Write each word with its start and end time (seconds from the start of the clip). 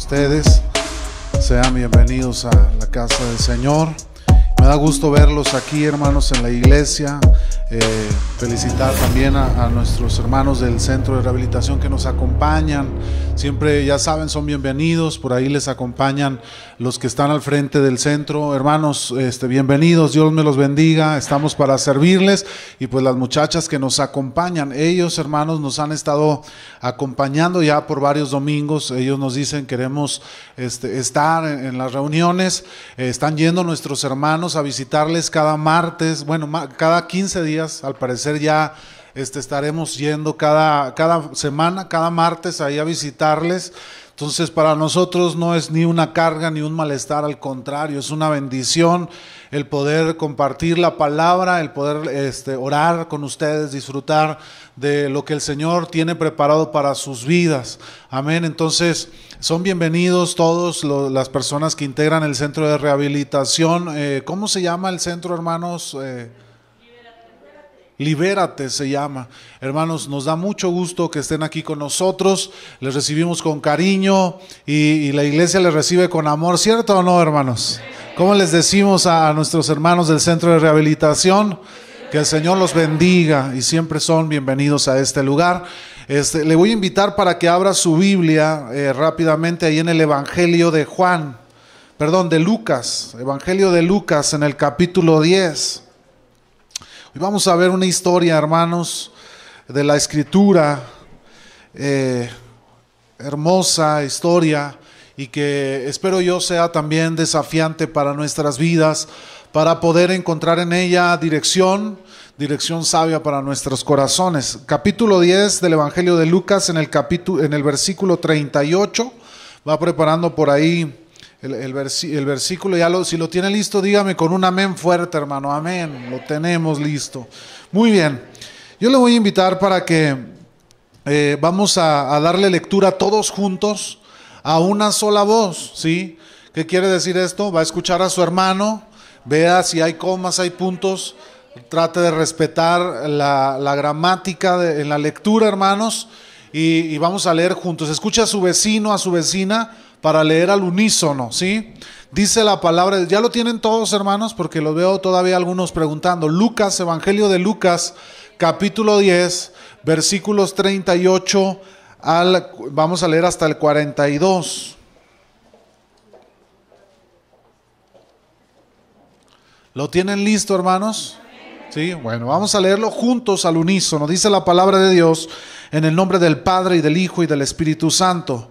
ustedes. 0.00 0.62
Sean 1.42 1.74
bienvenidos 1.74 2.46
a 2.46 2.50
la 2.78 2.86
casa 2.90 3.22
del 3.26 3.38
Señor. 3.38 3.88
Me 4.60 4.66
da 4.66 4.74
gusto 4.74 5.10
verlos 5.10 5.54
aquí, 5.54 5.84
hermanos, 5.84 6.32
en 6.32 6.42
la 6.42 6.50
iglesia. 6.50 7.18
Eh, 7.72 8.08
felicitar 8.36 8.92
también 8.94 9.36
a, 9.36 9.68
nuestros 9.68 10.18
hermanos 10.18 10.60
del 10.60 10.80
centro 10.80 11.16
de 11.16 11.22
rehabilitación 11.22 11.78
que 11.78 11.88
nos 11.88 12.04
acompañan. 12.04 12.88
Siempre, 13.36 13.84
ya 13.86 13.98
saben, 13.98 14.28
son 14.28 14.44
bienvenidos. 14.44 15.18
Por 15.18 15.32
ahí 15.32 15.48
les 15.48 15.68
acompañan 15.68 16.40
los 16.78 16.98
que 16.98 17.06
están 17.06 17.30
al 17.30 17.40
frente 17.40 17.80
del 17.80 17.98
centro. 17.98 18.54
Hermanos, 18.54 19.14
este, 19.16 19.46
bienvenidos. 19.46 20.12
Dios 20.12 20.30
me 20.32 20.42
los 20.42 20.56
bendiga. 20.56 21.16
Estamos 21.16 21.54
para 21.54 21.78
servirles. 21.78 22.44
Y 22.80 22.88
pues 22.88 23.02
las 23.02 23.16
muchachas 23.16 23.68
que 23.68 23.78
nos 23.78 23.98
acompañan, 23.98 24.72
ellos, 24.72 25.18
hermanos, 25.18 25.60
nos 25.60 25.78
han 25.78 25.92
estado 25.92 26.42
acompañando 26.80 27.62
ya 27.62 27.86
por 27.86 28.00
varios 28.00 28.30
domingos. 28.32 28.90
Ellos 28.90 29.18
nos 29.18 29.34
dicen 29.34 29.64
queremos 29.64 30.22
este, 30.56 30.98
estar 30.98 31.46
en, 31.46 31.78
las 31.78 31.92
reuniones. 31.92 32.64
Eh, 32.96 33.08
están 33.08 33.36
yendo 33.36 33.64
nuestros 33.64 34.02
hermanos 34.04 34.49
a 34.56 34.62
visitarles 34.62 35.30
cada 35.30 35.56
martes, 35.56 36.24
bueno, 36.24 36.48
cada 36.76 37.06
15 37.06 37.42
días 37.42 37.84
al 37.84 37.94
parecer 37.94 38.38
ya 38.38 38.74
este, 39.14 39.38
estaremos 39.38 39.96
yendo 39.96 40.36
cada, 40.36 40.94
cada 40.94 41.34
semana, 41.34 41.88
cada 41.88 42.10
martes 42.10 42.60
ahí 42.60 42.78
a 42.78 42.84
visitarles. 42.84 43.72
Entonces 44.20 44.50
para 44.50 44.76
nosotros 44.76 45.34
no 45.34 45.54
es 45.54 45.70
ni 45.70 45.86
una 45.86 46.12
carga 46.12 46.50
ni 46.50 46.60
un 46.60 46.74
malestar, 46.74 47.24
al 47.24 47.38
contrario, 47.38 47.98
es 47.98 48.10
una 48.10 48.28
bendición 48.28 49.08
el 49.50 49.66
poder 49.66 50.18
compartir 50.18 50.78
la 50.78 50.98
palabra, 50.98 51.62
el 51.62 51.70
poder 51.70 52.06
este, 52.14 52.54
orar 52.54 53.08
con 53.08 53.24
ustedes, 53.24 53.72
disfrutar 53.72 54.38
de 54.76 55.08
lo 55.08 55.24
que 55.24 55.32
el 55.32 55.40
Señor 55.40 55.86
tiene 55.86 56.16
preparado 56.16 56.70
para 56.70 56.94
sus 56.94 57.24
vidas. 57.24 57.78
Amén. 58.10 58.44
Entonces 58.44 59.08
son 59.38 59.62
bienvenidos 59.62 60.34
todos 60.34 60.84
las 60.84 61.30
personas 61.30 61.74
que 61.74 61.86
integran 61.86 62.22
el 62.22 62.36
centro 62.36 62.68
de 62.68 62.76
rehabilitación. 62.76 63.88
Eh, 63.96 64.20
¿Cómo 64.26 64.48
se 64.48 64.60
llama 64.60 64.90
el 64.90 65.00
centro, 65.00 65.34
hermanos? 65.34 65.96
Eh, 65.98 66.30
Libérate 68.00 68.70
se 68.70 68.88
llama. 68.88 69.28
Hermanos, 69.60 70.08
nos 70.08 70.24
da 70.24 70.34
mucho 70.34 70.70
gusto 70.70 71.10
que 71.10 71.18
estén 71.18 71.42
aquí 71.42 71.62
con 71.62 71.78
nosotros. 71.78 72.50
Les 72.80 72.94
recibimos 72.94 73.42
con 73.42 73.60
cariño 73.60 74.38
y, 74.64 75.12
la 75.12 75.22
iglesia 75.22 75.60
les 75.60 75.74
recibe 75.74 76.08
con 76.08 76.26
amor, 76.26 76.58
¿cierto 76.58 76.98
o 76.98 77.02
no, 77.02 77.20
hermanos? 77.20 77.78
¿Cómo 78.16 78.34
les 78.34 78.52
decimos 78.52 79.04
a, 79.04 79.30
nuestros 79.34 79.68
hermanos 79.68 80.08
del 80.08 80.18
centro 80.18 80.50
de 80.50 80.60
rehabilitación? 80.60 81.58
Que 82.10 82.16
el 82.16 82.24
Señor 82.24 82.56
los 82.56 82.72
bendiga 82.72 83.52
y 83.54 83.60
siempre 83.60 84.00
son 84.00 84.30
bienvenidos 84.30 84.88
a 84.88 84.98
este 84.98 85.22
lugar. 85.22 85.64
Este, 86.08 86.46
le 86.46 86.56
voy 86.56 86.70
a 86.70 86.72
invitar 86.72 87.14
para 87.16 87.38
que 87.38 87.48
abra 87.48 87.74
su 87.74 87.98
Biblia 87.98 88.68
eh, 88.72 88.94
rápidamente 88.94 89.66
ahí 89.66 89.78
en 89.78 89.90
el 89.90 90.00
Evangelio 90.00 90.70
de 90.70 90.86
Juan, 90.86 91.36
perdón, 91.98 92.30
de 92.30 92.38
Lucas, 92.38 93.14
Evangelio 93.20 93.70
de 93.70 93.82
Lucas 93.82 94.32
en 94.32 94.42
el 94.42 94.56
capítulo 94.56 95.20
10. 95.20 95.89
Hoy 97.12 97.20
vamos 97.20 97.48
a 97.48 97.56
ver 97.56 97.70
una 97.70 97.86
historia, 97.86 98.38
hermanos, 98.38 99.10
de 99.66 99.82
la 99.82 99.96
escritura, 99.96 100.80
eh, 101.74 102.30
hermosa 103.18 104.04
historia, 104.04 104.78
y 105.16 105.26
que 105.26 105.88
espero 105.88 106.20
yo 106.20 106.40
sea 106.40 106.70
también 106.70 107.16
desafiante 107.16 107.88
para 107.88 108.14
nuestras 108.14 108.58
vidas, 108.58 109.08
para 109.50 109.80
poder 109.80 110.12
encontrar 110.12 110.60
en 110.60 110.72
ella 110.72 111.16
dirección, 111.16 111.98
dirección 112.38 112.84
sabia 112.84 113.20
para 113.20 113.42
nuestros 113.42 113.82
corazones. 113.82 114.60
Capítulo 114.64 115.18
10 115.18 115.60
del 115.62 115.72
Evangelio 115.72 116.16
de 116.16 116.26
Lucas 116.26 116.68
en 116.68 116.76
el 116.76 116.90
capítulo 116.90 117.42
en 117.42 117.54
el 117.54 117.64
versículo 117.64 118.18
38 118.18 119.12
va 119.68 119.76
preparando 119.80 120.32
por 120.36 120.48
ahí 120.48 121.09
el, 121.42 121.72
versículo, 121.72 122.76
ya 122.76 122.90
lo, 122.90 123.02
si 123.02 123.16
lo 123.16 123.30
tiene 123.30 123.48
listo, 123.48 123.80
dígame 123.80 124.14
con 124.14 124.30
un 124.32 124.44
amén 124.44 124.76
fuerte, 124.76 125.16
hermano. 125.16 125.50
Amén. 125.50 126.08
Lo 126.10 126.20
tenemos 126.20 126.78
listo. 126.78 127.26
Muy 127.72 127.90
bien. 127.90 128.22
Yo 128.78 128.90
le 128.90 128.98
voy 128.98 129.14
a 129.14 129.16
invitar 129.16 129.58
para 129.58 129.82
que 129.82 130.14
eh, 131.06 131.38
vamos 131.40 131.78
a, 131.78 132.20
darle 132.20 132.50
lectura 132.50 132.92
todos 132.92 133.30
juntos 133.30 134.00
a 134.42 134.58
una 134.58 134.92
sola 134.92 135.22
voz, 135.22 135.72
¿sí? 135.76 136.18
¿Qué 136.52 136.66
quiere 136.66 136.88
decir 136.88 137.16
esto? 137.16 137.50
Va 137.50 137.60
a 137.60 137.62
escuchar 137.62 138.02
a 138.02 138.10
su 138.10 138.22
hermano, 138.22 138.82
vea 139.24 139.62
si 139.62 139.80
hay 139.80 139.94
comas, 139.94 140.38
hay 140.40 140.50
puntos, 140.50 141.16
trate 141.70 142.00
de 142.00 142.10
respetar 142.10 143.08
la, 143.08 143.74
gramática 143.76 144.78
en 144.78 144.90
la 144.90 144.98
lectura, 144.98 145.48
hermanos, 145.48 146.08
y, 146.52 146.80
y 146.80 146.98
vamos 146.98 147.26
a 147.26 147.32
leer 147.32 147.54
juntos. 147.54 147.88
Escucha 147.88 148.24
a 148.24 148.26
su 148.26 148.42
vecino, 148.42 148.92
a 148.92 148.98
su 148.98 149.10
vecina 149.10 149.70
para 150.00 150.24
leer 150.24 150.50
al 150.50 150.62
unísono, 150.62 151.32
¿sí? 151.32 151.74
Dice 152.12 152.42
la 152.42 152.60
palabra, 152.60 153.04
ya 153.04 153.20
lo 153.20 153.30
tienen 153.30 153.60
todos 153.60 153.92
hermanos, 153.92 154.34
porque 154.34 154.60
lo 154.60 154.74
veo 154.74 154.98
todavía 155.00 155.36
algunos 155.36 155.70
preguntando. 155.70 156.28
Lucas, 156.28 156.78
Evangelio 156.80 157.28
de 157.28 157.38
Lucas, 157.38 157.94
capítulo 158.36 158.98
10, 158.98 159.52
versículos 159.84 160.54
38 160.54 161.60
al, 162.00 162.50
vamos 162.70 163.02
a 163.02 163.08
leer 163.08 163.24
hasta 163.24 163.46
el 163.46 163.58
42. 163.58 164.76
¿Lo 169.74 169.88
tienen 169.88 170.24
listo, 170.24 170.54
hermanos? 170.54 171.16
Sí, 171.70 171.94
bueno, 171.94 172.26
vamos 172.26 172.56
a 172.56 172.60
leerlo 172.60 172.90
juntos 172.90 173.44
al 173.44 173.56
unísono. 173.56 174.08
Dice 174.08 174.28
la 174.28 174.44
palabra 174.44 174.78
de 174.78 174.92
Dios 174.92 175.28
en 175.70 175.84
el 175.84 175.94
nombre 175.94 176.18
del 176.18 176.40
Padre 176.40 176.76
y 176.76 176.80
del 176.80 176.96
Hijo 176.96 177.22
y 177.22 177.28
del 177.28 177.42
Espíritu 177.42 177.92
Santo. 177.92 178.50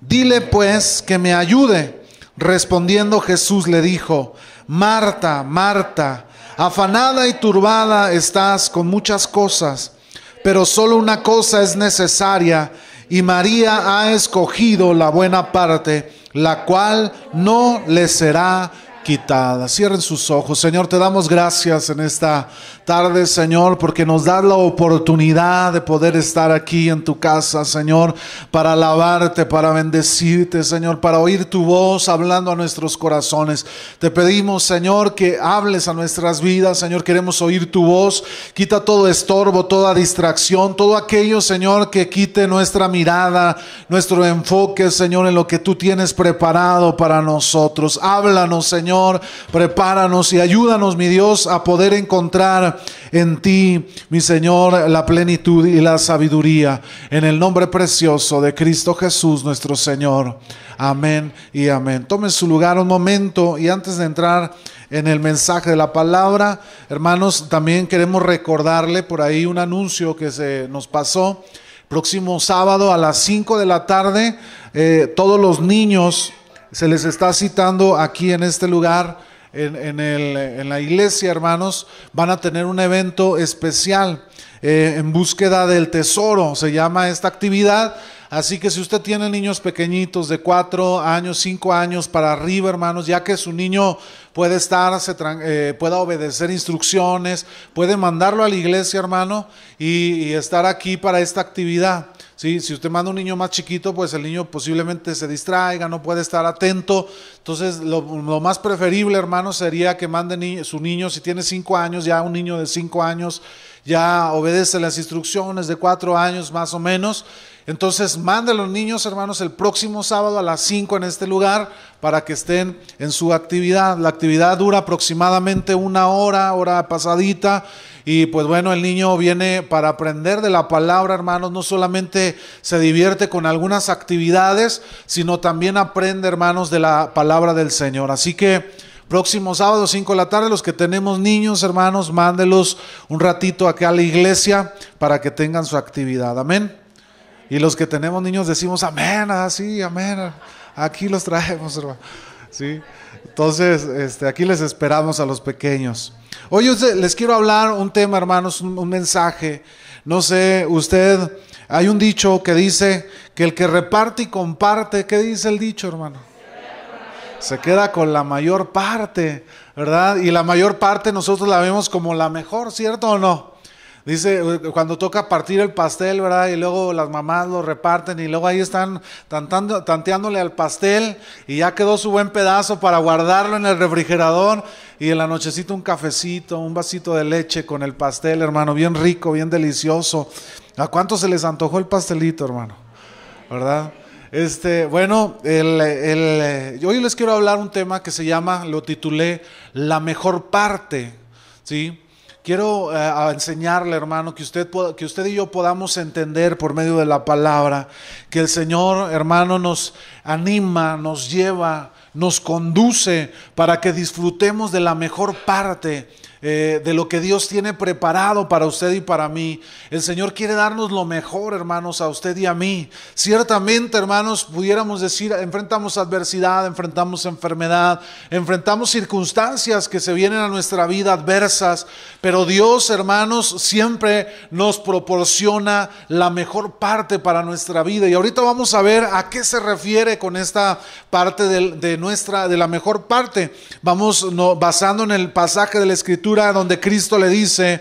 Dile 0.00 0.40
pues 0.40 1.02
que 1.06 1.18
me 1.18 1.34
ayude. 1.34 2.00
Respondiendo 2.36 3.20
Jesús 3.20 3.68
le 3.68 3.82
dijo, 3.82 4.34
Marta, 4.66 5.42
Marta, 5.42 6.24
afanada 6.56 7.28
y 7.28 7.34
turbada 7.34 8.12
estás 8.12 8.70
con 8.70 8.86
muchas 8.86 9.28
cosas, 9.28 9.92
pero 10.42 10.64
solo 10.64 10.96
una 10.96 11.22
cosa 11.22 11.62
es 11.62 11.76
necesaria 11.76 12.72
y 13.10 13.20
María 13.20 13.98
ha 14.00 14.12
escogido 14.12 14.94
la 14.94 15.10
buena 15.10 15.52
parte, 15.52 16.12
la 16.32 16.64
cual 16.64 17.12
no 17.34 17.82
le 17.86 18.08
será 18.08 18.70
quitada. 19.10 19.68
Cierren 19.68 20.00
sus 20.00 20.30
ojos. 20.30 20.60
Señor, 20.60 20.86
te 20.86 20.96
damos 20.96 21.28
gracias 21.28 21.90
en 21.90 21.98
esta 21.98 22.48
tarde, 22.84 23.26
Señor, 23.26 23.76
porque 23.76 24.06
nos 24.06 24.24
da 24.24 24.40
la 24.40 24.54
oportunidad 24.54 25.72
de 25.72 25.80
poder 25.80 26.14
estar 26.14 26.52
aquí 26.52 26.88
en 26.88 27.02
tu 27.02 27.18
casa, 27.18 27.64
Señor, 27.64 28.14
para 28.52 28.74
alabarte, 28.74 29.44
para 29.46 29.72
bendecirte, 29.72 30.62
Señor, 30.62 31.00
para 31.00 31.18
oír 31.18 31.44
tu 31.46 31.64
voz 31.64 32.08
hablando 32.08 32.52
a 32.52 32.54
nuestros 32.54 32.96
corazones. 32.96 33.66
Te 33.98 34.12
pedimos, 34.12 34.62
Señor, 34.62 35.16
que 35.16 35.38
hables 35.42 35.88
a 35.88 35.92
nuestras 35.92 36.40
vidas, 36.40 36.78
Señor, 36.78 37.02
queremos 37.02 37.42
oír 37.42 37.68
tu 37.68 37.84
voz. 37.84 38.22
Quita 38.54 38.84
todo 38.84 39.08
estorbo, 39.08 39.66
toda 39.66 39.92
distracción, 39.92 40.76
todo 40.76 40.96
aquello, 40.96 41.40
Señor, 41.40 41.90
que 41.90 42.08
quite 42.08 42.46
nuestra 42.46 42.86
mirada, 42.86 43.56
nuestro 43.88 44.24
enfoque, 44.24 44.88
Señor, 44.88 45.26
en 45.26 45.34
lo 45.34 45.48
que 45.48 45.58
tú 45.58 45.74
tienes 45.74 46.14
preparado 46.14 46.96
para 46.96 47.20
nosotros. 47.20 47.98
Háblanos, 48.00 48.68
Señor 48.68 48.99
Prepáranos 49.52 50.32
y 50.32 50.40
ayúdanos, 50.40 50.96
mi 50.96 51.08
Dios, 51.08 51.46
a 51.46 51.64
poder 51.64 51.94
encontrar 51.94 52.80
en 53.12 53.40
ti, 53.40 53.88
mi 54.08 54.20
Señor, 54.20 54.88
la 54.88 55.04
plenitud 55.06 55.66
y 55.66 55.80
la 55.80 55.98
sabiduría. 55.98 56.80
En 57.10 57.24
el 57.24 57.38
nombre 57.38 57.66
precioso 57.66 58.40
de 58.40 58.54
Cristo 58.54 58.94
Jesús, 58.94 59.44
nuestro 59.44 59.76
Señor. 59.76 60.38
Amén 60.78 61.32
y 61.52 61.68
amén. 61.68 62.06
Tome 62.06 62.30
su 62.30 62.46
lugar 62.46 62.78
un 62.78 62.86
momento 62.86 63.58
y 63.58 63.68
antes 63.68 63.98
de 63.98 64.06
entrar 64.06 64.54
en 64.90 65.06
el 65.06 65.20
mensaje 65.20 65.70
de 65.70 65.76
la 65.76 65.92
palabra, 65.92 66.60
hermanos, 66.88 67.48
también 67.48 67.86
queremos 67.86 68.22
recordarle 68.22 69.02
por 69.02 69.22
ahí 69.22 69.46
un 69.46 69.58
anuncio 69.58 70.16
que 70.16 70.30
se 70.30 70.66
nos 70.68 70.88
pasó. 70.88 71.44
Próximo 71.88 72.40
sábado 72.40 72.92
a 72.92 72.96
las 72.96 73.18
5 73.18 73.58
de 73.58 73.66
la 73.66 73.84
tarde, 73.84 74.38
eh, 74.72 75.12
todos 75.16 75.38
los 75.40 75.60
niños 75.60 76.32
se 76.72 76.88
les 76.88 77.04
está 77.04 77.32
citando 77.32 77.96
aquí 77.96 78.32
en 78.32 78.42
este 78.42 78.68
lugar, 78.68 79.18
en, 79.52 80.68
la 80.68 80.80
iglesia, 80.80 81.30
hermanos, 81.30 81.86
van 82.12 82.30
a 82.30 82.40
tener 82.40 82.66
un 82.66 82.78
evento 82.78 83.36
especial 83.36 84.24
eh, 84.62 84.94
en 84.96 85.12
búsqueda 85.12 85.66
del 85.66 85.90
tesoro, 85.90 86.54
se 86.54 86.70
llama 86.70 87.08
esta 87.08 87.28
actividad. 87.28 87.96
Así 88.30 88.60
que 88.60 88.70
si 88.70 88.80
usted 88.80 89.00
tiene 89.00 89.28
niños 89.28 89.58
pequeñitos 89.58 90.28
de 90.28 90.38
cuatro 90.38 91.00
años, 91.00 91.38
cinco 91.38 91.72
años 91.72 92.06
para 92.06 92.32
arriba, 92.32 92.70
hermanos, 92.70 93.06
ya 93.06 93.24
que 93.24 93.36
su 93.36 93.52
niño 93.52 93.98
puede 94.32 94.54
estar, 94.54 95.00
se, 95.00 95.16
eh, 95.42 95.74
pueda 95.76 95.96
obedecer 95.96 96.48
instrucciones, 96.48 97.44
puede 97.74 97.96
mandarlo 97.96 98.44
a 98.44 98.48
la 98.48 98.54
iglesia, 98.54 99.00
hermano, 99.00 99.48
y, 99.80 100.32
estar 100.32 100.64
aquí 100.64 100.96
para 100.96 101.18
esta 101.20 101.40
actividad. 101.40 102.06
¿Sí? 102.40 102.58
Si 102.58 102.72
usted 102.72 102.88
manda 102.88 103.10
un 103.10 103.16
niño 103.16 103.36
más 103.36 103.50
chiquito, 103.50 103.94
pues 103.94 104.14
el 104.14 104.22
niño 104.22 104.50
posiblemente 104.50 105.14
se 105.14 105.28
distraiga, 105.28 105.90
no 105.90 106.02
puede 106.02 106.22
estar 106.22 106.46
atento. 106.46 107.06
Entonces, 107.36 107.80
lo, 107.80 108.00
más 108.40 108.58
preferible, 108.58 109.18
hermano, 109.18 109.52
sería 109.52 109.98
que 109.98 110.08
mande 110.08 110.64
su 110.64 110.80
niño, 110.80 111.10
si 111.10 111.20
tiene 111.20 111.42
cinco 111.42 111.76
años, 111.76 112.06
ya 112.06 112.22
un 112.22 112.32
niño 112.32 112.58
de 112.58 112.66
cinco 112.66 113.02
años, 113.02 113.42
ya 113.84 114.32
obedece 114.32 114.80
las 114.80 114.96
instrucciones 114.96 115.66
de 115.66 115.76
cuatro 115.76 116.16
años 116.16 116.50
más 116.50 116.72
o 116.72 116.78
menos. 116.78 117.26
Entonces, 117.66 118.16
mande 118.16 118.52
a 118.52 118.54
los 118.54 118.68
niños, 118.68 119.04
hermanos, 119.06 119.40
el 119.40 119.50
próximo 119.50 120.02
sábado 120.02 120.38
a 120.38 120.42
las 120.42 120.60
5 120.62 120.96
en 120.96 121.04
este 121.04 121.26
lugar 121.26 121.70
para 122.00 122.24
que 122.24 122.32
estén 122.32 122.78
en 122.98 123.12
su 123.12 123.32
actividad. 123.32 123.98
La 123.98 124.08
actividad 124.08 124.56
dura 124.56 124.78
aproximadamente 124.78 125.74
una 125.74 126.08
hora, 126.08 126.52
hora 126.54 126.88
pasadita. 126.88 127.64
Y 128.04 128.26
pues 128.26 128.46
bueno, 128.46 128.72
el 128.72 128.80
niño 128.80 129.16
viene 129.18 129.62
para 129.62 129.90
aprender 129.90 130.40
de 130.40 130.50
la 130.50 130.68
palabra, 130.68 131.14
hermanos. 131.14 131.52
No 131.52 131.62
solamente 131.62 132.38
se 132.62 132.78
divierte 132.78 133.28
con 133.28 133.44
algunas 133.44 133.88
actividades, 133.90 134.82
sino 135.06 135.38
también 135.38 135.76
aprende, 135.76 136.28
hermanos, 136.28 136.70
de 136.70 136.80
la 136.80 137.12
palabra 137.14 137.54
del 137.54 137.70
Señor. 137.70 138.10
Así 138.10 138.34
que... 138.34 138.90
Próximo 139.10 139.56
sábado, 139.56 139.88
5 139.88 140.12
de 140.12 140.16
la 140.16 140.28
tarde, 140.28 140.48
los 140.48 140.62
que 140.62 140.72
tenemos 140.72 141.18
niños, 141.18 141.64
hermanos, 141.64 142.12
mándelos 142.12 142.78
un 143.08 143.18
ratito 143.18 143.66
acá 143.66 143.88
a 143.88 143.92
la 143.92 144.02
iglesia 144.02 144.72
para 145.00 145.20
que 145.20 145.32
tengan 145.32 145.64
su 145.64 145.76
actividad. 145.76 146.38
Amén. 146.38 146.79
Y 147.50 147.58
los 147.58 147.74
que 147.74 147.84
tenemos 147.84 148.22
niños 148.22 148.46
decimos 148.46 148.84
amén, 148.84 149.28
así, 149.28 149.82
ah, 149.82 149.86
amén. 149.86 150.32
Aquí 150.76 151.08
los 151.08 151.24
traemos, 151.24 151.76
hermano. 151.76 151.98
¿Sí? 152.48 152.80
Entonces, 153.24 153.82
este, 153.82 154.28
aquí 154.28 154.44
les 154.44 154.60
esperamos 154.60 155.18
a 155.18 155.26
los 155.26 155.40
pequeños. 155.40 156.14
Hoy 156.48 156.70
les 156.94 157.16
quiero 157.16 157.34
hablar 157.34 157.72
un 157.72 157.92
tema, 157.92 158.16
hermanos, 158.18 158.60
un, 158.60 158.88
mensaje. 158.88 159.64
No 160.04 160.22
sé, 160.22 160.64
usted, 160.68 161.18
hay 161.68 161.88
un 161.88 161.98
dicho 161.98 162.40
que 162.40 162.54
dice 162.54 163.10
que 163.34 163.42
el 163.42 163.54
que 163.54 163.66
reparte 163.66 164.22
y 164.22 164.26
comparte, 164.26 165.04
¿qué 165.04 165.18
dice 165.18 165.48
el 165.48 165.58
dicho, 165.58 165.88
hermano? 165.88 166.18
Se 167.40 167.58
queda 167.58 167.90
con 167.90 168.12
la 168.12 168.22
mayor 168.22 168.70
parte, 168.70 169.44
¿verdad? 169.74 170.16
Y 170.16 170.30
la 170.30 170.44
mayor 170.44 170.78
parte 170.78 171.12
nosotros 171.12 171.48
la 171.48 171.58
vemos 171.58 171.88
como 171.88 172.14
la 172.14 172.28
mejor, 172.28 172.70
¿cierto 172.70 173.10
o 173.10 173.18
no? 173.18 173.49
Dice, 174.04 174.42
cuando 174.72 174.96
toca 174.96 175.28
partir 175.28 175.60
el 175.60 175.74
pastel, 175.74 176.22
¿verdad? 176.22 176.48
Y 176.48 176.56
luego 176.56 176.92
las 176.92 177.10
mamás 177.10 177.46
lo 177.48 177.60
reparten 177.60 178.18
y 178.18 178.28
luego 178.28 178.46
ahí 178.46 178.58
están 178.58 179.02
tanteándole 179.28 180.40
al 180.40 180.52
pastel 180.52 181.18
y 181.46 181.58
ya 181.58 181.74
quedó 181.74 181.98
su 181.98 182.10
buen 182.10 182.30
pedazo 182.30 182.80
para 182.80 182.96
guardarlo 182.98 183.56
en 183.56 183.66
el 183.66 183.78
refrigerador 183.78 184.64
y 184.98 185.10
en 185.10 185.18
la 185.18 185.26
nochecita 185.26 185.74
un 185.74 185.82
cafecito, 185.82 186.58
un 186.58 186.72
vasito 186.72 187.14
de 187.14 187.24
leche 187.24 187.66
con 187.66 187.82
el 187.82 187.94
pastel, 187.94 188.40
hermano, 188.40 188.72
bien 188.72 188.94
rico, 188.94 189.32
bien 189.32 189.50
delicioso. 189.50 190.30
¿A 190.78 190.88
cuánto 190.88 191.18
se 191.18 191.28
les 191.28 191.44
antojó 191.44 191.78
el 191.78 191.86
pastelito, 191.86 192.46
hermano? 192.46 192.74
¿Verdad? 193.50 193.92
Este, 194.32 194.86
bueno, 194.86 195.38
el, 195.42 196.80
hoy 196.84 197.00
les 197.00 197.16
quiero 197.16 197.32
hablar 197.32 197.58
un 197.58 197.70
tema 197.70 198.02
que 198.02 198.10
se 198.10 198.24
llama, 198.24 198.64
lo 198.64 198.82
titulé, 198.82 199.42
La 199.72 200.00
mejor 200.00 200.50
parte, 200.50 201.12
¿sí? 201.64 202.00
Quiero 202.42 202.90
eh, 202.96 203.32
enseñarle, 203.32 203.94
hermano, 203.94 204.34
que 204.34 204.42
usted, 204.42 204.70
que 204.96 205.04
usted 205.04 205.26
y 205.26 205.34
yo 205.34 205.50
podamos 205.50 205.98
entender 205.98 206.56
por 206.56 206.72
medio 206.72 206.96
de 206.96 207.04
la 207.04 207.24
palabra 207.24 207.88
que 208.30 208.40
el 208.40 208.48
Señor, 208.48 209.12
hermano, 209.12 209.58
nos 209.58 209.92
anima, 210.24 210.96
nos 210.96 211.30
lleva, 211.30 211.92
nos 212.14 212.40
conduce 212.40 213.30
para 213.54 213.78
que 213.78 213.92
disfrutemos 213.92 214.72
de 214.72 214.80
la 214.80 214.94
mejor 214.94 215.34
parte 215.44 216.08
eh, 216.42 216.80
de 216.82 216.94
lo 216.94 217.06
que 217.06 217.20
Dios 217.20 217.48
tiene 217.48 217.74
preparado 217.74 218.48
para 218.48 218.64
usted 218.64 218.92
y 218.92 219.02
para 219.02 219.28
mí. 219.28 219.60
El 219.90 220.00
Señor 220.00 220.32
quiere 220.32 220.54
darnos 220.54 220.90
lo 220.90 221.04
mejor, 221.04 221.52
hermanos, 221.52 222.00
a 222.00 222.08
usted 222.08 222.34
y 222.34 222.46
a 222.46 222.54
mí. 222.54 222.88
Ciertamente, 223.14 223.98
hermanos, 223.98 224.44
pudiéramos 224.44 225.02
decir, 225.02 225.32
enfrentamos 225.32 225.98
adversidad, 225.98 226.64
enfrentamos 226.64 227.26
enfermedad, 227.26 228.00
enfrentamos 228.30 228.88
circunstancias 228.88 229.86
que 229.86 230.00
se 230.00 230.14
vienen 230.14 230.38
a 230.38 230.48
nuestra 230.48 230.86
vida 230.86 231.12
adversas, 231.12 231.86
pero 232.22 232.46
Dios, 232.46 232.88
hermanos, 232.88 233.56
siempre 233.58 234.26
nos 234.50 234.78
proporciona 234.78 235.90
la 236.08 236.30
mejor 236.30 236.78
parte 236.78 237.18
para 237.18 237.42
nuestra 237.42 237.82
vida. 237.82 238.08
Y 238.08 238.14
ahorita 238.14 238.40
vamos 238.40 238.72
a 238.72 238.80
ver 238.80 239.04
a 239.04 239.28
qué 239.28 239.44
se 239.44 239.60
refiere 239.60 240.18
con 240.18 240.38
esta 240.38 240.80
parte 241.10 241.42
de, 241.44 241.98
nuestra, 241.98 242.48
de 242.48 242.56
la 242.56 242.66
mejor 242.66 243.08
parte. 243.08 243.54
Vamos 243.82 244.26
basando 244.58 245.04
en 245.04 245.10
el 245.10 245.32
pasaje 245.32 245.78
de 245.78 245.84
la 245.84 245.92
Escritura 245.92 246.29
donde 246.36 246.78
Cristo 246.78 247.18
le 247.18 247.28
dice 247.28 247.80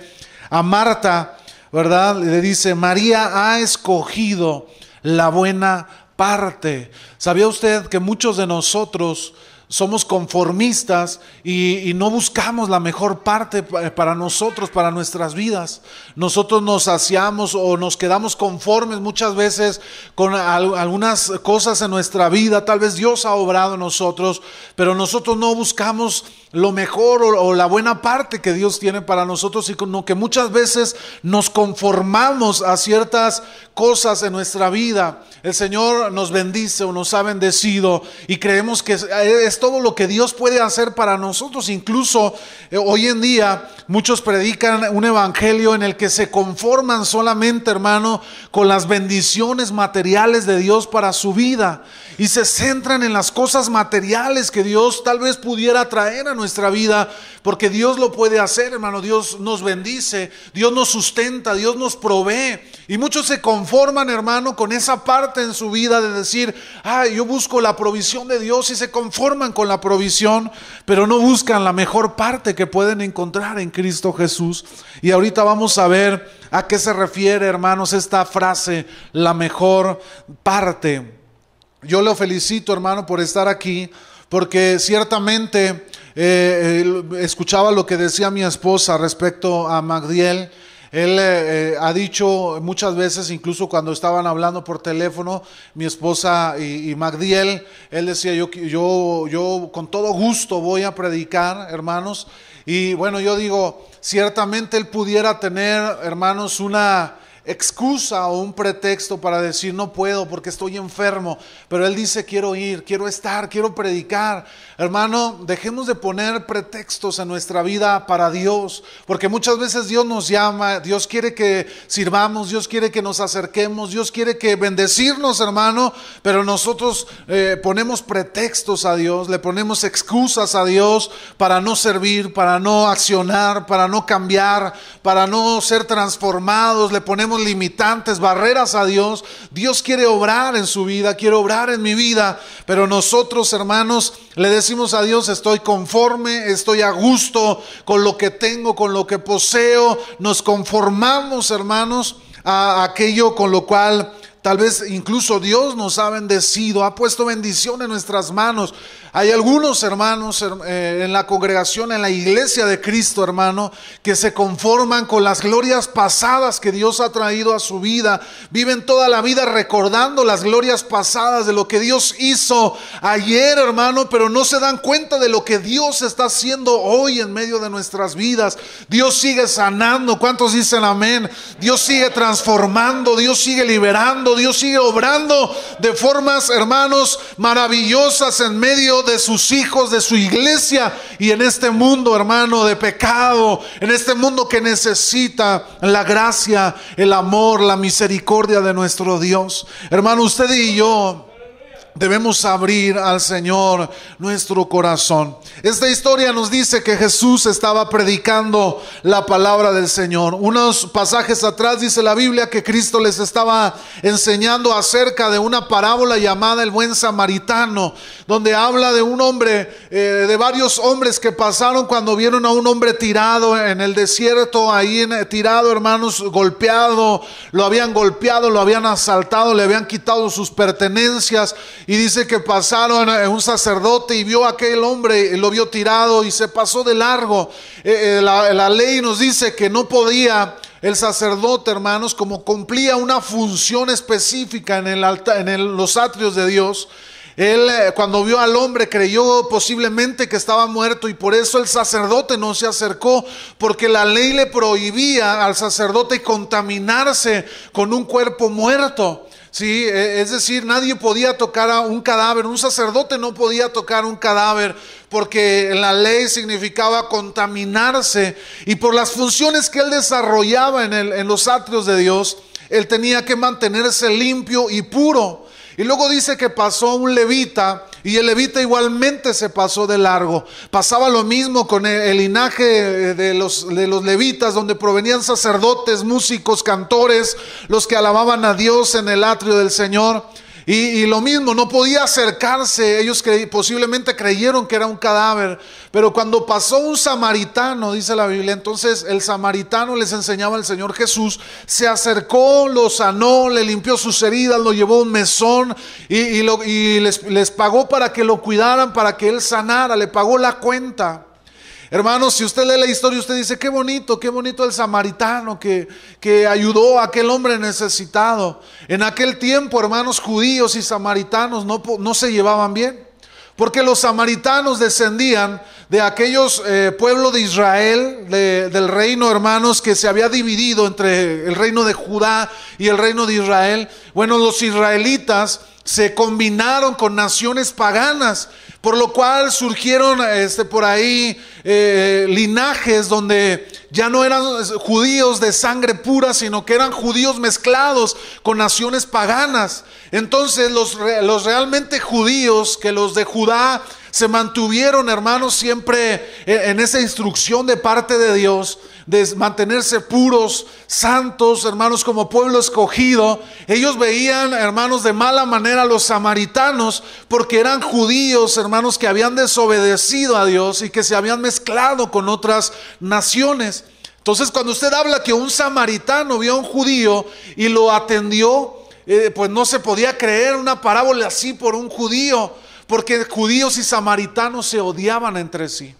a 0.50 0.63
Marta, 0.63 1.38
¿verdad? 1.72 2.18
Le 2.19 2.42
dice, 2.42 2.74
María 2.74 3.51
ha 3.51 3.60
escogido 3.60 4.68
la 5.04 5.30
buena 5.30 5.88
parte. 6.16 6.90
¿Sabía 7.19 7.48
usted 7.48 7.86
que 7.86 8.00
muchos 8.00 8.38
de 8.38 8.48
nosotros 8.48 9.34
somos 9.71 10.04
conformistas 10.04 11.19
y, 11.44 11.94
no 11.94 12.10
buscamos 12.10 12.69
la 12.69 12.80
mejor 12.80 13.19
parte 13.19 13.62
para 13.62 14.16
nosotros, 14.16 14.71
para 14.71 14.89
nuestras 14.89 15.36
vidas. 15.36 15.81
Nosotros 16.16 16.63
nos 16.63 16.83
saciamos 16.83 17.54
o 17.54 17.77
nos 17.77 17.95
quedamos 17.95 18.36
conformes 18.36 19.00
muchas 19.00 19.36
veces 19.36 19.80
con 20.16 20.33
algunas 20.33 21.31
cosas 21.44 21.81
en 21.83 21.92
nuestra 21.92 22.30
vida. 22.30 22.66
Tal 22.66 22.80
vez 22.80 22.95
Dios 22.95 23.25
ha 23.25 23.36
obrado 23.36 23.75
en 23.75 23.81
nosotros, 23.81 24.42
pero 24.75 24.95
nosotros 24.95 25.38
no 25.38 25.54
buscamos 25.54 26.25
lo 26.51 26.72
mejor 26.72 27.22
o, 27.24 27.54
la 27.54 27.68
buena 27.68 28.01
parte 28.01 28.42
que 28.42 28.54
Dios 28.54 28.80
tiene 28.80 29.01
para 29.01 29.25
nosotros, 29.25 29.68
sino 29.68 30.04
que 30.04 30.15
muchas 30.15 30.51
veces 30.51 30.95
nos 31.22 31.50
conformamos 31.50 32.63
a 32.63 32.75
ciertas 32.75 33.44
cosas 33.75 34.24
en 34.24 34.33
nuestra 34.33 34.69
vida. 34.69 35.24
El 35.44 35.54
Señor 35.54 36.12
nos 36.12 36.31
bendice 36.31 36.83
o 36.83 36.92
nos 36.92 37.13
ha 37.13 37.22
bendecido 37.22 38.01
y 38.27 38.38
creemos 38.38 38.81
que 38.81 38.94
es, 38.94 39.59
todo 39.60 39.80
lo 39.80 39.96
que 39.96 40.08
Dios 40.08 40.34
puede 40.34 40.62
hacer 40.62 40.94
para 40.96 41.18
nosotros. 41.18 41.70
Incluso 41.70 42.34
eh, 42.72 42.78
hoy 42.78 43.08
en 43.08 43.22
día 43.22 43.70
muchos 43.88 44.22
predican 44.22 44.96
un 44.96 45.06
evangelio 45.06 45.76
en 45.76 45.84
el 45.84 45.96
que 45.96 46.10
se 46.10 46.32
conforman 46.32 47.06
solamente, 47.06 47.72
hermano, 47.72 48.22
con 48.52 48.68
las 48.68 48.88
bendiciones 48.88 49.72
materiales 49.72 50.46
de 50.46 50.58
Dios 50.58 50.88
para 50.88 51.14
su 51.14 51.34
vida 51.34 51.84
y 52.19 52.27
se 52.27 52.44
centran 52.44 53.01
en 53.01 53.13
las 53.13 53.31
cosas 53.31 53.69
materiales 53.69 54.51
que 54.51 54.62
Dios 54.62 55.06
tal 55.06 55.19
vez 55.19 55.38
pudiera 55.38 55.88
traer 55.88 56.27
a 56.27 56.36
nuestra 56.36 56.70
vida, 56.70 57.10
porque 57.44 57.70
Dios 57.70 57.98
lo 57.98 58.12
puede 58.12 58.41
hacer, 58.41 58.74
hermano. 58.74 59.00
Dios 59.00 59.39
nos 59.39 59.63
bendice, 59.63 60.29
Dios 60.53 60.74
nos 60.74 60.89
sustenta, 60.89 61.53
Dios 61.53 61.77
nos 61.77 61.96
provee. 61.96 62.60
Y 62.89 62.98
muchos 62.98 63.25
se 63.25 63.39
conforman, 63.39 64.10
hermano, 64.10 64.58
con 64.58 64.74
esa 64.74 65.05
parte 65.05 65.41
en 65.41 65.53
su 65.53 65.72
vida 65.72 66.01
de 66.01 66.12
decir, 66.12 66.53
ah, 66.84 67.08
yo 67.08 67.24
busco 67.24 67.62
la 67.62 67.77
provisión 67.77 68.27
de 68.27 68.38
Dios 68.38 68.70
y 68.70 68.75
se 68.75 68.91
conforman 68.91 69.53
con 69.53 69.70
la 69.70 69.79
provisión, 69.79 70.51
pero 70.84 71.08
no 71.08 71.20
buscan 71.20 71.63
la 71.63 71.72
mejor 71.72 72.17
parte 72.17 72.53
que 72.53 72.67
pueden 72.67 73.00
encontrar 73.00 73.60
en 73.60 73.70
Cristo 73.70 74.12
Jesús. 74.12 74.65
Y 75.01 75.12
ahorita 75.12 75.46
vamos 75.46 75.77
a 75.77 75.88
ver 75.88 76.29
a 76.51 76.67
qué 76.67 76.79
se 76.79 76.91
refiere, 76.91 77.46
hermanos, 77.46 77.94
esta 77.94 78.25
frase, 78.25 78.86
la 79.13 79.34
mejor 79.34 80.01
parte. 80.44 81.19
Yo 81.81 82.01
lo 82.01 82.13
felicito, 82.13 82.74
hermano, 82.74 83.05
por 83.05 83.21
estar 83.21 83.48
aquí, 83.48 83.89
porque 84.27 84.79
ciertamente 84.79 85.86
eh, 86.13 87.03
escuchaba 87.19 87.71
lo 87.71 87.86
que 87.86 87.95
decía 87.95 88.29
mi 88.29 88.43
esposa 88.43 88.98
respecto 88.98 89.65
a 89.69 89.81
Magdiel. 89.81 90.51
Él 90.91 91.17
eh, 91.17 91.21
eh, 91.21 91.75
ha 91.79 91.93
dicho 91.93 92.59
muchas 92.62 92.98
veces, 92.98 93.31
incluso 93.31 93.69
cuando 93.69 93.93
estaban 93.93 94.27
hablando 94.27 94.62
por 94.62 94.81
teléfono, 94.81 95.41
mi 95.74 95.86
esposa 95.86 96.55
y, 96.59 96.91
y, 96.91 96.95
Magdiel, 96.95 97.65
él 97.91 98.05
decía, 98.07 98.33
yo, 98.33 98.51
yo, 98.51 99.27
yo 99.29 99.69
con 99.71 99.89
todo 99.89 100.12
gusto 100.12 100.59
voy 100.59 100.83
a 100.83 100.93
predicar, 100.93 101.71
hermanos. 101.71 102.27
Y 102.65 102.93
bueno, 102.95 103.21
yo 103.21 103.38
digo, 103.38 103.88
ciertamente 104.01 104.75
él 104.75 104.88
pudiera 104.88 105.39
tener, 105.39 105.81
hermanos, 106.03 106.59
una 106.59 107.15
excusa 107.46 108.27
o 108.27 108.41
un 108.41 108.53
pretexto 108.53 109.19
para 109.19 109.41
decir 109.41 109.74
no 109.74 109.93
puedo 109.93 110.27
porque 110.27 110.50
estoy 110.50 110.77
enfermo, 110.77 111.38
pero 111.67 111.86
él 111.86 111.96
dice 111.96 112.25
quiero 112.25 112.55
ir, 112.55 112.84
quiero 112.84 113.08
estar, 113.08 113.50
quiero 113.50 113.74
predicar. 113.74 114.46
Hermano, 114.77 115.39
dejemos 115.46 115.88
de 115.88 115.96
poner 115.96 116.46
pretextos 116.46 117.19
en 117.19 117.27
nuestra 117.27 117.63
vida 117.63 118.05
para 118.05 118.31
Dios, 118.31 118.84
porque 119.05 119.27
muchas 119.27 119.58
veces 119.58 119.88
Dios 119.88 120.05
nos 120.05 120.27
llama, 120.27 120.79
Dios 120.79 121.08
quiere 121.08 121.34
que 121.34 121.67
sirvamos, 121.88 122.50
Dios 122.50 122.67
quiere 122.67 122.91
que 122.91 123.01
nos 123.01 123.19
acerquemos, 123.19 123.91
Dios 123.91 124.12
quiere 124.12 124.38
que 124.38 124.55
bendecirnos, 124.55 125.39
hermano, 125.39 125.93
pero 126.22 126.43
nosotros 126.43 127.08
eh, 127.27 127.60
ponemos 127.62 128.01
pretextos 128.01 128.86
a 128.86 128.96
Dios, 128.96 129.29
le 129.29 129.39
ponemos 129.39 129.84
excusas 129.84 130.55
a 130.55 130.65
Dios 130.65 131.12
para 131.38 131.62
no 131.62 131.75
servir, 131.75 132.34
para 132.34 132.60
no 132.60 132.88
accionar, 132.88 133.65
para 133.65 133.88
no 133.88 134.05
cambiar, 134.05 134.74
para 135.01 135.27
no 135.27 135.60
ser 135.62 135.86
transformados, 135.86 136.91
le 136.91 137.01
ponemos 137.01 137.28
limitantes, 137.38 138.19
barreras 138.19 138.75
a 138.75 138.86
Dios. 138.86 139.24
Dios 139.51 139.83
quiere 139.83 140.05
obrar 140.05 140.55
en 140.55 140.65
su 140.65 140.86
vida, 140.86 141.15
quiere 141.15 141.36
obrar 141.36 141.69
en 141.69 141.81
mi 141.81 141.93
vida, 141.93 142.39
pero 142.65 142.88
nosotros, 142.88 143.51
hermanos, 143.53 144.13
le 144.36 144.50
decimos 144.50 144.93
a 144.93 145.03
Dios, 145.03 145.29
estoy 145.29 145.59
conforme, 145.59 146.48
estoy 146.48 146.81
a 146.81 146.91
gusto 146.91 147.62
con 147.86 148.03
lo 148.03 148.17
que 148.17 148.31
tengo, 148.31 148.75
con 148.75 148.93
lo 148.93 149.05
que 149.05 149.19
poseo. 149.19 150.00
Nos 150.19 150.41
conformamos, 150.41 151.51
hermanos, 151.51 152.15
a 152.43 152.83
aquello 152.83 153.36
con 153.36 153.51
lo 153.51 153.65
cual 153.65 154.13
Tal 154.50 154.58
vez 154.58 154.84
incluso 154.89 155.39
Dios 155.39 155.75
nos 155.75 156.00
ha 156.00 156.10
bendecido, 156.10 156.84
ha 156.84 156.96
puesto 156.96 157.24
bendición 157.24 157.84
en 157.84 157.89
nuestras 157.89 158.32
manos. 158.32 158.74
Hay 159.12 159.32
algunos 159.32 159.82
hermanos 159.82 160.46
eh, 160.68 161.01
en 161.03 161.13
la 161.13 161.25
congregación, 161.25 161.91
en 161.91 162.01
la 162.01 162.12
iglesia 162.12 162.68
de 162.68 162.79
Cristo, 162.79 163.24
hermano, 163.24 163.72
que 164.03 164.15
se 164.15 164.34
conforman 164.34 165.08
con 165.08 165.24
las 165.24 165.41
glorias 165.41 165.88
pasadas 165.88 166.60
que 166.60 166.72
Dios 166.72 167.00
ha 167.00 167.12
traído 167.12 167.56
a 167.56 167.60
su 167.60 167.79
vida. 167.79 168.22
Viven 168.51 168.86
toda 168.86 169.10
la 169.10 169.22
vida 169.22 169.46
recordando 169.46 170.24
las 170.24 170.44
glorias 170.44 170.84
pasadas 170.84 171.48
de 171.48 171.53
lo 171.53 171.68
que 171.68 171.79
Dios 171.79 172.15
hizo 172.20 172.77
ayer, 173.01 173.58
hermano, 173.58 174.10
pero 174.10 174.29
no 174.29 174.46
se 174.46 174.60
dan 174.60 174.77
cuenta 174.77 175.18
de 175.18 175.29
lo 175.29 175.44
que 175.44 175.58
Dios 175.58 176.03
está 176.03 176.25
haciendo 176.25 176.79
hoy 176.79 177.20
en 177.20 177.34
medio 177.34 177.58
de 177.58 177.72
nuestras 177.72 178.13
vidas. 178.13 178.60
Dios 178.88 179.15
sigue 179.15 179.48
sanando. 179.48 180.20
¿Cuántos 180.20 180.53
dicen 180.53 180.84
amén? 180.84 181.27
Dios 181.60 181.82
sigue 181.82 182.12
transformando, 182.12 183.15
Dios 183.15 183.39
sigue 183.39 183.65
liberando, 183.65 184.36
Dios 184.39 184.58
sigue 184.58 184.79
obrando 184.79 185.55
de 185.77 185.93
formas, 185.93 186.50
hermanos, 186.50 187.19
maravillosas 187.38 188.39
en 188.39 188.58
medio 188.58 189.03
de 189.03 189.19
sus 189.19 189.51
hijos, 189.51 189.91
de 189.91 190.01
su 190.01 190.15
iglesia 190.15 190.91
y 191.19 191.31
en 191.31 191.41
este 191.41 191.69
mundo, 191.69 192.15
hermano, 192.15 192.65
de 192.65 192.75
pecado, 192.75 193.62
en 193.79 193.91
este 193.91 194.15
mundo 194.15 194.48
que 194.48 194.62
necesita 194.62 195.67
la 195.81 196.03
gracia, 196.03 196.75
el 196.98 197.13
amor, 197.13 197.62
la 197.62 197.77
misericordia 197.77 198.62
de 198.62 198.74
nuestro 198.74 199.19
Dios. 199.19 199.67
Hermano, 199.91 200.24
usted 200.24 200.50
y 200.51 200.75
yo 200.75 201.28
Debemos 201.96 202.46
abrir 202.46 202.98
al 202.98 203.19
Señor 203.19 203.89
nuestro 204.19 204.69
corazón. 204.69 205.36
Esta 205.63 205.89
historia 205.89 206.31
nos 206.31 206.50
dice 206.50 206.81
que 206.81 206.96
Jesús 206.96 207.46
estaba 207.46 207.89
predicando 207.89 208.81
la 209.03 209.25
palabra 209.25 209.74
del 209.74 209.89
Señor. 209.89 210.34
Unos 210.36 210.86
pasajes 210.86 211.43
atrás 211.43 211.81
dice 211.81 212.01
la 212.01 212.15
Biblia 212.15 212.50
que 212.50 212.63
Cristo 212.63 213.00
les 213.00 213.19
estaba 213.19 213.75
enseñando 214.01 214.74
acerca 214.74 215.29
de 215.29 215.39
una 215.39 215.67
parábola 215.67 216.17
llamada 216.17 216.63
el 216.63 216.72
buen 216.72 216.96
samaritano, 216.96 217.93
donde 218.27 218.55
habla 218.55 218.93
de 218.93 219.01
un 219.01 219.19
hombre, 219.19 219.75
eh, 219.89 220.25
de 220.27 220.38
varios 220.38 220.79
hombres 220.79 221.19
que 221.19 221.31
pasaron 221.31 221.86
cuando 221.86 222.15
vieron 222.15 222.46
a 222.46 222.51
un 222.51 222.65
hombre 222.67 222.93
tirado 222.93 223.58
en 223.58 223.81
el 223.81 223.93
desierto, 223.93 224.72
ahí 224.72 225.05
tirado, 225.29 225.72
hermanos, 225.72 226.22
golpeado, 226.22 227.22
lo 227.51 227.65
habían 227.65 227.93
golpeado, 227.93 228.50
lo 228.50 228.62
habían 228.62 228.86
asaltado, 228.86 229.53
le 229.53 229.63
habían 229.63 229.88
quitado 229.88 230.29
sus 230.29 230.51
pertenencias 230.51 231.55
y 231.89 231.98
dice 231.98 232.27
que 232.27 232.39
pasaron 232.39 233.10
a 233.10 233.27
un 233.29 233.41
sacerdote 233.41 234.15
y 234.15 234.24
vio 234.24 234.46
a 234.46 234.50
aquel 234.50 234.84
hombre, 234.84 235.36
lo 235.38 235.50
vio 235.50 235.69
tirado 235.69 236.24
y 236.24 236.29
se 236.29 236.48
pasó 236.48 236.84
de 236.84 236.93
largo. 236.93 237.50
Eh, 237.84 238.19
eh, 238.19 238.22
la, 238.22 238.69
ley 238.69 239.01
nos 239.01 239.17
dice 239.17 239.55
que 239.55 239.72
no 239.72 239.89
podía 239.89 240.55
el 240.84 240.96
sacerdote, 240.96 241.72
hermanos, 241.72 242.13
como 242.13 242.43
cumplía 242.43 242.96
una 242.96 243.22
función 243.22 243.89
específica 243.89 244.77
en, 244.77 244.86
el 244.86 245.03
en 245.03 245.75
los 245.75 245.98
atrios 245.98 246.36
de 246.36 246.46
Dios, 246.46 246.89
él 247.39 247.69
eh, 247.69 247.93
cuando 247.96 248.22
vio 248.25 248.38
al 248.38 248.53
hombre 248.58 248.89
creyó 248.89 249.48
posiblemente 249.48 250.27
que 250.27 250.36
estaba 250.36 250.67
muerto 250.67 251.08
y 251.08 251.13
por 251.13 251.34
eso 251.34 251.58
el 251.58 251.69
sacerdote 251.69 252.38
no 252.38 252.53
se 252.53 252.67
acercó, 252.67 253.25
porque 253.58 253.88
la 253.88 254.03
ley 254.03 254.34
le 254.34 254.46
prohibía 254.46 255.43
al 255.43 255.55
sacerdote 255.55 256.22
contaminarse 256.22 257.46
con 257.72 257.93
un 257.93 258.03
cuerpo 258.03 258.50
muerto. 258.50 259.25
Sí, 259.51 259.86
e, 259.86 260.22
es 260.22 260.32
decir, 260.32 260.65
nadie 260.65 260.96
podía 260.96 261.38
tocar 261.38 261.70
a 261.72 261.79
un 261.82 262.01
cadáver, 262.01 262.46
un 262.46 262.58
sacerdote 262.58 263.18
no 263.18 263.34
podía 263.34 263.74
tocar 263.74 264.06
un 264.06 264.15
cadáver 264.15 264.75
porque 265.10 265.72
la 265.74 265.91
ley 265.91 266.29
significaba 266.29 267.10
contaminarse 267.10 268.38
y 268.65 268.75
por 268.75 268.94
las 268.94 269.12
funciones 269.12 269.70
que 269.70 269.79
él 269.79 269.89
desarrollaba 269.89 270.86
en, 270.86 270.94
el, 270.94 271.13
en 271.13 271.27
los 271.27 271.48
atrios 271.48 271.88
de 271.88 271.98
Dios, 271.98 272.38
él 272.70 272.88
tenía 272.88 273.25
que 273.25 273.36
mantenerse 273.36 274.10
limpio 274.10 274.70
y 274.70 274.84
puro. 274.84 275.49
Y 275.79 275.86
luego 275.86 276.09
dice 276.09 276.36
que 276.36 276.50
pasó 276.50 276.95
un 276.95 277.15
levita 277.15 277.86
y 278.03 278.17
el 278.17 278.25
levita 278.25 278.59
igualmente 278.59 279.33
se 279.33 279.50
pasó 279.50 279.88
de 279.88 279.98
largo. 279.98 280.43
Pasaba 280.71 281.07
lo 281.07 281.24
mismo 281.24 281.67
con 281.67 281.86
el, 281.86 282.17
linaje 282.17 283.15
de 283.15 283.33
los, 283.33 283.65
de 283.74 283.88
los 283.88 284.03
levitas, 284.03 284.53
donde 284.53 284.75
provenían 284.75 285.24
sacerdotes, 285.24 286.03
músicos, 286.03 286.63
cantores, 286.63 287.38
los 287.69 287.88
que 287.88 287.95
alababan 287.95 288.43
a 288.43 288.55
Dios 288.55 288.93
en 288.95 289.07
el 289.07 289.24
atrio 289.24 289.55
del 289.55 289.71
Señor. 289.71 290.25
Y, 290.66 291.06
lo 291.06 291.22
mismo, 291.22 291.54
no 291.56 291.68
podía 291.68 292.04
acercarse. 292.04 293.00
Ellos 293.00 293.24
posiblemente 293.50 294.16
creyeron 294.16 294.68
que 294.68 294.75
era 294.75 294.86
un 294.86 294.98
cadáver. 294.98 295.60
Pero 295.92 296.13
cuando 296.13 296.46
pasó 296.46 296.78
un 296.80 296.98
samaritano, 296.98 297.94
dice 297.94 298.16
la 298.16 298.28
Biblia, 298.28 298.54
entonces 298.54 299.06
el 299.08 299.22
samaritano 299.22 299.96
les 299.96 300.13
enseñaba 300.13 300.56
al 300.56 300.66
Señor 300.66 300.94
Jesús, 300.94 301.39
se 301.66 301.88
acercó, 301.88 302.68
lo 302.68 302.89
sanó, 302.89 303.50
le 303.50 303.63
limpió 303.63 303.98
sus 303.98 304.22
heridas, 304.22 304.60
lo 304.60 304.74
llevó 304.74 304.96
a 304.96 305.01
un 305.01 305.12
mesón 305.12 305.75
y, 306.08 306.44
les 306.44 307.51
pagó 307.51 307.89
para 307.89 308.13
que 308.13 308.24
lo 308.24 308.42
cuidaran, 308.42 308.94
para 308.94 309.18
que 309.18 309.30
él 309.30 309.42
sanara, 309.42 309.96
le 309.96 310.08
pagó 310.08 310.38
la 310.38 310.60
cuenta. 310.60 311.25
Hermanos, 311.91 312.36
si 312.36 312.43
usted 312.43 312.65
lee 312.65 312.79
la 312.79 312.86
historia, 312.86 313.19
usted 313.19 313.36
dice, 313.36 313.58
qué 313.58 313.67
bonito, 313.67 314.19
qué 314.19 314.29
bonito 314.29 314.63
el 314.63 314.72
samaritano 314.72 315.60
que, 315.60 315.88
que 316.19 316.46
ayudó 316.46 317.00
a 317.00 317.05
aquel 317.05 317.31
hombre 317.31 317.58
necesitado. 317.58 318.62
En 318.88 319.01
aquel 319.01 319.39
tiempo, 319.39 319.79
hermanos 319.79 320.19
judíos 320.19 320.75
y 320.75 320.84
samaritanos 320.84 321.65
no, 321.65 321.81
no 321.98 322.13
se 322.13 322.31
llevaban 322.31 322.75
bien, 322.75 323.08
porque 323.55 323.81
los 323.81 324.00
samaritanos 324.00 324.77
descendían 324.77 325.63
de 325.89 326.00
aquellos 326.00 326.62
eh, 326.67 326.96
pueblos 326.98 327.34
de 327.34 327.41
Israel, 327.41 328.27
del 328.29 328.88
reino, 328.88 329.31
hermanos, 329.31 329.81
que 329.81 329.96
se 329.96 330.08
había 330.08 330.29
dividido 330.29 330.86
entre 330.86 331.48
el 331.48 331.55
reino 331.55 331.84
de 331.84 331.93
Judá 331.93 332.51
y 332.77 332.88
el 332.89 333.00
reino 333.00 333.25
de 333.25 333.34
Israel. 333.34 333.89
Bueno, 334.13 334.38
los 334.38 334.62
israelitas 334.62 335.62
se 335.84 336.13
combinaron 336.13 336.93
con 336.93 337.15
naciones 337.15 337.72
paganas 337.72 338.50
por 338.81 338.98
lo 338.98 339.12
cual 339.12 339.51
surgieron 339.51 340.21
este, 340.21 340.63
por 340.63 340.86
ahí 340.86 341.39
eh, 341.63 342.25
linajes 342.29 343.09
donde 343.09 343.67
ya 343.91 344.09
no 344.09 344.24
eran 344.24 344.41
judíos 344.79 345.39
de 345.39 345.51
sangre 345.51 345.95
pura, 345.95 346.33
sino 346.33 346.65
que 346.65 346.75
eran 346.75 346.91
judíos 346.91 347.39
mezclados 347.39 348.15
con 348.41 348.57
naciones 348.57 349.05
paganas. 349.05 349.83
Entonces 350.12 350.71
los, 350.71 350.98
los 351.24 351.43
realmente 351.43 352.00
judíos, 352.00 352.77
que 352.77 352.91
los 352.91 353.15
de 353.15 353.25
Judá 353.25 353.83
se 354.12 354.27
mantuvieron, 354.27 355.09
hermanos, 355.09 355.55
siempre 355.55 356.33
en 356.45 356.79
esa 356.79 357.01
instrucción 357.01 357.65
de 357.65 357.77
parte 357.77 358.17
de 358.17 358.33
Dios 358.33 358.79
de 359.10 359.36
mantenerse 359.36 360.01
puros, 360.01 360.68
santos, 360.86 361.66
hermanos, 361.66 362.04
como 362.04 362.30
pueblo 362.30 362.60
escogido. 362.60 363.42
Ellos 363.66 363.98
veían, 363.98 364.54
hermanos, 364.54 365.01
de 365.01 365.13
mala 365.13 365.48
manera 365.48 365.82
a 365.82 365.86
los 365.86 366.04
samaritanos 366.04 367.01
porque 367.28 367.60
eran 367.60 367.82
judíos, 367.82 368.56
hermanos, 368.58 369.00
que 369.00 369.08
habían 369.08 369.36
desobedecido 369.36 370.38
a 370.38 370.46
Dios 370.46 370.84
y 370.84 370.92
que 370.92 371.04
se 371.04 371.16
habían 371.16 371.42
mezclado 371.42 372.12
con 372.12 372.30
otras 372.30 372.72
naciones. 373.00 373.84
Entonces, 374.20 374.51
cuando 374.51 374.74
usted 374.74 374.94
habla 374.94 375.24
que 375.24 375.34
un 375.34 375.50
samaritano 375.50 376.38
vio 376.38 376.54
a 376.54 376.58
un 376.58 376.63
judío 376.63 377.25
y 377.56 377.68
lo 377.68 377.92
atendió, 377.92 378.75
eh, 379.08 379.32
pues 379.34 379.50
no 379.50 379.66
se 379.66 379.80
podía 379.80 380.20
creer 380.20 380.56
una 380.56 380.82
parábola 380.82 381.25
así 381.25 381.54
por 381.54 381.74
un 381.74 381.89
judío, 381.89 382.54
porque 382.86 383.24
judíos 383.24 383.75
y 383.80 383.84
samaritanos 383.84 384.68
se 384.68 384.80
odiaban 384.80 385.36
entre 385.36 385.68
sí. 385.68 385.96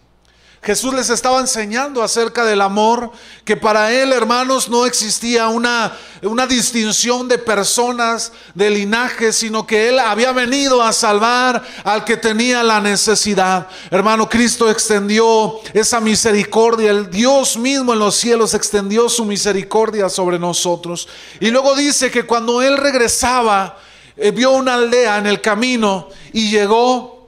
Jesús 0.62 0.94
les 0.94 1.10
estaba 1.10 1.39
enseñando 1.39 2.04
acerca 2.04 2.44
del 2.44 2.60
amor, 2.60 3.12
que 3.46 3.56
para 3.56 3.94
él, 3.94 4.12
hermanos, 4.12 4.68
no 4.68 4.86
existía 4.86 5.48
una, 5.48 5.98
una 6.22 6.46
distinción 6.48 7.30
de 7.30 7.38
personas, 7.38 8.34
de 8.56 8.70
linaje, 8.70 9.32
sino 9.32 9.66
que 9.66 9.88
él 9.88 10.00
había 10.00 10.34
venido 10.34 10.84
a 10.84 10.92
salvar 10.92 11.63
al 11.86 12.04
que 12.04 12.18
tenía 12.18 12.62
la 12.62 12.82
necesidad. 12.82 13.68
Hermano, 13.89 14.28
Cristo 14.28 14.70
extendió 14.70 15.60
esa 15.74 16.01
misericordia, 16.01 16.92
el 16.92 17.10
Dios 17.10 17.56
mismo 17.56 17.94
en 17.94 18.00
los 18.00 18.16
cielos 18.16 18.54
extendió 18.54 19.08
su 19.08 19.24
misericordia 19.24 20.10
sobre 20.10 20.38
nosotros. 20.38 21.08
Y 21.39 21.51
luego 21.51 21.74
dice 21.74 22.12
que 22.12 22.24
cuando 22.24 22.62
él 22.62 22.78
regresaba, 22.78 23.78
eh, 24.18 24.32
vio 24.32 24.51
una 24.51 24.74
aldea 24.74 25.18
en 25.20 25.28
el 25.28 25.39
camino 25.39 26.10
y 26.34 26.50
llegó 26.51 27.19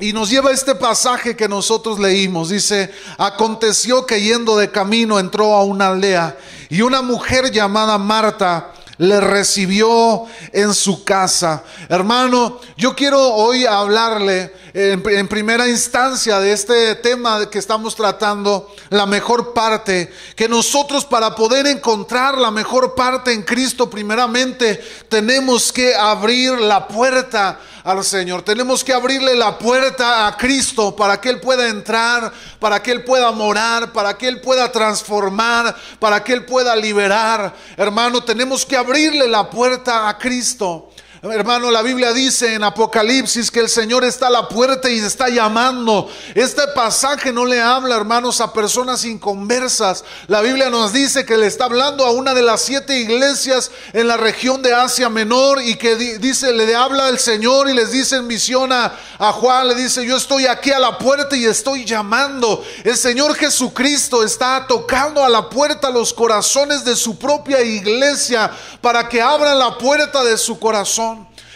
y 0.00 0.12
nos 0.12 0.30
lleva 0.30 0.52
este 0.52 0.74
pasaje 0.74 1.36
que 1.36 1.48
nosotros 1.48 1.98
leímos. 1.98 2.50
Dice, 2.50 2.92
aconteció 3.16 4.06
que 4.06 4.20
yendo 4.20 4.56
de 4.56 4.70
camino 4.70 5.18
entró 5.18 5.54
a 5.54 5.64
una 5.64 5.88
aldea 5.88 6.36
y 6.68 6.82
una 6.82 7.02
mujer 7.02 7.50
llamada 7.50 7.98
Marta 7.98 8.72
le 8.98 9.20
recibió 9.20 10.24
en 10.52 10.74
su 10.74 11.04
casa. 11.04 11.62
Hermano, 11.88 12.60
yo 12.76 12.94
quiero 12.96 13.20
hoy 13.34 13.64
hablarle 13.64 14.52
en, 14.74 15.02
en, 15.08 15.28
primera 15.28 15.68
instancia 15.68 16.40
de 16.40 16.52
este 16.52 16.96
tema 16.96 17.48
que 17.48 17.60
estamos 17.60 17.94
tratando, 17.94 18.74
la 18.90 19.06
mejor 19.06 19.54
parte, 19.54 20.12
que 20.34 20.48
nosotros 20.48 21.04
para 21.04 21.34
poder 21.34 21.66
encontrar 21.68 22.38
la 22.38 22.50
mejor 22.50 22.96
parte 22.96 23.32
en 23.32 23.42
Cristo, 23.42 23.88
primeramente 23.88 24.80
tenemos 25.08 25.72
que 25.72 25.94
abrir 25.94 26.58
la 26.58 26.88
puerta 26.88 27.60
al 27.88 28.04
Señor. 28.04 28.42
Tenemos 28.42 28.84
que 28.84 28.92
abrirle 28.92 29.34
la 29.34 29.58
puerta 29.58 30.26
a 30.26 30.36
Cristo 30.36 30.94
para 30.94 31.18
que 31.18 31.30
Él 31.30 31.40
pueda 31.40 31.68
entrar, 31.68 32.30
para 32.60 32.82
que 32.82 32.90
Él 32.90 33.02
pueda 33.02 33.30
morar, 33.32 33.92
para 33.94 34.18
que 34.18 34.28
Él 34.28 34.42
pueda 34.42 34.70
transformar, 34.70 35.74
para 35.98 36.22
que 36.22 36.34
Él 36.34 36.44
pueda 36.44 36.76
liberar. 36.76 37.54
Hermano, 37.78 38.22
tenemos 38.22 38.66
que 38.66 38.76
abrirle 38.76 39.26
la 39.26 39.48
puerta 39.48 40.06
a 40.06 40.18
Cristo. 40.18 40.90
Hermano, 41.20 41.72
la 41.72 41.82
Biblia 41.82 42.12
dice 42.12 42.54
en 42.54 42.62
Apocalipsis 42.62 43.50
que 43.50 43.58
el 43.58 43.68
Señor 43.68 44.04
está 44.04 44.28
a 44.28 44.30
la 44.30 44.48
puerta 44.48 44.88
y 44.88 45.00
está 45.00 45.28
llamando. 45.28 46.08
Este 46.32 46.62
pasaje 46.76 47.32
no 47.32 47.44
le 47.44 47.60
habla, 47.60 47.96
hermanos, 47.96 48.40
a 48.40 48.52
personas 48.52 49.04
inconversas. 49.04 50.04
La 50.28 50.42
Biblia 50.42 50.70
nos 50.70 50.92
dice 50.92 51.26
que 51.26 51.36
le 51.36 51.48
está 51.48 51.64
hablando 51.64 52.06
a 52.06 52.12
una 52.12 52.34
de 52.34 52.42
las 52.42 52.62
siete 52.62 53.00
iglesias 53.00 53.72
en 53.92 54.06
la 54.06 54.16
región 54.16 54.62
de 54.62 54.72
Asia 54.72 55.08
Menor 55.08 55.60
y 55.60 55.74
que 55.74 55.96
dice, 55.96 56.52
le 56.52 56.72
habla 56.76 57.08
el 57.08 57.18
Señor 57.18 57.68
y 57.68 57.74
les 57.74 57.90
dice 57.90 58.16
en 58.16 58.28
misión 58.28 58.72
a, 58.72 58.94
a 59.18 59.32
Juan, 59.32 59.66
le 59.66 59.74
dice, 59.74 60.06
yo 60.06 60.16
estoy 60.16 60.46
aquí 60.46 60.70
a 60.70 60.78
la 60.78 60.98
puerta 60.98 61.34
y 61.34 61.46
estoy 61.46 61.84
llamando. 61.84 62.64
El 62.84 62.96
Señor 62.96 63.34
Jesucristo 63.34 64.22
está 64.22 64.66
tocando 64.68 65.24
a 65.24 65.28
la 65.28 65.50
puerta 65.50 65.90
los 65.90 66.14
corazones 66.14 66.84
de 66.84 66.94
su 66.94 67.18
propia 67.18 67.60
iglesia 67.60 68.52
para 68.80 69.08
que 69.08 69.20
abran 69.20 69.58
la 69.58 69.76
puerta 69.76 70.22
de 70.22 70.38
su 70.38 70.60
corazón. 70.60 71.07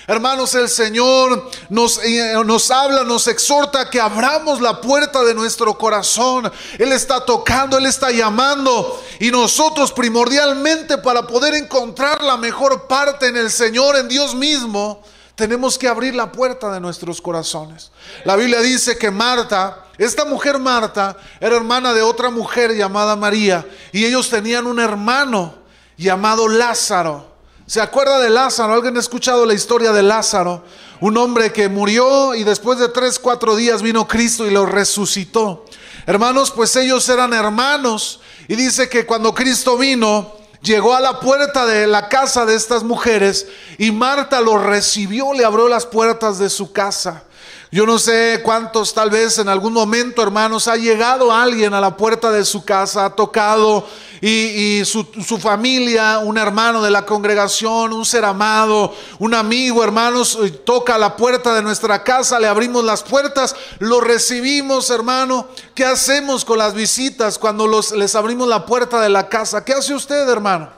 Hermanos, 0.07 0.55
el 0.57 0.69
Señor 0.69 1.51
nos, 1.69 1.99
eh, 2.05 2.35
habla, 2.71 3.05
nos 3.05 3.29
exhorta 3.29 3.89
que 3.89 4.01
abramos 4.01 4.61
la 4.61 4.81
puerta 4.81 5.23
de 5.23 5.35
nuestro 5.35 5.79
corazón. 5.79 6.51
Él 6.79 6.93
está 6.93 7.25
tocando, 7.25 7.79
Él 7.79 7.87
está 7.87 8.11
llamando. 8.11 9.01
Y 9.21 9.31
nosotros 9.31 9.93
primordialmente 9.93 10.99
para 10.99 11.27
poder 11.27 11.55
encontrar 11.55 12.23
la 12.23 12.37
mejor 12.37 12.89
parte 12.89 13.29
en 13.29 13.37
el 13.37 13.51
Señor, 13.51 13.97
en 13.97 14.09
Dios 14.09 14.35
mismo, 14.35 15.03
tenemos 15.37 15.79
que 15.79 15.89
abrir 15.89 16.15
la 16.15 16.33
puerta 16.33 16.73
de 16.73 16.81
nuestros 16.81 17.21
corazones. 17.21 17.93
La 18.25 18.37
Biblia 18.37 18.61
dice 18.61 18.99
que 18.99 19.11
Marta, 19.11 19.87
esta 19.99 20.25
mujer 20.25 20.59
Marta, 20.59 21.17
era 21.41 21.57
hermana 21.57 21.95
de 21.95 22.03
otra 22.03 22.31
mujer 22.31 22.75
llamada 22.77 23.17
María. 23.17 23.65
Y 23.93 24.05
ellos 24.05 24.29
tenían 24.29 24.67
un 24.67 24.81
hermano 24.81 25.55
llamado 25.97 26.49
Lázaro. 26.49 27.32
¿Se 27.67 27.81
acuerda 27.81 28.19
de 28.19 28.29
Lázaro? 28.29 28.75
¿Alguien 28.75 28.97
ha 28.97 29.01
escuchado 29.01 29.47
la 29.47 29.55
historia 29.55 29.93
de 29.93 30.03
Lázaro? 30.03 30.65
Un 31.01 31.17
hombre 31.17 31.53
que 31.53 31.69
murió 31.69 32.35
y 32.35 32.43
después 32.43 32.79
de 32.79 32.89
tres, 32.89 33.19
cuatro 33.19 33.55
días 33.55 33.83
vino 33.83 34.09
Cristo 34.09 34.47
y 34.47 34.51
lo 34.51 34.67
resucitó. 34.67 35.65
Hermanos, 36.07 36.51
pues 36.51 36.75
ellos 36.75 37.09
eran 37.09 37.33
hermanos. 37.33 38.21
Y 38.49 38.57
dice 38.57 38.89
que 38.89 39.07
cuando 39.07 39.33
Cristo 39.33 39.79
vino, 39.79 40.33
llegó 40.61 40.95
a 40.95 41.01
la 41.01 41.21
puerta 41.21 41.65
de 41.65 41.87
la 41.87 42.09
casa 42.09 42.45
de 42.45 42.57
estas 42.57 42.83
mujeres 42.83 43.47
y 43.79 43.93
Marta 43.93 44.41
lo 44.41 44.59
recibió, 44.59 45.33
le 45.33 45.45
abrió 45.45 45.69
las 45.69 45.87
puertas 45.87 46.39
de 46.39 46.51
su 46.51 46.73
casa. 46.73 47.25
Yo 47.71 47.87
no 47.87 47.99
sé 47.99 48.41
cuántos 48.43 48.93
tal 48.93 49.09
vez 49.09 49.39
en 49.39 49.49
algún 49.49 49.73
momento, 49.73 50.23
hermanos, 50.23 50.69
ha 50.69 50.77
llegado 50.77 51.33
alguien 51.33 51.73
a 51.73 51.81
la 51.81 51.97
puerta 51.97 52.31
de 52.31 52.45
su 52.45 52.67
casa, 52.67 53.07
ha 53.07 53.17
tocado 53.17 53.87
y, 54.25 54.85
su, 54.85 55.05
su, 55.27 55.37
familia, 55.37 56.21
un 56.21 56.39
hermano 56.39 56.81
de 56.81 56.93
la 56.93 57.05
congregación, 57.05 57.93
un 57.93 58.05
ser 58.05 58.25
amado, 58.25 58.95
un 59.19 59.35
amigo, 59.35 59.83
hermanos, 59.83 60.39
eh, 60.41 60.51
toca 60.51 60.97
la 60.97 61.17
puerta 61.17 61.53
de 61.57 61.61
nuestra 61.61 62.05
casa, 62.05 62.39
le 62.39 62.47
abrimos 62.47 62.85
las 62.85 63.03
puertas, 63.03 63.57
lo 63.81 64.01
recibimos, 64.01 64.91
hermano. 64.91 65.49
¿Qué 65.75 65.85
hacemos 65.85 66.45
con 66.45 66.59
las 66.59 66.73
visitas 66.73 67.37
cuando 67.37 67.67
los, 67.67 67.91
les 67.91 68.15
abrimos 68.15 68.47
la 68.47 68.65
puerta 68.65 69.01
de 69.01 69.09
la 69.09 69.29
casa? 69.29 69.65
¿Qué 69.65 69.73
hace 69.73 69.93
usted, 69.93 70.29
hermano? 70.29 70.71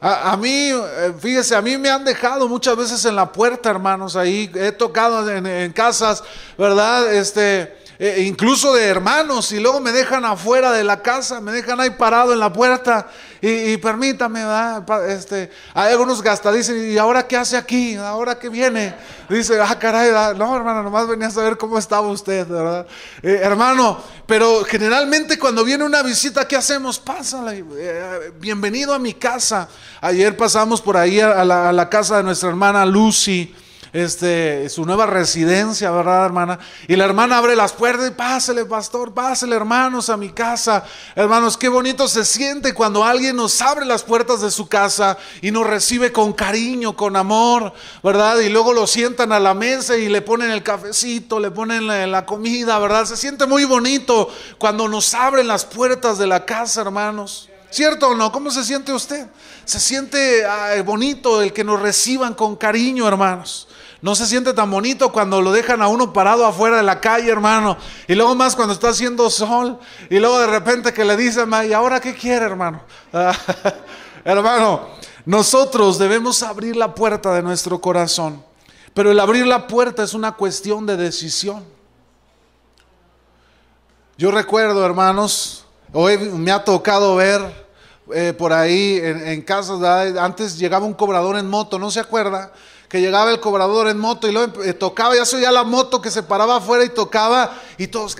A, 0.00 0.36
mí, 0.36 0.68
eh, 0.68 1.14
fíjese, 1.18 1.56
a 1.56 1.62
mí 1.62 1.76
me 1.76 1.90
han 1.90 2.04
dejado 2.04 2.46
muchas 2.46 2.76
veces 2.76 3.04
en 3.06 3.16
la 3.16 3.32
puerta, 3.32 3.70
hermanos, 3.70 4.14
ahí 4.14 4.48
he 4.54 4.70
tocado 4.70 5.28
en, 5.28 5.72
casas, 5.72 6.22
¿verdad? 6.56 7.12
Este, 7.14 7.83
eh, 7.98 8.24
incluso 8.26 8.74
de 8.74 8.86
hermanos, 8.86 9.52
y 9.52 9.60
luego 9.60 9.80
me 9.80 9.92
dejan 9.92 10.24
afuera 10.24 10.72
de 10.72 10.82
la 10.82 11.00
casa, 11.02 11.40
me 11.40 11.52
dejan 11.52 11.80
ahí 11.80 11.90
parado 11.90 12.32
en 12.32 12.40
la 12.40 12.52
puerta, 12.52 13.08
y, 13.46 13.76
permítame, 13.76 14.40
¿verdad? 14.40 15.10
Este, 15.10 15.50
hay 15.74 15.92
algunos 15.92 16.24
hasta 16.24 16.50
dicen, 16.50 16.90
¿y 16.90 16.96
ahora 16.96 17.26
qué 17.26 17.36
hace 17.36 17.58
aquí? 17.58 17.94
¿Ahora 17.94 18.38
qué 18.38 18.48
viene? 18.48 18.94
Dice, 19.28 19.60
ah, 19.60 19.78
caray, 19.78 20.10
no, 20.34 20.56
hermano, 20.56 20.82
nomás 20.82 21.06
venía 21.06 21.26
a 21.26 21.30
saber 21.30 21.58
cómo 21.58 21.76
estaba 21.76 22.08
usted, 22.08 22.46
¿verdad? 22.46 22.86
Eh, 23.22 23.40
hermano, 23.42 24.02
pero 24.24 24.64
generalmente 24.64 25.38
cuando 25.38 25.62
viene 25.62 25.84
una 25.84 26.02
visita, 26.02 26.48
¿qué 26.48 26.56
hacemos? 26.56 26.98
Pásale, 26.98 27.62
eh, 27.76 28.32
bienvenido 28.40 28.94
a 28.94 28.98
mi 28.98 29.12
casa. 29.12 29.68
Ayer 30.00 30.34
pasamos 30.38 30.80
por 30.80 30.96
ahí 30.96 31.20
a 31.20 31.44
la 31.44 31.90
casa 31.90 32.16
de 32.16 32.22
nuestra 32.22 32.48
hermana 32.48 32.86
Lucy 32.86 33.54
este, 33.94 34.68
su 34.70 34.84
nueva 34.84 35.06
residencia, 35.06 35.88
¿verdad, 35.92 36.26
hermana? 36.26 36.58
Y 36.88 36.96
la 36.96 37.04
hermana 37.04 37.38
abre 37.38 37.54
las 37.54 37.72
puertas 37.72 38.08
y 38.08 38.10
pásele, 38.10 38.64
pastor, 38.64 39.14
pásele, 39.14 39.54
hermanos, 39.54 40.10
a 40.10 40.16
mi 40.16 40.30
casa. 40.30 40.84
Hermanos, 41.14 41.56
qué 41.56 41.68
bonito 41.68 42.08
se 42.08 42.24
siente 42.24 42.74
cuando 42.74 43.04
alguien 43.04 43.36
nos 43.36 43.62
abre 43.62 43.86
las 43.86 44.02
puertas 44.02 44.40
de 44.40 44.50
su 44.50 44.68
casa 44.68 45.16
y 45.40 45.52
nos 45.52 45.64
recibe 45.64 46.10
con 46.10 46.32
cariño, 46.32 46.96
con 46.96 47.14
amor, 47.14 47.72
¿verdad? 48.02 48.40
Y 48.40 48.48
luego 48.48 48.72
lo 48.72 48.88
sientan 48.88 49.30
a 49.30 49.38
la 49.38 49.54
mesa 49.54 49.96
y 49.96 50.08
le 50.08 50.22
ponen 50.22 50.50
el 50.50 50.64
cafecito, 50.64 51.38
le 51.38 51.52
ponen 51.52 51.86
la, 51.86 52.04
la 52.08 52.26
comida, 52.26 52.76
¿verdad? 52.80 53.04
Se 53.04 53.16
siente 53.16 53.46
muy 53.46 53.64
bonito 53.64 54.28
cuando 54.58 54.88
nos 54.88 55.14
abren 55.14 55.46
las 55.46 55.64
puertas 55.64 56.18
de 56.18 56.26
la 56.26 56.44
casa, 56.44 56.80
hermanos. 56.80 57.48
¿Cierto 57.70 58.08
o 58.08 58.14
no? 58.16 58.32
¿Cómo 58.32 58.50
se 58.50 58.64
siente 58.64 58.92
usted? 58.92 59.28
Se 59.64 59.78
siente 59.78 60.44
bonito 60.84 61.42
el 61.42 61.52
que 61.52 61.62
nos 61.62 61.80
reciban 61.80 62.34
con 62.34 62.56
cariño, 62.56 63.06
hermanos. 63.06 63.68
No 64.04 64.14
se 64.14 64.26
siente 64.26 64.52
tan 64.52 64.70
bonito 64.70 65.10
cuando 65.10 65.40
lo 65.40 65.50
dejan 65.50 65.80
a 65.80 65.88
uno 65.88 66.12
parado 66.12 66.44
afuera 66.44 66.76
de 66.76 66.82
la 66.82 67.00
calle, 67.00 67.30
hermano. 67.30 67.78
Y 68.06 68.14
luego 68.14 68.34
más 68.34 68.54
cuando 68.54 68.74
está 68.74 68.90
haciendo 68.90 69.30
sol. 69.30 69.78
Y 70.10 70.18
luego 70.18 70.40
de 70.40 70.46
repente 70.46 70.92
que 70.92 71.06
le 71.06 71.16
dicen, 71.16 71.50
¿y 71.66 71.72
ahora 71.72 71.98
qué 72.00 72.14
quiere, 72.14 72.44
hermano? 72.44 72.82
hermano, 74.26 74.88
nosotros 75.24 75.98
debemos 75.98 76.42
abrir 76.42 76.76
la 76.76 76.94
puerta 76.94 77.32
de 77.32 77.40
nuestro 77.40 77.80
corazón. 77.80 78.44
Pero 78.92 79.10
el 79.10 79.18
abrir 79.18 79.46
la 79.46 79.66
puerta 79.66 80.02
es 80.02 80.12
una 80.12 80.32
cuestión 80.32 80.84
de 80.84 80.98
decisión. 80.98 81.64
Yo 84.18 84.30
recuerdo, 84.30 84.84
hermanos, 84.84 85.64
hoy 85.94 86.18
me 86.18 86.52
ha 86.52 86.62
tocado 86.62 87.16
ver 87.16 87.40
eh, 88.12 88.34
por 88.36 88.52
ahí 88.52 89.00
en, 89.02 89.40
casas, 89.40 89.82
antes 90.18 90.58
llegaba 90.58 90.84
un 90.84 90.92
cobrador 90.92 91.38
en 91.38 91.48
moto, 91.48 91.78
¿no 91.78 91.90
se 91.90 92.00
acuerda? 92.00 92.52
Que 92.94 93.00
llegaba 93.00 93.32
el 93.32 93.40
cobrador 93.40 93.88
en 93.88 93.98
moto 93.98 94.28
y 94.28 94.32
luego 94.32 94.62
eh, 94.62 94.72
tocaba, 94.72 95.16
ya 95.16 95.24
se 95.24 95.34
oía 95.34 95.50
la 95.50 95.64
moto 95.64 96.00
que 96.00 96.12
se 96.12 96.22
paraba 96.22 96.58
afuera 96.58 96.84
y 96.84 96.90
tocaba 96.90 97.60
y 97.76 97.88
todos, 97.88 98.16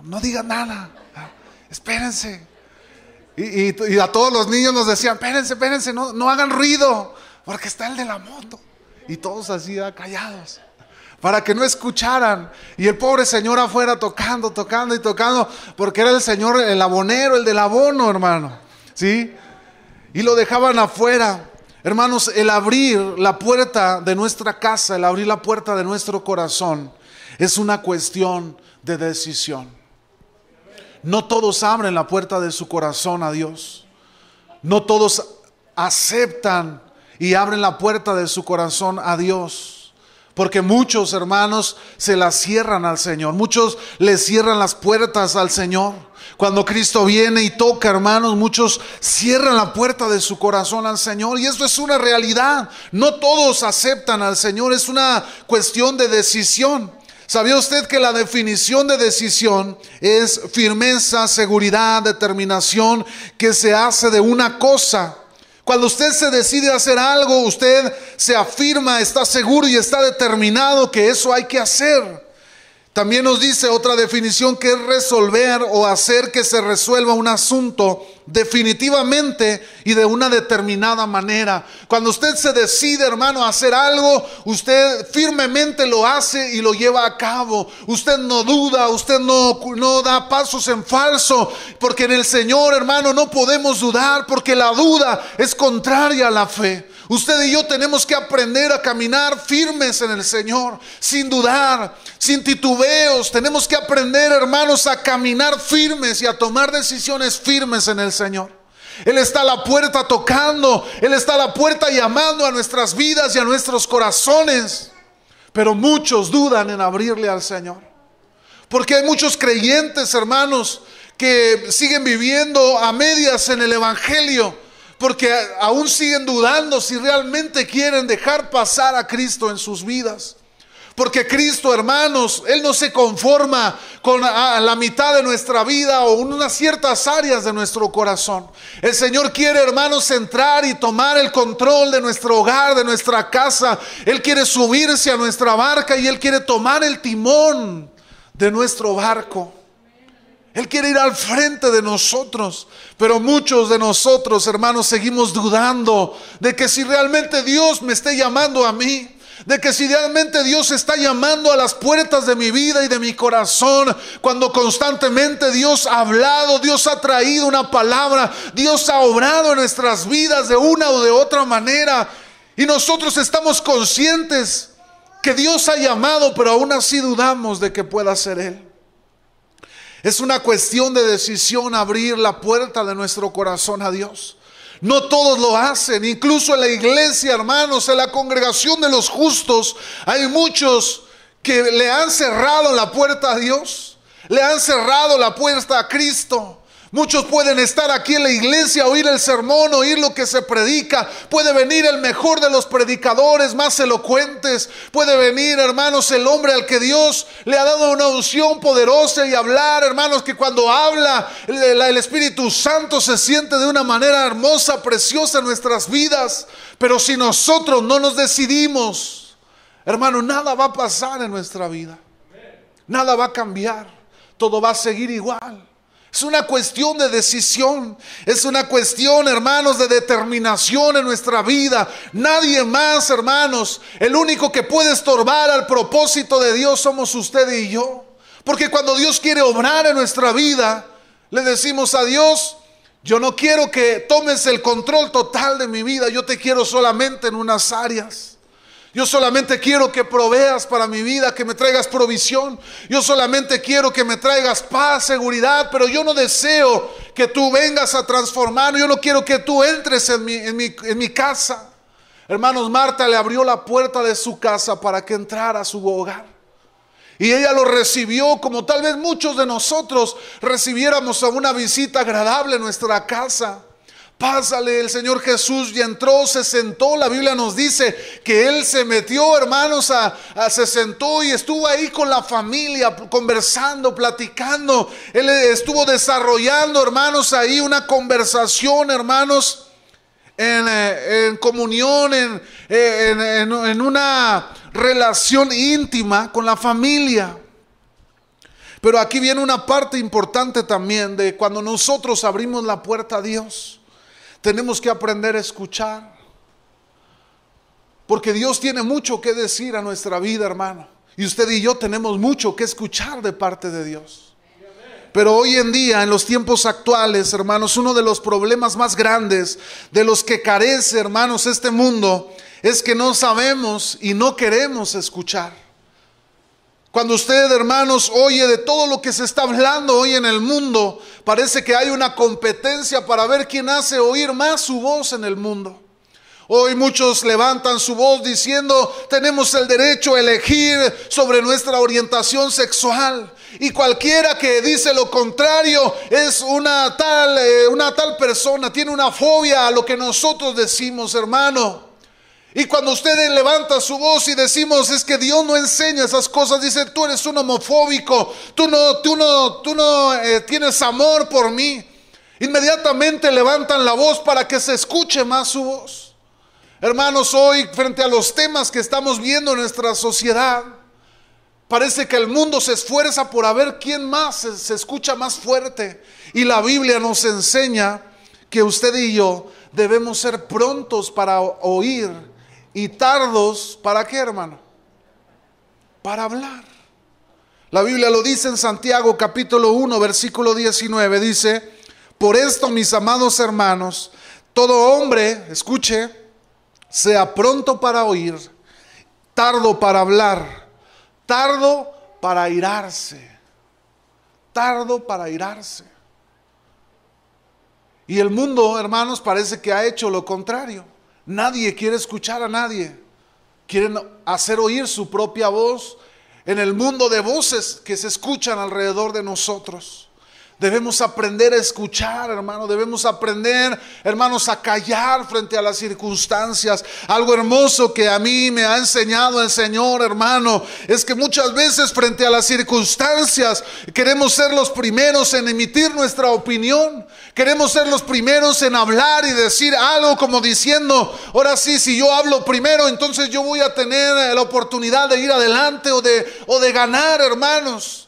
no 0.00 0.20
digan 0.20 0.46
nada, 0.46 0.90
espérense. 1.68 2.46
Y, 3.36 3.98
a 3.98 4.12
todos 4.12 4.32
los 4.32 4.46
niños 4.46 4.72
nos 4.72 4.86
decían, 4.86 5.14
espérense, 5.14 5.54
espérense, 5.54 5.92
no, 5.92 6.12
no 6.12 6.30
hagan 6.30 6.50
ruido, 6.50 7.16
porque 7.44 7.66
está 7.66 7.88
el 7.88 7.96
de 7.96 8.04
la 8.04 8.18
moto. 8.18 8.60
Y 9.08 9.16
todos 9.16 9.50
así 9.50 9.76
callados, 9.96 10.60
para 11.20 11.42
que 11.42 11.52
no 11.52 11.64
escucharan. 11.64 12.52
Y 12.76 12.86
el 12.86 12.96
pobre 12.96 13.26
señor 13.26 13.58
afuera 13.58 13.98
tocando, 13.98 14.52
tocando 14.52 14.94
y 14.94 15.00
tocando, 15.00 15.48
porque 15.76 16.02
era 16.02 16.10
el 16.10 16.20
señor, 16.20 16.60
el 16.60 16.80
abonero, 16.80 17.34
el 17.34 17.44
del 17.44 17.58
abono, 17.58 18.08
hermano. 18.08 18.56
¿Sí? 18.94 19.34
Y 20.12 20.22
lo 20.22 20.36
dejaban 20.36 20.78
afuera. 20.78 21.50
Hermanos, 21.86 22.32
el 22.34 22.48
abrir 22.48 22.98
la 23.18 23.38
puerta 23.38 24.00
de 24.00 24.16
nuestra 24.16 24.58
casa, 24.58 24.96
el 24.96 25.04
abrir 25.04 25.26
la 25.26 25.42
puerta 25.42 25.76
de 25.76 25.84
nuestro 25.84 26.24
corazón, 26.24 26.90
es 27.38 27.58
una 27.58 27.82
cuestión 27.82 28.56
de 28.82 28.96
decisión. 28.96 29.68
No 31.02 31.26
todos 31.26 31.62
abren 31.62 31.94
la 31.94 32.06
puerta 32.06 32.40
de 32.40 32.52
su 32.52 32.68
corazón 32.68 33.22
a 33.22 33.30
Dios. 33.30 33.86
No 34.62 34.84
todos 34.84 35.26
aceptan 35.76 36.80
y 37.18 37.34
abren 37.34 37.60
la 37.60 37.76
puerta 37.76 38.14
de 38.14 38.28
su 38.28 38.46
corazón 38.46 38.98
a 38.98 39.18
Dios. 39.18 39.73
Porque 40.34 40.62
muchos 40.62 41.12
hermanos 41.12 41.76
se 41.96 42.16
la 42.16 42.32
cierran 42.32 42.84
al 42.84 42.98
Señor. 42.98 43.34
Muchos 43.34 43.78
le 43.98 44.18
cierran 44.18 44.58
las 44.58 44.74
puertas 44.74 45.36
al 45.36 45.48
Señor. 45.48 45.94
Cuando 46.36 46.64
Cristo 46.64 47.04
viene 47.04 47.42
y 47.42 47.50
toca, 47.50 47.90
hermanos, 47.90 48.34
muchos 48.34 48.80
cierran 48.98 49.54
la 49.56 49.72
puerta 49.72 50.08
de 50.08 50.20
su 50.20 50.36
corazón 50.36 50.86
al 50.86 50.98
Señor. 50.98 51.38
Y 51.38 51.46
esto 51.46 51.64
es 51.64 51.78
una 51.78 51.98
realidad. 51.98 52.68
No 52.90 53.14
todos 53.14 53.62
aceptan 53.62 54.22
al 54.22 54.36
Señor. 54.36 54.72
Es 54.72 54.88
una 54.88 55.24
cuestión 55.46 55.96
de 55.96 56.08
decisión. 56.08 56.90
¿Sabía 57.26 57.56
usted 57.56 57.86
que 57.86 58.00
la 58.00 58.12
definición 58.12 58.88
de 58.88 58.98
decisión 58.98 59.78
es 60.00 60.40
firmeza, 60.52 61.28
seguridad, 61.28 62.02
determinación 62.02 63.06
que 63.38 63.54
se 63.54 63.72
hace 63.72 64.10
de 64.10 64.20
una 64.20 64.58
cosa 64.58 65.16
Cuando 65.64 65.86
usted 65.86 66.12
se 66.12 66.30
decide 66.30 66.70
hacer 66.70 66.98
algo, 66.98 67.40
usted 67.40 67.92
se 68.16 68.36
afirma, 68.36 69.00
está 69.00 69.24
seguro 69.24 69.66
y 69.66 69.76
está 69.76 70.02
determinado 70.02 70.90
que 70.90 71.08
eso 71.08 71.32
hay 71.32 71.44
que 71.44 71.58
hacer. 71.58 72.23
También 72.94 73.24
nos 73.24 73.40
dice 73.40 73.68
otra 73.68 73.96
definición 73.96 74.54
que 74.54 74.70
es 74.70 74.78
resolver 74.82 75.62
o 75.68 75.84
hacer 75.84 76.30
que 76.30 76.44
se 76.44 76.60
resuelva 76.60 77.12
un 77.12 77.26
asunto 77.26 78.06
definitivamente 78.24 79.66
y 79.82 79.94
de 79.94 80.04
una 80.04 80.28
determinada 80.28 81.04
manera. 81.04 81.66
Cuando 81.88 82.10
usted 82.10 82.36
se 82.36 82.52
decide, 82.52 83.04
hermano, 83.04 83.44
a 83.44 83.48
hacer 83.48 83.74
algo, 83.74 84.24
usted 84.44 85.08
firmemente 85.10 85.88
lo 85.88 86.06
hace 86.06 86.54
y 86.54 86.60
lo 86.60 86.72
lleva 86.72 87.04
a 87.04 87.16
cabo. 87.16 87.68
Usted 87.88 88.16
no 88.18 88.44
duda, 88.44 88.88
usted 88.88 89.18
no, 89.18 89.58
no 89.74 90.00
da 90.00 90.28
pasos 90.28 90.68
en 90.68 90.84
falso, 90.84 91.52
porque 91.80 92.04
en 92.04 92.12
el 92.12 92.24
Señor, 92.24 92.74
hermano, 92.74 93.12
no 93.12 93.28
podemos 93.28 93.80
dudar, 93.80 94.24
porque 94.24 94.54
la 94.54 94.70
duda 94.70 95.34
es 95.36 95.52
contraria 95.52 96.28
a 96.28 96.30
la 96.30 96.46
fe. 96.46 96.93
Usted 97.08 97.42
y 97.42 97.52
yo 97.52 97.66
tenemos 97.66 98.06
que 98.06 98.14
aprender 98.14 98.72
a 98.72 98.80
caminar 98.80 99.38
firmes 99.38 100.00
en 100.00 100.12
el 100.12 100.24
Señor, 100.24 100.78
sin 100.98 101.28
dudar, 101.28 101.94
sin 102.18 102.42
titubeos. 102.42 103.30
Tenemos 103.30 103.68
que 103.68 103.76
aprender, 103.76 104.32
hermanos, 104.32 104.86
a 104.86 105.02
caminar 105.02 105.60
firmes 105.60 106.22
y 106.22 106.26
a 106.26 106.38
tomar 106.38 106.72
decisiones 106.72 107.38
firmes 107.38 107.88
en 107.88 108.00
el 108.00 108.10
Señor. 108.10 108.50
Él 109.04 109.18
está 109.18 109.42
a 109.42 109.44
la 109.44 109.64
puerta 109.64 110.06
tocando, 110.06 110.88
Él 111.00 111.12
está 111.12 111.34
a 111.34 111.38
la 111.38 111.52
puerta 111.52 111.90
llamando 111.90 112.46
a 112.46 112.50
nuestras 112.50 112.94
vidas 112.94 113.34
y 113.36 113.38
a 113.38 113.44
nuestros 113.44 113.86
corazones. 113.86 114.90
Pero 115.52 115.74
muchos 115.74 116.30
dudan 116.30 116.70
en 116.70 116.80
abrirle 116.80 117.28
al 117.28 117.42
Señor. 117.42 117.78
Porque 118.68 118.94
hay 118.94 119.04
muchos 119.04 119.36
creyentes, 119.36 120.14
hermanos, 120.14 120.80
que 121.18 121.66
siguen 121.70 122.02
viviendo 122.02 122.78
a 122.78 122.92
medias 122.92 123.48
en 123.50 123.62
el 123.62 123.72
Evangelio 123.72 124.63
porque 124.98 125.32
aún 125.60 125.88
siguen 125.88 126.24
dudando 126.24 126.80
si 126.80 126.96
realmente 126.96 127.66
quieren 127.66 128.06
dejar 128.06 128.50
pasar 128.50 128.94
a 128.94 129.06
Cristo 129.06 129.50
en 129.50 129.58
sus 129.58 129.84
vidas. 129.84 130.36
Porque 130.94 131.26
Cristo, 131.26 131.74
hermanos, 131.74 132.44
Él 132.46 132.62
no 132.62 132.72
se 132.72 132.92
conforma 132.92 133.76
con 134.00 134.20
la 134.20 134.76
mitad 134.76 135.16
de 135.16 135.24
nuestra 135.24 135.64
vida 135.64 136.02
o 136.04 136.12
unas 136.12 136.52
ciertas 136.52 137.08
áreas 137.08 137.42
de 137.42 137.52
nuestro 137.52 137.90
corazón. 137.90 138.48
El 138.80 138.94
Señor 138.94 139.32
quiere, 139.32 139.58
hermanos, 139.58 140.08
entrar 140.12 140.64
y 140.64 140.74
tomar 140.74 141.18
el 141.18 141.32
control 141.32 141.90
de 141.90 142.00
nuestro 142.00 142.38
hogar, 142.38 142.76
de 142.76 142.84
nuestra 142.84 143.28
casa. 143.28 143.76
Él 144.04 144.22
quiere 144.22 144.46
subirse 144.46 145.10
a 145.10 145.16
nuestra 145.16 145.56
barca 145.56 145.96
y 145.96 146.06
Él 146.06 146.20
quiere 146.20 146.38
tomar 146.38 146.84
el 146.84 147.00
timón 147.00 147.90
de 148.32 148.52
nuestro 148.52 148.94
barco. 148.94 149.52
Él 150.54 150.68
quiere 150.68 150.90
ir 150.90 150.98
al 150.98 151.16
frente 151.16 151.72
de 151.72 151.82
nosotros, 151.82 152.68
pero 152.96 153.18
muchos 153.18 153.68
de 153.68 153.78
nosotros, 153.78 154.46
hermanos, 154.46 154.86
seguimos 154.86 155.32
dudando 155.32 156.16
de 156.38 156.54
que 156.54 156.68
si 156.68 156.84
realmente 156.84 157.42
Dios 157.42 157.82
me 157.82 157.92
esté 157.92 158.16
llamando 158.16 158.64
a 158.64 158.72
mí, 158.72 159.10
de 159.46 159.60
que 159.60 159.72
si 159.72 159.88
realmente 159.88 160.44
Dios 160.44 160.70
está 160.70 160.94
llamando 160.94 161.50
a 161.50 161.56
las 161.56 161.74
puertas 161.74 162.24
de 162.24 162.36
mi 162.36 162.52
vida 162.52 162.84
y 162.84 162.88
de 162.88 163.00
mi 163.00 163.14
corazón, 163.14 163.96
cuando 164.20 164.52
constantemente 164.52 165.50
Dios 165.50 165.88
ha 165.88 165.98
hablado, 165.98 166.60
Dios 166.60 166.86
ha 166.86 167.00
traído 167.00 167.48
una 167.48 167.68
palabra, 167.68 168.32
Dios 168.54 168.88
ha 168.88 169.00
obrado 169.00 169.50
en 169.50 169.58
nuestras 169.58 170.08
vidas 170.08 170.46
de 170.46 170.56
una 170.56 170.88
o 170.88 171.02
de 171.02 171.10
otra 171.10 171.44
manera, 171.44 172.08
y 172.56 172.64
nosotros 172.64 173.16
estamos 173.16 173.60
conscientes 173.60 174.70
que 175.20 175.34
Dios 175.34 175.68
ha 175.68 175.76
llamado, 175.76 176.32
pero 176.32 176.52
aún 176.52 176.70
así 176.70 177.00
dudamos 177.00 177.58
de 177.58 177.72
que 177.72 177.82
pueda 177.82 178.14
ser 178.14 178.38
Él. 178.38 178.73
Es 180.04 180.20
una 180.20 180.40
cuestión 180.40 180.92
de 180.92 181.02
decisión 181.02 181.74
abrir 181.74 182.18
la 182.18 182.38
puerta 182.38 182.84
de 182.84 182.94
nuestro 182.94 183.32
corazón 183.32 183.80
a 183.80 183.90
Dios. 183.90 184.36
No 184.82 185.04
todos 185.04 185.38
lo 185.38 185.56
hacen, 185.56 186.04
incluso 186.04 186.52
en 186.52 186.60
la 186.60 186.68
iglesia, 186.68 187.32
hermanos, 187.32 187.88
en 187.88 187.96
la 187.96 188.12
congregación 188.12 188.82
de 188.82 188.90
los 188.90 189.08
justos, 189.08 189.74
hay 190.04 190.28
muchos 190.28 191.04
que 191.42 191.62
le 191.62 191.90
han 191.90 192.10
cerrado 192.10 192.74
la 192.74 192.92
puerta 192.92 193.32
a 193.32 193.38
Dios, 193.38 193.96
le 194.28 194.42
han 194.42 194.60
cerrado 194.60 195.16
la 195.16 195.34
puerta 195.34 195.78
a 195.78 195.88
Cristo. 195.88 196.60
Muchos 196.94 197.24
pueden 197.24 197.58
estar 197.58 197.90
aquí 197.90 198.14
en 198.14 198.22
la 198.22 198.30
iglesia, 198.30 198.86
oír 198.86 199.04
el 199.08 199.18
sermón, 199.18 199.74
oír 199.74 199.98
lo 199.98 200.14
que 200.14 200.28
se 200.28 200.42
predica. 200.42 201.10
Puede 201.28 201.52
venir 201.52 201.84
el 201.84 201.98
mejor 201.98 202.38
de 202.38 202.48
los 202.48 202.66
predicadores, 202.66 203.52
más 203.52 203.80
elocuentes. 203.80 204.70
Puede 204.92 205.16
venir, 205.16 205.58
hermanos, 205.58 206.12
el 206.12 206.24
hombre 206.24 206.52
al 206.52 206.66
que 206.66 206.78
Dios 206.78 207.26
le 207.46 207.58
ha 207.58 207.64
dado 207.64 207.90
una 207.90 208.06
unción 208.06 208.60
poderosa 208.60 209.26
y 209.26 209.34
hablar, 209.34 209.82
hermanos, 209.82 210.22
que 210.22 210.36
cuando 210.36 210.70
habla 210.70 211.28
el, 211.48 211.96
Espíritu 211.96 212.48
Santo 212.48 213.00
se 213.00 213.18
siente 213.18 213.58
de 213.58 213.66
una 213.66 213.82
manera 213.82 214.24
hermosa, 214.24 214.80
preciosa 214.80 215.40
en 215.40 215.46
nuestras 215.46 215.90
vidas. 215.90 216.46
Pero 216.78 217.00
si 217.00 217.16
nosotros 217.16 217.82
no 217.82 217.98
nos 217.98 218.14
decidimos, 218.14 219.36
hermano, 219.84 220.22
nada 220.22 220.54
va 220.54 220.66
a 220.66 220.72
pasar 220.72 221.22
en 221.22 221.32
nuestra 221.32 221.66
vida. 221.66 221.98
Nada 222.86 223.16
va 223.16 223.24
a 223.24 223.32
cambiar. 223.32 223.88
Todo 224.36 224.60
va 224.60 224.70
a 224.70 224.74
seguir 224.76 225.10
igual. 225.10 225.73
Es 226.14 226.22
una 226.22 226.46
cuestión 226.46 226.96
de 226.96 227.08
decisión. 227.08 227.98
Es 228.24 228.44
una 228.44 228.68
cuestión, 228.68 229.26
hermanos, 229.26 229.78
de 229.78 229.88
determinación 229.88 230.96
en 230.96 231.04
nuestra 231.04 231.42
vida. 231.42 231.88
Nadie 232.12 232.62
más, 232.62 233.10
hermanos. 233.10 233.80
El 233.98 234.14
único 234.14 234.52
que 234.52 234.62
puede 234.62 234.92
estorbar 234.92 235.50
al 235.50 235.66
propósito 235.66 236.38
de 236.38 236.52
Dios 236.52 236.78
somos 236.78 237.12
usted 237.16 237.52
y 237.54 237.68
yo. 237.68 238.04
Porque 238.44 238.70
cuando 238.70 238.94
Dios 238.94 239.18
quiere 239.18 239.42
obrar 239.42 239.86
en 239.86 239.96
nuestra 239.96 240.32
vida, 240.32 240.86
le 241.30 241.40
decimos 241.42 241.96
a 241.96 242.04
Dios, 242.04 242.58
yo 243.02 243.18
no 243.18 243.34
quiero 243.34 243.68
que 243.72 244.06
tomes 244.08 244.46
el 244.46 244.62
control 244.62 245.10
total 245.10 245.58
de 245.58 245.66
mi 245.66 245.82
vida. 245.82 246.08
Yo 246.10 246.24
te 246.24 246.38
quiero 246.38 246.64
solamente 246.64 247.26
en 247.26 247.34
unas 247.34 247.72
áreas. 247.72 248.33
Yo 248.94 249.04
solamente 249.06 249.58
quiero 249.58 249.90
que 249.90 250.04
proveas 250.04 250.68
para 250.68 250.86
mi 250.86 251.02
vida, 251.02 251.34
que 251.34 251.44
me 251.44 251.56
traigas 251.56 251.88
provisión. 251.88 252.60
Yo 252.88 253.02
solamente 253.02 253.60
quiero 253.60 253.92
que 253.92 254.04
me 254.04 254.16
traigas 254.16 254.62
paz, 254.62 255.06
seguridad, 255.06 255.68
pero 255.72 255.88
yo 255.88 256.04
no 256.04 256.14
deseo 256.14 256.94
que 257.12 257.26
tú 257.26 257.50
vengas 257.50 257.92
a 257.96 258.06
transformar. 258.06 258.76
Yo 258.76 258.86
no 258.86 258.98
quiero 258.98 259.24
que 259.24 259.40
tú 259.40 259.64
entres 259.64 260.08
en 260.10 260.24
mi, 260.24 260.34
en 260.34 260.98
mi, 260.98 261.08
casa. 261.08 261.70
Hermanos, 262.28 262.70
Marta 262.70 263.08
le 263.08 263.16
abrió 263.16 263.42
la 263.42 263.64
puerta 263.64 264.00
de 264.00 264.14
su 264.14 264.38
casa 264.38 264.80
para 264.80 265.04
que 265.04 265.14
entrara 265.14 265.60
a 265.60 265.64
su 265.64 265.84
hogar. 265.84 266.26
Y 267.18 267.32
ella 267.32 267.52
lo 267.52 267.64
recibió 267.64 268.40
como 268.40 268.64
tal 268.64 268.80
vez 268.80 268.96
muchos 268.96 269.36
de 269.36 269.44
nosotros 269.44 270.16
recibiéramos 270.40 271.20
a 271.24 271.28
una 271.28 271.52
visita 271.52 272.00
agradable 272.00 272.56
en 272.56 272.62
nuestra 272.62 273.04
casa. 273.06 273.58
Pásale, 274.24 274.80
el 274.80 274.88
Señor 274.88 275.20
Jesús 275.20 275.70
y 275.74 275.82
entró, 275.82 276.26
se 276.26 276.44
sentó. 276.44 276.96
La 276.96 277.10
Biblia 277.10 277.34
nos 277.34 277.54
dice 277.54 277.94
que 278.24 278.48
Él 278.48 278.64
se 278.64 278.82
metió, 278.82 279.36
hermanos, 279.36 279.90
a, 279.90 280.16
se 280.48 280.66
sentó 280.66 281.22
y 281.22 281.30
estuvo 281.30 281.68
ahí 281.68 281.88
con 281.88 282.08
la 282.08 282.22
familia, 282.22 282.96
conversando, 283.10 283.94
platicando. 283.94 284.90
Él 285.12 285.28
estuvo 285.28 285.84
desarrollando, 285.84 286.82
hermanos, 286.82 287.34
ahí 287.34 287.60
una 287.60 287.86
conversación, 287.86 288.90
hermanos, 288.90 289.66
en, 290.38 290.64
eh, 290.70 291.38
comunión, 291.38 292.14
en, 292.14 292.40
en 292.70 293.82
una 293.82 294.52
relación 294.72 295.52
íntima 295.52 296.32
con 296.32 296.46
la 296.46 296.56
familia. 296.56 297.36
Pero 298.80 298.98
aquí 298.98 299.20
viene 299.20 299.42
una 299.42 299.66
parte 299.66 299.98
importante 299.98 300.62
también 300.62 301.14
de 301.14 301.36
cuando 301.36 301.60
nosotros 301.60 302.24
abrimos 302.24 302.64
la 302.64 302.82
puerta 302.82 303.18
a 303.18 303.22
Dios. 303.22 303.80
Tenemos 304.44 304.78
que 304.78 304.90
aprender 304.90 305.36
a 305.36 305.40
escuchar. 305.40 306.14
Porque 308.06 308.34
Dios 308.34 308.60
tiene 308.60 308.82
mucho 308.82 309.18
que 309.18 309.32
decir 309.32 309.74
a 309.74 309.80
nuestra 309.80 310.20
vida, 310.20 310.44
hermano. 310.44 310.86
Y 311.16 311.24
usted 311.24 311.48
y 311.48 311.62
yo 311.62 311.78
tenemos 311.78 312.18
mucho 312.18 312.54
que 312.54 312.64
escuchar 312.64 313.22
de 313.22 313.32
parte 313.32 313.70
de 313.70 313.82
Dios. 313.86 314.34
Pero 315.14 315.34
hoy 315.34 315.56
en 315.56 315.72
día, 315.72 316.02
en 316.02 316.10
los 316.10 316.26
tiempos 316.26 316.66
actuales, 316.66 317.32
hermanos, 317.32 317.78
uno 317.78 317.94
de 317.94 318.02
los 318.02 318.20
problemas 318.20 318.76
más 318.76 318.94
grandes 318.96 319.58
de 319.90 320.04
los 320.04 320.22
que 320.22 320.42
carece, 320.42 320.98
hermanos, 320.98 321.46
este 321.46 321.70
mundo, 321.70 322.30
es 322.60 322.82
que 322.82 322.94
no 322.94 323.14
sabemos 323.14 323.96
y 324.02 324.12
no 324.12 324.36
queremos 324.36 324.94
escuchar. 324.94 325.63
Cuando 326.94 327.14
usted, 327.14 327.50
hermanos, 327.50 328.08
oye 328.14 328.46
de 328.46 328.58
todo 328.58 328.86
lo 328.86 329.02
que 329.02 329.12
se 329.12 329.24
está 329.24 329.42
hablando 329.42 329.98
hoy 329.98 330.14
en 330.14 330.24
el 330.24 330.40
mundo, 330.40 331.02
parece 331.24 331.64
que 331.64 331.74
hay 331.74 331.90
una 331.90 332.14
competencia 332.14 333.04
para 333.04 333.26
ver 333.26 333.48
quién 333.48 333.68
hace 333.68 333.98
oír 333.98 334.32
más 334.32 334.60
su 334.60 334.80
voz 334.80 335.12
en 335.12 335.24
el 335.24 335.34
mundo. 335.34 335.82
Hoy 336.46 336.76
muchos 336.76 337.24
levantan 337.24 337.80
su 337.80 337.96
voz 337.96 338.22
diciendo, 338.22 338.94
tenemos 339.10 339.52
el 339.54 339.66
derecho 339.66 340.14
a 340.14 340.20
elegir 340.20 340.78
sobre 341.08 341.42
nuestra 341.42 341.80
orientación 341.80 342.52
sexual. 342.52 343.28
Y 343.58 343.70
cualquiera 343.70 344.38
que 344.38 344.62
dice 344.62 344.94
lo 344.94 345.10
contrario 345.10 345.92
es 346.10 346.42
una 346.42 346.96
tal, 346.96 347.38
eh, 347.38 347.66
una 347.66 347.92
tal 347.92 348.16
persona, 348.16 348.72
tiene 348.72 348.92
una 348.92 349.10
fobia 349.10 349.66
a 349.66 349.72
lo 349.72 349.84
que 349.84 349.96
nosotros 349.96 350.54
decimos, 350.54 351.12
hermano. 351.16 351.83
Y 352.56 352.66
cuando 352.66 352.92
usted 352.92 353.30
levanta 353.30 353.80
su 353.80 353.98
voz 353.98 354.28
y 354.28 354.36
decimos 354.36 354.88
es 354.88 355.04
que 355.04 355.18
Dios 355.18 355.44
no 355.44 355.56
enseña 355.56 356.04
esas 356.04 356.28
cosas, 356.28 356.62
dice 356.62 356.86
tú 356.86 357.04
eres 357.04 357.26
un 357.26 357.36
homofóbico, 357.36 358.32
tú 358.54 358.68
no, 358.68 358.98
tú 358.98 359.16
no, 359.16 359.56
tú 359.56 359.74
no 359.74 360.14
eh, 360.14 360.40
tienes 360.42 360.80
amor 360.80 361.28
por 361.28 361.50
mí. 361.50 361.84
Inmediatamente 362.38 363.32
levantan 363.32 363.84
la 363.84 363.94
voz 363.94 364.20
para 364.20 364.46
que 364.46 364.60
se 364.60 364.74
escuche 364.74 365.24
más 365.24 365.48
su 365.48 365.64
voz. 365.64 366.14
Hermanos, 366.80 367.34
hoy 367.34 367.68
frente 367.72 368.04
a 368.04 368.08
los 368.08 368.32
temas 368.32 368.70
que 368.70 368.78
estamos 368.78 369.20
viendo 369.20 369.52
en 369.52 369.58
nuestra 369.58 369.92
sociedad, 369.96 370.62
parece 371.66 372.06
que 372.06 372.16
el 372.16 372.28
mundo 372.28 372.60
se 372.60 372.74
esfuerza 372.74 373.30
por 373.30 373.46
a 373.46 373.52
ver 373.52 373.80
quién 373.80 374.08
más 374.08 374.46
se 374.56 374.74
escucha 374.74 375.16
más 375.16 375.34
fuerte. 375.34 376.04
Y 376.32 376.44
la 376.44 376.62
Biblia 376.62 377.00
nos 377.00 377.24
enseña 377.24 378.00
que 378.48 378.62
usted 378.62 378.94
y 378.94 379.14
yo 379.14 379.50
debemos 379.72 380.18
ser 380.18 380.46
prontos 380.46 381.10
para 381.10 381.40
oír 381.40 382.33
y 382.74 382.88
tardos 382.88 383.78
para 383.82 384.04
qué, 384.04 384.18
hermano? 384.18 384.58
Para 386.02 386.24
hablar. 386.24 386.64
La 387.70 387.82
Biblia 387.82 388.10
lo 388.10 388.22
dice 388.22 388.48
en 388.48 388.56
Santiago 388.56 389.16
capítulo 389.16 389.72
1, 389.72 389.98
versículo 389.98 390.54
19, 390.54 391.20
dice, 391.20 391.72
por 392.18 392.36
esto, 392.36 392.68
mis 392.68 392.92
amados 392.92 393.40
hermanos, 393.40 394.12
todo 394.52 394.92
hombre, 394.92 395.46
escuche, 395.50 396.10
sea 396.88 397.34
pronto 397.34 397.80
para 397.80 398.04
oír, 398.04 398.34
tardo 399.32 399.80
para 399.80 400.00
hablar, 400.00 400.68
tardo 401.26 401.92
para 402.20 402.48
irarse, 402.48 403.30
tardo 404.52 405.04
para 405.04 405.28
irarse. 405.28 405.84
Y 408.06 408.18
el 408.20 408.30
mundo, 408.30 408.78
hermanos, 408.78 409.20
parece 409.20 409.60
que 409.60 409.72
ha 409.72 409.84
hecho 409.84 410.10
lo 410.10 410.24
contrario. 410.24 410.93
Nadie 411.26 411.74
quiere 411.74 411.96
escuchar 411.96 412.42
a 412.42 412.48
nadie. 412.48 412.96
Quieren 413.66 413.98
hacer 414.24 414.58
oír 414.58 414.86
su 414.86 415.08
propia 415.08 415.48
voz 415.48 415.96
en 416.44 416.58
el 416.58 416.74
mundo 416.74 417.08
de 417.08 417.20
voces 417.20 417.80
que 417.84 417.96
se 417.96 418.08
escuchan 418.08 418.58
alrededor 418.58 419.12
de 419.12 419.22
nosotros. 419.22 420.08
Debemos 420.64 421.02
aprender 421.02 421.52
a 421.52 421.56
escuchar, 421.56 422.30
hermano. 422.30 422.66
Debemos 422.66 423.04
aprender, 423.04 423.78
hermanos, 424.02 424.48
a 424.48 424.62
callar 424.62 425.28
frente 425.28 425.58
a 425.58 425.60
las 425.60 425.76
circunstancias. 425.76 426.82
Algo 427.06 427.34
hermoso 427.34 427.92
que 427.92 428.08
a 428.08 428.18
mí 428.18 428.50
me 428.50 428.64
ha 428.64 428.78
enseñado 428.78 429.42
el 429.42 429.50
Señor, 429.50 430.00
hermano, 430.00 430.64
es 430.88 431.04
que 431.04 431.14
muchas 431.14 431.52
veces 431.52 431.92
frente 431.92 432.24
a 432.24 432.30
las 432.30 432.46
circunstancias 432.46 433.62
queremos 433.92 434.32
ser 434.32 434.54
los 434.54 434.70
primeros 434.70 435.34
en 435.34 435.48
emitir 435.48 435.94
nuestra 435.94 436.30
opinión. 436.30 437.06
Queremos 437.34 437.70
ser 437.70 437.86
los 437.88 438.00
primeros 438.00 438.62
en 438.62 438.74
hablar 438.74 439.26
y 439.26 439.32
decir 439.32 439.76
algo 439.76 440.16
como 440.16 440.40
diciendo, 440.40 441.14
ahora 441.34 441.58
sí, 441.58 441.78
si 441.78 441.98
yo 441.98 442.10
hablo 442.10 442.42
primero, 442.42 442.88
entonces 442.88 443.28
yo 443.28 443.42
voy 443.42 443.60
a 443.60 443.74
tener 443.74 444.34
la 444.34 444.40
oportunidad 444.40 445.10
de 445.10 445.20
ir 445.20 445.30
adelante 445.30 445.92
o 445.92 446.00
de, 446.00 446.26
o 446.46 446.58
de 446.58 446.72
ganar, 446.72 447.20
hermanos 447.20 448.03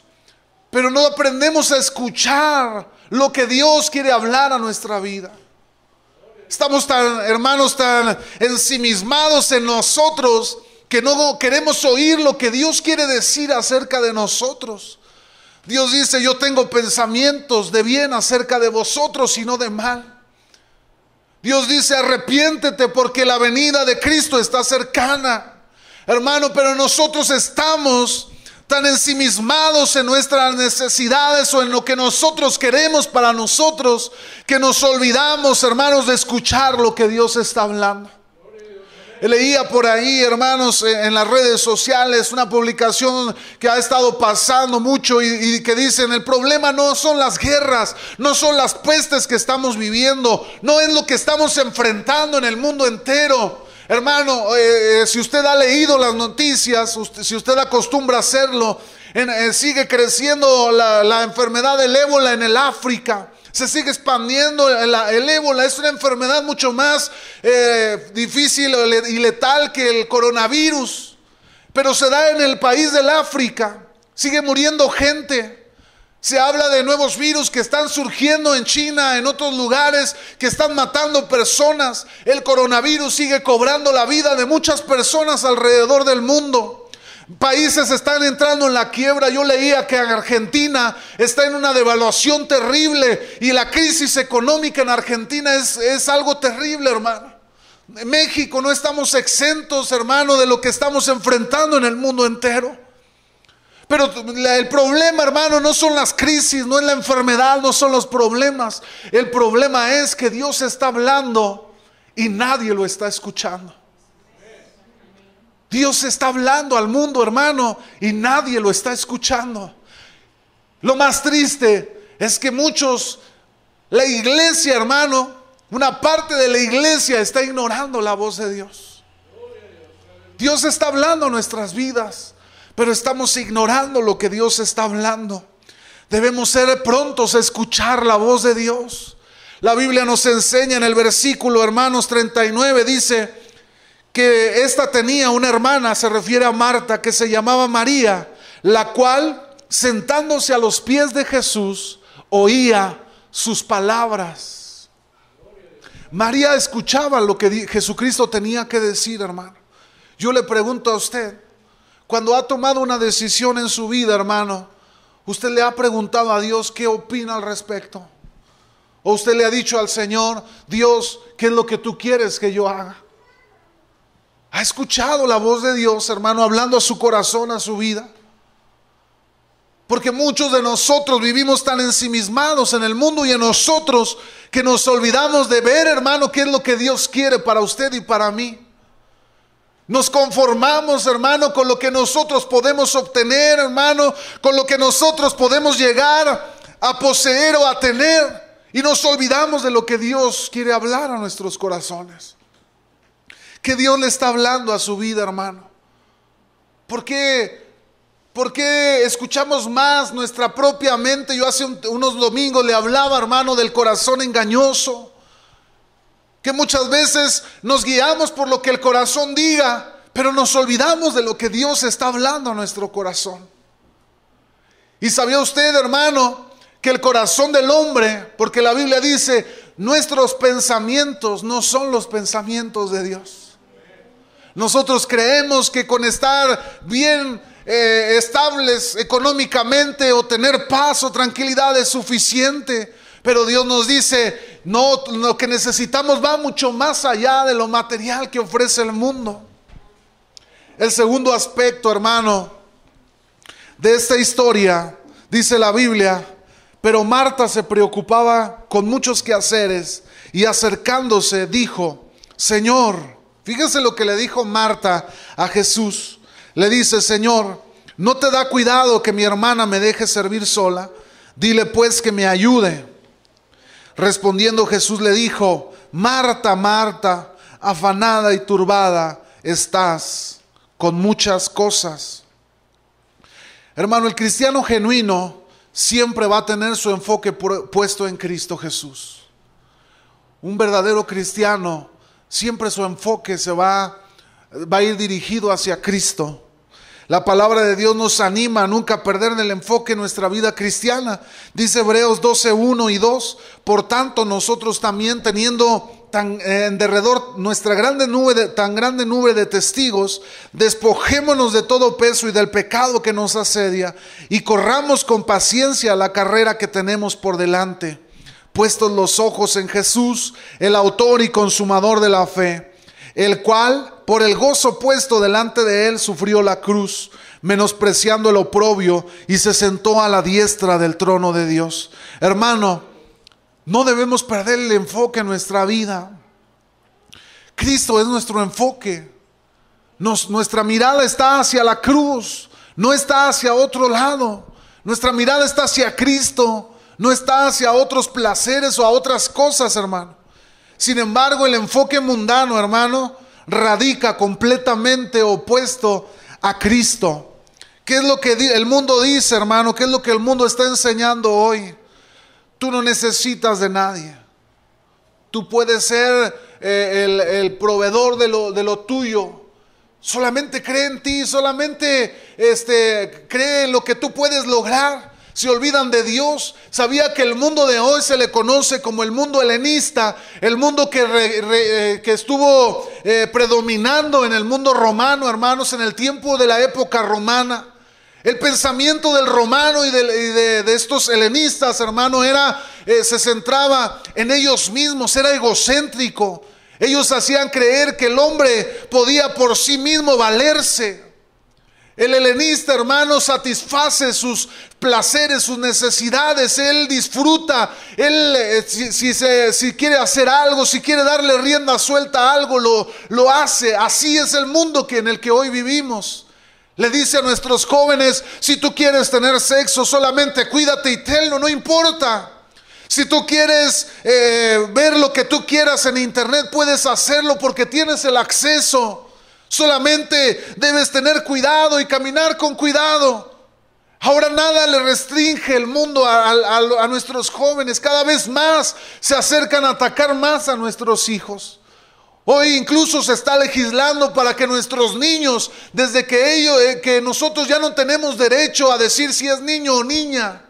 pero 0.70 0.90
no 0.90 1.06
aprendemos 1.06 1.72
a 1.72 1.78
escuchar 1.78 2.86
lo 3.10 3.32
que 3.32 3.46
Dios 3.46 3.90
quiere 3.90 4.12
hablar 4.12 4.52
a 4.52 4.58
nuestra 4.58 5.00
vida. 5.00 5.32
Estamos 6.48 6.86
tan, 6.86 7.20
hermanos, 7.20 7.76
tan 7.76 8.18
ensimismados 8.38 9.50
en 9.52 9.64
nosotros 9.64 10.58
que 10.88 11.02
no 11.02 11.38
queremos 11.38 11.84
oír 11.84 12.20
lo 12.20 12.38
que 12.38 12.50
Dios 12.50 12.80
quiere 12.80 13.06
decir 13.06 13.52
acerca 13.52 14.00
de 14.00 14.12
nosotros. 14.12 14.98
Dios 15.64 15.90
dice, 15.90 16.22
yo 16.22 16.36
tengo 16.36 16.70
pensamientos 16.70 17.72
de 17.72 17.82
bien 17.82 18.12
acerca 18.12 18.60
de 18.60 18.68
vosotros 18.68 19.36
y 19.36 19.44
no 19.44 19.58
de 19.58 19.68
mal. 19.68 20.20
Dios 21.42 21.68
dice, 21.68 21.96
arrepiéntete 21.96 22.88
porque 22.88 23.24
la 23.24 23.38
venida 23.38 23.84
de 23.84 23.98
Cristo 23.98 24.38
está 24.38 24.62
cercana. 24.62 25.54
Hermano, 26.06 26.52
pero 26.52 26.76
nosotros 26.76 27.30
estamos 27.30 28.28
tan 28.66 28.84
ensimismados 28.84 29.94
en 29.96 30.06
nuestras 30.06 30.54
necesidades 30.56 31.52
o 31.54 31.62
en 31.62 31.70
lo 31.70 31.84
que 31.84 31.94
nosotros 31.94 32.58
queremos 32.58 33.06
para 33.06 33.32
nosotros, 33.32 34.10
que 34.46 34.58
nos 34.58 34.82
olvidamos, 34.82 35.62
hermanos, 35.62 36.06
de 36.06 36.14
escuchar 36.14 36.78
lo 36.78 36.94
que 36.94 37.08
Dios 37.08 37.36
está 37.36 37.62
hablando. 37.62 38.10
Leía 39.22 39.66
por 39.68 39.86
ahí, 39.86 40.20
hermanos, 40.20 40.82
en 40.82 41.14
las 41.14 41.26
redes 41.26 41.60
sociales 41.60 42.32
una 42.32 42.50
publicación 42.50 43.34
que 43.58 43.68
ha 43.68 43.78
estado 43.78 44.18
pasando 44.18 44.78
mucho 44.78 45.22
y, 45.22 45.26
y, 45.26 45.62
que 45.62 45.74
dicen, 45.74 46.12
el 46.12 46.22
problema 46.22 46.70
no 46.70 46.94
son 46.94 47.18
las 47.18 47.38
guerras, 47.38 47.96
no 48.18 48.34
son 48.34 48.58
las 48.58 48.74
pestes 48.74 49.26
que 49.26 49.36
estamos 49.36 49.78
viviendo, 49.78 50.46
no 50.60 50.80
es 50.80 50.92
lo 50.92 51.06
que 51.06 51.14
estamos 51.14 51.56
enfrentando 51.56 52.36
en 52.36 52.44
el 52.44 52.58
mundo 52.58 52.86
entero. 52.86 53.65
Hermano, 53.88 54.56
eh, 54.56 55.02
eh, 55.02 55.06
si 55.06 55.20
usted 55.20 55.44
ha 55.44 55.54
leído 55.54 55.96
las 55.96 56.12
noticias, 56.14 56.98
si 57.22 57.36
usted 57.36 57.56
acostumbra 57.56 58.16
a 58.16 58.20
hacerlo, 58.20 58.80
eh, 59.14 59.52
sigue 59.52 59.86
creciendo 59.86 60.72
la, 60.72 61.22
enfermedad 61.22 61.78
del 61.78 61.94
ébola 61.94 62.32
en 62.32 62.42
el 62.42 62.56
África. 62.56 63.30
Se 63.52 63.68
sigue 63.68 63.90
expandiendo 63.90 64.68
el, 64.68 65.28
ébola. 65.30 65.64
Es 65.64 65.78
una 65.78 65.88
enfermedad 65.88 66.42
mucho 66.42 66.72
más 66.72 67.10
difícil 68.12 68.74
y 69.08 69.18
letal 69.18 69.72
que 69.72 70.00
el 70.00 70.08
coronavirus. 70.08 71.16
Pero 71.72 71.94
se 71.94 72.10
da 72.10 72.30
en 72.30 72.42
el 72.42 72.58
país 72.58 72.92
del 72.92 73.08
África. 73.08 73.86
Sigue 74.14 74.42
muriendo 74.42 74.90
gente. 74.90 75.65
Se 76.26 76.40
habla 76.40 76.68
de 76.70 76.82
nuevos 76.82 77.16
virus 77.18 77.52
que 77.52 77.60
están 77.60 77.88
surgiendo 77.88 78.56
en 78.56 78.64
China, 78.64 79.16
en 79.16 79.28
otros 79.28 79.54
lugares, 79.54 80.16
que 80.40 80.48
están 80.48 80.74
matando 80.74 81.28
personas. 81.28 82.04
El 82.24 82.42
coronavirus 82.42 83.14
sigue 83.14 83.44
cobrando 83.44 83.92
la 83.92 84.06
vida 84.06 84.34
de 84.34 84.44
muchas 84.44 84.82
personas 84.82 85.44
alrededor 85.44 86.02
del 86.02 86.22
mundo. 86.22 86.90
Países 87.38 87.92
están 87.92 88.24
entrando 88.24 88.66
en 88.66 88.74
la 88.74 88.90
quiebra. 88.90 89.28
Yo 89.28 89.44
leía 89.44 89.86
que 89.86 89.98
Argentina 89.98 90.96
está 91.16 91.46
en 91.46 91.54
una 91.54 91.72
devaluación 91.72 92.48
terrible 92.48 93.36
y 93.40 93.52
la 93.52 93.70
crisis 93.70 94.16
económica 94.16 94.82
en 94.82 94.88
Argentina 94.88 95.54
es, 95.54 95.76
es 95.76 96.08
algo 96.08 96.38
terrible, 96.38 96.90
hermano. 96.90 97.32
En 97.96 98.08
México 98.08 98.60
no 98.60 98.72
estamos 98.72 99.14
exentos, 99.14 99.92
hermano, 99.92 100.36
de 100.36 100.46
lo 100.46 100.60
que 100.60 100.70
estamos 100.70 101.06
enfrentando 101.06 101.76
en 101.76 101.84
el 101.84 101.94
mundo 101.94 102.26
entero. 102.26 102.85
Pero 103.88 104.10
el 104.12 104.68
problema, 104.68 105.22
hermano, 105.22 105.60
no 105.60 105.72
son 105.72 105.94
las 105.94 106.12
crisis, 106.12 106.66
no 106.66 106.78
es 106.78 106.84
la 106.84 106.92
enfermedad, 106.92 107.60
no 107.60 107.72
son 107.72 107.92
los 107.92 108.06
problemas. 108.06 108.82
El 109.12 109.30
problema 109.30 109.94
es 109.94 110.16
que 110.16 110.28
Dios 110.28 110.60
está 110.60 110.88
hablando 110.88 111.72
y 112.16 112.28
nadie 112.28 112.74
lo 112.74 112.84
está 112.84 113.06
escuchando. 113.06 113.72
Dios 115.70 116.02
está 116.04 116.28
hablando 116.28 116.76
al 116.76 116.88
mundo, 116.88 117.22
hermano, 117.22 117.78
y 118.00 118.12
nadie 118.12 118.58
lo 118.58 118.70
está 118.70 118.92
escuchando. 118.92 119.72
Lo 120.80 120.96
más 120.96 121.22
triste 121.22 122.14
es 122.18 122.38
que 122.38 122.50
muchos, 122.50 123.20
la 123.90 124.04
iglesia, 124.04 124.74
hermano, 124.74 125.30
una 125.70 126.00
parte 126.00 126.34
de 126.34 126.48
la 126.48 126.58
iglesia 126.58 127.20
está 127.20 127.42
ignorando 127.42 128.00
la 128.00 128.14
voz 128.14 128.36
de 128.36 128.52
Dios. 128.52 129.04
Dios 130.38 130.64
está 130.64 130.88
hablando 130.88 131.30
nuestras 131.30 131.72
vidas 131.72 132.35
pero 132.76 132.92
estamos 132.92 133.36
ignorando 133.36 134.00
lo 134.00 134.18
que 134.18 134.28
Dios 134.28 134.60
está 134.60 134.84
hablando. 134.84 135.44
Debemos 136.08 136.50
ser 136.50 136.82
prontos 136.84 137.34
a 137.34 137.40
escuchar 137.40 138.06
la 138.06 138.16
voz 138.16 138.44
de 138.44 138.54
Dios. 138.54 139.16
La 139.60 139.74
Biblia 139.74 140.04
nos 140.04 140.24
enseña 140.26 140.76
en 140.76 140.84
el 140.84 140.94
versículo, 140.94 141.64
hermanos 141.64 142.06
39, 142.06 142.84
dice 142.84 143.34
que 144.12 144.62
esta 144.62 144.90
tenía 144.90 145.30
una 145.30 145.48
hermana, 145.48 145.94
se 145.94 146.08
refiere 146.08 146.44
a 146.44 146.52
Marta, 146.52 147.00
que 147.00 147.12
se 147.12 147.28
llamaba 147.28 147.66
María, 147.66 148.32
la 148.62 148.92
cual, 148.92 149.56
sentándose 149.68 150.52
a 150.54 150.58
los 150.58 150.80
pies 150.80 151.12
de 151.12 151.24
Jesús, 151.24 152.00
oía 152.28 153.02
sus 153.30 153.62
palabras. 153.64 154.90
María 156.10 156.54
escuchaba 156.54 157.20
lo 157.20 157.36
que 157.36 157.66
Jesucristo 157.66 158.28
tenía 158.28 158.68
que 158.68 158.80
decir, 158.80 159.22
hermano. 159.22 159.56
Yo 160.18 160.32
le 160.32 160.42
pregunto 160.42 160.90
a 160.90 160.96
usted, 160.96 161.45
cuando 162.06 162.34
ha 162.36 162.46
tomado 162.46 162.80
una 162.80 162.98
decisión 162.98 163.58
en 163.58 163.68
su 163.68 163.88
vida, 163.88 164.14
hermano, 164.14 164.68
usted 165.24 165.50
le 165.50 165.62
ha 165.62 165.74
preguntado 165.74 166.32
a 166.32 166.40
Dios 166.40 166.70
qué 166.70 166.86
opina 166.86 167.36
al 167.36 167.42
respecto. 167.42 168.06
O 169.02 169.14
usted 169.14 169.34
le 169.34 169.44
ha 169.44 169.50
dicho 169.50 169.78
al 169.78 169.88
Señor, 169.88 170.42
Dios, 170.66 171.20
¿qué 171.36 171.46
es 171.46 171.52
lo 171.52 171.66
que 171.66 171.78
tú 171.78 171.96
quieres 171.96 172.38
que 172.38 172.52
yo 172.52 172.68
haga? 172.68 172.96
¿Ha 174.50 174.62
escuchado 174.62 175.26
la 175.26 175.36
voz 175.36 175.62
de 175.62 175.74
Dios, 175.74 176.08
hermano, 176.10 176.42
hablando 176.42 176.76
a 176.76 176.80
su 176.80 176.98
corazón, 176.98 177.50
a 177.50 177.60
su 177.60 177.76
vida? 177.76 178.08
Porque 179.86 180.10
muchos 180.10 180.50
de 180.50 180.62
nosotros 180.62 181.20
vivimos 181.20 181.62
tan 181.62 181.80
ensimismados 181.80 182.72
en 182.72 182.82
el 182.82 182.94
mundo 182.94 183.24
y 183.24 183.32
en 183.32 183.40
nosotros 183.40 184.18
que 184.50 184.62
nos 184.62 184.86
olvidamos 184.88 185.48
de 185.48 185.60
ver, 185.60 185.86
hermano, 185.86 186.32
qué 186.32 186.40
es 186.40 186.48
lo 186.48 186.62
que 186.62 186.76
Dios 186.76 187.06
quiere 187.06 187.38
para 187.38 187.60
usted 187.60 187.92
y 187.92 188.00
para 188.00 188.30
mí. 188.32 188.65
Nos 189.88 190.10
conformamos, 190.10 191.06
hermano, 191.06 191.52
con 191.52 191.68
lo 191.68 191.78
que 191.78 191.90
nosotros 191.90 192.44
podemos 192.44 192.94
obtener, 192.96 193.60
hermano, 193.60 194.12
con 194.40 194.56
lo 194.56 194.66
que 194.66 194.76
nosotros 194.76 195.32
podemos 195.34 195.78
llegar 195.78 196.54
a 196.80 196.98
poseer 196.98 197.54
o 197.56 197.66
a 197.66 197.78
tener. 197.78 198.46
Y 198.72 198.82
nos 198.82 199.04
olvidamos 199.04 199.62
de 199.62 199.70
lo 199.70 199.86
que 199.86 199.96
Dios 199.96 200.50
quiere 200.52 200.72
hablar 200.72 201.10
a 201.10 201.18
nuestros 201.18 201.56
corazones. 201.56 202.36
Que 203.62 203.76
Dios 203.76 203.98
le 203.98 204.08
está 204.08 204.28
hablando 204.28 204.72
a 204.72 204.78
su 204.78 204.96
vida, 204.96 205.22
hermano. 205.22 205.70
¿Por 206.88 207.04
qué, 207.04 207.66
¿Por 208.32 208.52
qué 208.52 209.04
escuchamos 209.04 209.68
más 209.68 210.12
nuestra 210.12 210.52
propia 210.52 210.96
mente? 210.96 211.36
Yo 211.36 211.46
hace 211.46 211.64
unos 211.64 212.16
domingos 212.16 212.64
le 212.64 212.74
hablaba, 212.74 213.18
hermano, 213.18 213.54
del 213.54 213.72
corazón 213.72 214.20
engañoso. 214.20 215.12
Que 216.46 216.52
muchas 216.52 216.88
veces 216.88 217.42
nos 217.62 217.84
guiamos 217.84 218.30
por 218.30 218.46
lo 218.46 218.62
que 218.62 218.70
el 218.70 218.78
corazón 218.78 219.34
diga, 219.34 219.96
pero 220.12 220.32
nos 220.32 220.54
olvidamos 220.54 221.12
de 221.12 221.22
lo 221.24 221.36
que 221.36 221.48
Dios 221.48 221.82
está 221.82 222.06
hablando 222.06 222.52
a 222.52 222.54
nuestro 222.54 222.92
corazón. 222.92 223.44
Y 225.00 225.10
sabía 225.10 225.40
usted, 225.40 225.74
hermano, 225.74 226.52
que 226.80 226.90
el 226.90 227.00
corazón 227.00 227.50
del 227.50 227.68
hombre, 227.68 228.32
porque 228.38 228.62
la 228.62 228.74
Biblia 228.74 229.00
dice, 229.00 229.44
nuestros 229.76 230.34
pensamientos 230.34 231.42
no 231.42 231.62
son 231.62 231.90
los 231.90 232.06
pensamientos 232.06 232.92
de 232.92 233.02
Dios. 233.02 233.58
Nosotros 234.54 235.04
creemos 235.04 235.68
que 235.68 235.84
con 235.84 236.04
estar 236.04 236.80
bien 236.82 237.42
eh, 237.66 238.14
estables 238.16 238.94
económicamente 238.94 240.12
o 240.12 240.24
tener 240.24 240.68
paz 240.68 241.02
o 241.02 241.10
tranquilidad 241.10 241.76
es 241.76 241.88
suficiente. 241.88 242.94
Pero 243.26 243.44
Dios 243.44 243.66
nos 243.66 243.88
dice, 243.88 244.55
no, 244.66 245.02
lo 245.12 245.36
que 245.38 245.46
necesitamos 245.46 246.22
va 246.22 246.36
mucho 246.36 246.72
más 246.72 247.04
allá 247.04 247.44
de 247.44 247.54
lo 247.54 247.68
material 247.68 248.28
que 248.28 248.38
ofrece 248.38 248.82
el 248.82 248.92
mundo. 248.92 249.42
El 250.76 250.92
segundo 250.92 251.32
aspecto, 251.32 251.90
hermano, 251.90 252.52
de 253.78 253.94
esta 253.94 254.18
historia, 254.18 254.94
dice 255.30 255.58
la 255.58 255.72
Biblia, 255.72 256.22
pero 256.82 257.02
Marta 257.02 257.48
se 257.48 257.62
preocupaba 257.62 258.66
con 258.68 258.86
muchos 258.86 259.22
quehaceres 259.22 260.02
y 260.32 260.44
acercándose 260.44 261.46
dijo, 261.46 262.10
Señor, 262.36 262.96
fíjese 263.44 263.80
lo 263.80 263.94
que 263.94 264.04
le 264.04 264.16
dijo 264.16 264.44
Marta 264.44 265.06
a 265.36 265.48
Jesús 265.48 266.16
le 266.56 266.70
dice, 266.70 267.02
Señor, 267.02 267.62
¿no 267.98 268.16
te 268.16 268.30
da 268.30 268.48
cuidado 268.48 269.02
que 269.02 269.12
mi 269.12 269.22
hermana 269.22 269.66
me 269.66 269.78
deje 269.78 270.06
servir 270.06 270.46
sola? 270.46 270.90
Dile 271.36 271.66
pues 271.66 272.00
que 272.00 272.10
me 272.10 272.26
ayude. 272.26 272.95
Respondiendo 273.96 274.66
Jesús 274.66 275.00
le 275.00 275.12
dijo, 275.12 275.72
Marta, 275.92 276.54
Marta, 276.54 277.34
afanada 277.60 278.34
y 278.34 278.40
turbada 278.40 279.22
estás 279.42 280.40
con 280.76 280.94
muchas 280.94 281.48
cosas. 281.48 282.22
Hermano, 283.74 284.06
el 284.06 284.14
cristiano 284.14 284.62
genuino 284.62 285.42
siempre 285.72 286.26
va 286.26 286.38
a 286.38 286.46
tener 286.46 286.76
su 286.76 286.90
enfoque 286.90 287.32
puesto 287.32 288.06
en 288.06 288.16
Cristo 288.16 288.56
Jesús. 288.56 289.24
Un 290.42 290.56
verdadero 290.56 291.06
cristiano 291.06 291.90
siempre 292.28 292.70
su 292.70 292.84
enfoque 292.84 293.38
se 293.38 293.52
va, 293.52 293.98
va 294.72 294.76
a 294.78 294.82
ir 294.82 294.96
dirigido 294.96 295.50
hacia 295.50 295.80
Cristo. 295.80 296.45
La 297.08 297.24
palabra 297.24 297.62
de 297.62 297.76
Dios 297.76 297.94
nos 297.94 298.20
anima 298.20 298.64
a 298.64 298.66
nunca 298.66 299.04
perder 299.04 299.38
el 299.38 299.52
enfoque 299.52 299.92
en 299.92 300.00
nuestra 300.00 300.28
vida 300.28 300.56
cristiana. 300.56 301.20
Dice 301.54 301.80
Hebreos 301.80 302.20
12, 302.20 302.52
1 302.52 302.90
y 302.90 302.98
2. 302.98 303.38
Por 303.62 303.86
tanto, 303.86 304.24
nosotros 304.24 304.80
también 304.80 305.22
teniendo 305.22 306.08
tan 306.10 306.40
eh, 306.40 306.66
en 306.66 306.78
derredor 306.78 307.38
nuestra 307.38 307.74
grande 307.74 308.08
nube 308.08 308.34
de, 308.34 308.48
tan 308.48 308.74
grande 308.74 309.06
nube 309.06 309.34
de 309.34 309.46
testigos, 309.46 310.20
despojémonos 310.52 311.52
de 311.52 311.62
todo 311.62 311.96
peso 311.96 312.28
y 312.28 312.32
del 312.32 312.50
pecado 312.50 313.02
que 313.02 313.12
nos 313.12 313.36
asedia 313.36 313.94
y 314.28 314.40
corramos 314.40 315.04
con 315.04 315.24
paciencia 315.24 315.94
la 315.94 316.12
carrera 316.12 316.58
que 316.58 316.66
tenemos 316.66 317.14
por 317.14 317.36
delante, 317.36 318.00
puestos 318.52 318.90
los 318.90 319.20
ojos 319.20 319.56
en 319.56 319.68
Jesús, 319.68 320.34
el 320.58 320.74
autor 320.74 321.22
y 321.22 321.28
consumador 321.28 322.00
de 322.00 322.08
la 322.08 322.26
fe, 322.26 322.72
el 323.14 323.42
cual 323.42 323.95
por 324.06 324.22
el 324.22 324.36
gozo 324.36 324.78
puesto 324.78 325.20
delante 325.20 325.64
de 325.64 325.88
él, 325.88 325.98
sufrió 325.98 326.40
la 326.40 326.60
cruz, 326.60 327.10
menospreciando 327.42 328.30
el 328.30 328.36
oprobio, 328.36 329.04
y 329.26 329.38
se 329.38 329.52
sentó 329.52 330.00
a 330.00 330.08
la 330.08 330.22
diestra 330.22 330.78
del 330.78 330.96
trono 330.96 331.32
de 331.32 331.46
Dios. 331.46 331.90
Hermano, 332.20 332.82
no 333.64 333.82
debemos 333.84 334.22
perder 334.22 334.60
el 334.60 334.72
enfoque 334.72 335.20
en 335.20 335.26
nuestra 335.26 335.64
vida. 335.64 336.12
Cristo 337.56 338.00
es 338.00 338.06
nuestro 338.06 338.42
enfoque. 338.42 339.12
nuestra 339.98 340.62
mirada 340.62 341.02
está 341.02 341.40
hacia 341.40 341.64
la 341.64 341.80
cruz, 341.80 342.48
no 342.76 342.92
está 342.92 343.28
hacia 343.28 343.54
otro 343.54 343.88
lado. 343.88 344.46
Nuestra 344.84 345.10
mirada 345.10 345.44
está 345.44 345.64
hacia 345.64 345.96
Cristo, 345.96 346.70
no 346.96 347.10
está 347.10 347.48
hacia 347.48 347.72
otros 347.72 348.06
placeres 348.06 348.78
o 348.78 348.86
a 348.86 348.90
otras 348.90 349.28
cosas, 349.28 349.74
hermano. 349.74 350.14
Sin 350.76 350.98
embargo, 350.98 351.44
el 351.44 351.54
enfoque 351.54 351.98
mundano, 351.98 352.56
hermano, 352.56 353.16
radica 353.46 354.16
completamente 354.16 355.22
opuesto 355.22 356.10
a 356.40 356.58
Cristo. 356.58 357.34
¿Qué 357.84 357.96
es 357.96 358.04
lo 358.04 358.20
que 358.20 358.32
el 358.32 358.66
mundo 358.66 359.00
dice, 359.00 359.36
hermano? 359.36 359.74
¿Qué 359.74 359.84
es 359.84 359.90
lo 359.90 360.02
que 360.02 360.10
el 360.10 360.18
mundo 360.18 360.46
está 360.46 360.64
enseñando 360.64 361.32
hoy? 361.32 361.74
Tú 362.58 362.70
no 362.70 362.82
necesitas 362.82 363.60
de 363.60 363.68
nadie. 363.68 364.16
Tú 365.30 365.48
puedes 365.48 365.84
ser 365.84 366.34
eh, 366.60 367.40
el, 367.42 367.56
proveedor 367.58 368.16
de 368.16 368.28
lo, 368.28 368.50
de 368.52 368.64
lo 368.64 368.80
tuyo. 368.80 369.42
Solamente 370.00 370.62
cree 370.62 370.86
en 370.86 371.02
ti, 371.02 371.26
solamente 371.26 372.34
este, 372.36 373.26
cree 373.28 373.64
en 373.64 373.72
lo 373.72 373.82
que 373.82 373.94
tú 373.94 374.12
puedes 374.12 374.46
lograr 374.46 375.15
se 375.36 375.50
olvidan 375.50 375.90
de 375.90 376.02
Dios. 376.02 376.54
Sabía 376.70 377.12
que 377.12 377.20
el 377.20 377.34
mundo 377.34 377.66
de 377.66 377.78
hoy 377.78 378.00
se 378.00 378.16
le 378.16 378.30
conoce 378.30 378.80
como 378.80 379.02
el 379.02 379.12
mundo 379.12 379.42
helenista, 379.42 380.16
el 380.40 380.56
mundo 380.56 380.88
que, 380.88 381.04
eh, 381.06 382.02
estuvo 382.06 382.90
eh, 383.04 383.28
predominando 383.30 384.24
en 384.24 384.32
el 384.32 384.44
mundo 384.44 384.72
romano, 384.72 385.28
hermanos, 385.28 385.74
en 385.74 385.82
el 385.82 385.94
tiempo 385.94 386.38
de 386.38 386.46
la 386.46 386.62
época 386.62 387.02
romana. 387.02 387.66
El 388.24 388.38
pensamiento 388.38 389.14
del 389.14 389.26
romano 389.26 389.84
y 389.84 389.90
de, 389.90 390.74
estos 390.74 391.10
helenistas, 391.10 391.82
hermano, 391.82 392.24
era, 392.24 392.58
eh, 392.86 393.04
se 393.04 393.18
centraba 393.18 394.02
en 394.14 394.30
ellos 394.30 394.70
mismos, 394.70 395.14
era 395.16 395.34
egocéntrico. 395.34 396.46
Ellos 396.78 397.12
hacían 397.12 397.50
creer 397.50 397.94
que 397.98 398.06
el 398.06 398.18
hombre 398.18 398.64
podía 398.90 399.34
por 399.34 399.54
sí 399.54 399.76
mismo 399.76 400.16
valerse. 400.16 401.05
El 401.96 402.12
helenista, 402.12 402.74
hermano, 402.74 403.22
satisface 403.22 404.12
sus 404.12 404.50
placeres, 404.78 405.42
sus 405.42 405.56
necesidades. 405.56 406.58
Él 406.58 406.86
disfruta. 406.88 407.74
Él, 407.96 408.36
eh, 408.36 408.64
si, 408.68 408.92
si, 408.92 409.72
quiere 409.72 409.96
hacer 409.96 410.28
algo, 410.28 410.66
si 410.66 410.82
quiere 410.82 411.02
darle 411.02 411.38
rienda 411.38 411.78
suelta 411.78 412.20
a 412.20 412.34
algo, 412.34 412.58
lo, 412.58 412.92
lo 413.08 413.30
hace. 413.30 413.74
Así 413.74 414.18
es 414.18 414.34
el 414.34 414.44
mundo 414.44 414.86
que, 414.86 414.98
en 414.98 415.08
el 415.08 415.20
que 415.20 415.30
hoy 415.30 415.48
vivimos. 415.48 416.26
Le 416.76 416.90
dice 416.90 417.16
a 417.16 417.22
nuestros 417.22 417.64
jóvenes, 417.64 418.22
si 418.40 418.58
tú 418.58 418.74
quieres 418.74 419.10
tener 419.10 419.40
sexo, 419.40 419.86
solamente 419.86 420.50
cuídate 420.50 420.90
y 420.90 421.02
tenlo, 421.02 421.38
no 421.38 421.48
importa. 421.48 422.30
Si 422.88 423.06
tú 423.06 423.26
quieres 423.26 423.88
eh, 424.04 424.66
ver 424.72 424.98
lo 424.98 425.10
que 425.10 425.24
tú 425.24 425.46
quieras 425.46 425.86
en 425.86 425.96
internet, 425.96 426.50
puedes 426.52 426.84
hacerlo 426.84 427.38
porque 427.38 427.64
tienes 427.64 428.04
el 428.04 428.18
acceso. 428.18 429.05
Solamente 429.48 430.54
debes 430.56 430.90
tener 430.90 431.24
cuidado 431.24 431.80
y 431.80 431.86
caminar 431.86 432.36
con 432.36 432.54
cuidado. 432.54 433.36
Ahora 434.00 434.28
nada 434.28 434.66
le 434.66 434.80
restringe 434.80 435.56
el 435.56 435.66
mundo 435.66 436.04
a, 436.06 436.86
nuestros 436.88 437.30
jóvenes. 437.30 437.80
Cada 437.80 438.04
vez 438.04 438.28
más 438.28 438.76
se 439.00 439.14
acercan 439.14 439.64
a 439.64 439.70
atacar 439.70 440.14
más 440.14 440.48
a 440.48 440.56
nuestros 440.56 441.08
hijos. 441.08 441.60
Hoy 442.24 442.56
incluso 442.56 443.02
se 443.02 443.12
está 443.12 443.38
legislando 443.38 444.12
para 444.12 444.34
que 444.34 444.48
nuestros 444.48 444.96
niños, 444.96 445.50
desde 445.72 446.06
que 446.06 446.34
ellos, 446.34 446.60
eh, 446.60 446.80
que 446.80 447.00
nosotros 447.00 447.46
ya 447.46 447.60
no 447.60 447.72
tenemos 447.72 448.18
derecho 448.18 448.70
a 448.72 448.78
decir 448.78 449.12
si 449.14 449.28
es 449.28 449.40
niño 449.40 449.74
o 449.74 449.84
niña. 449.84 450.42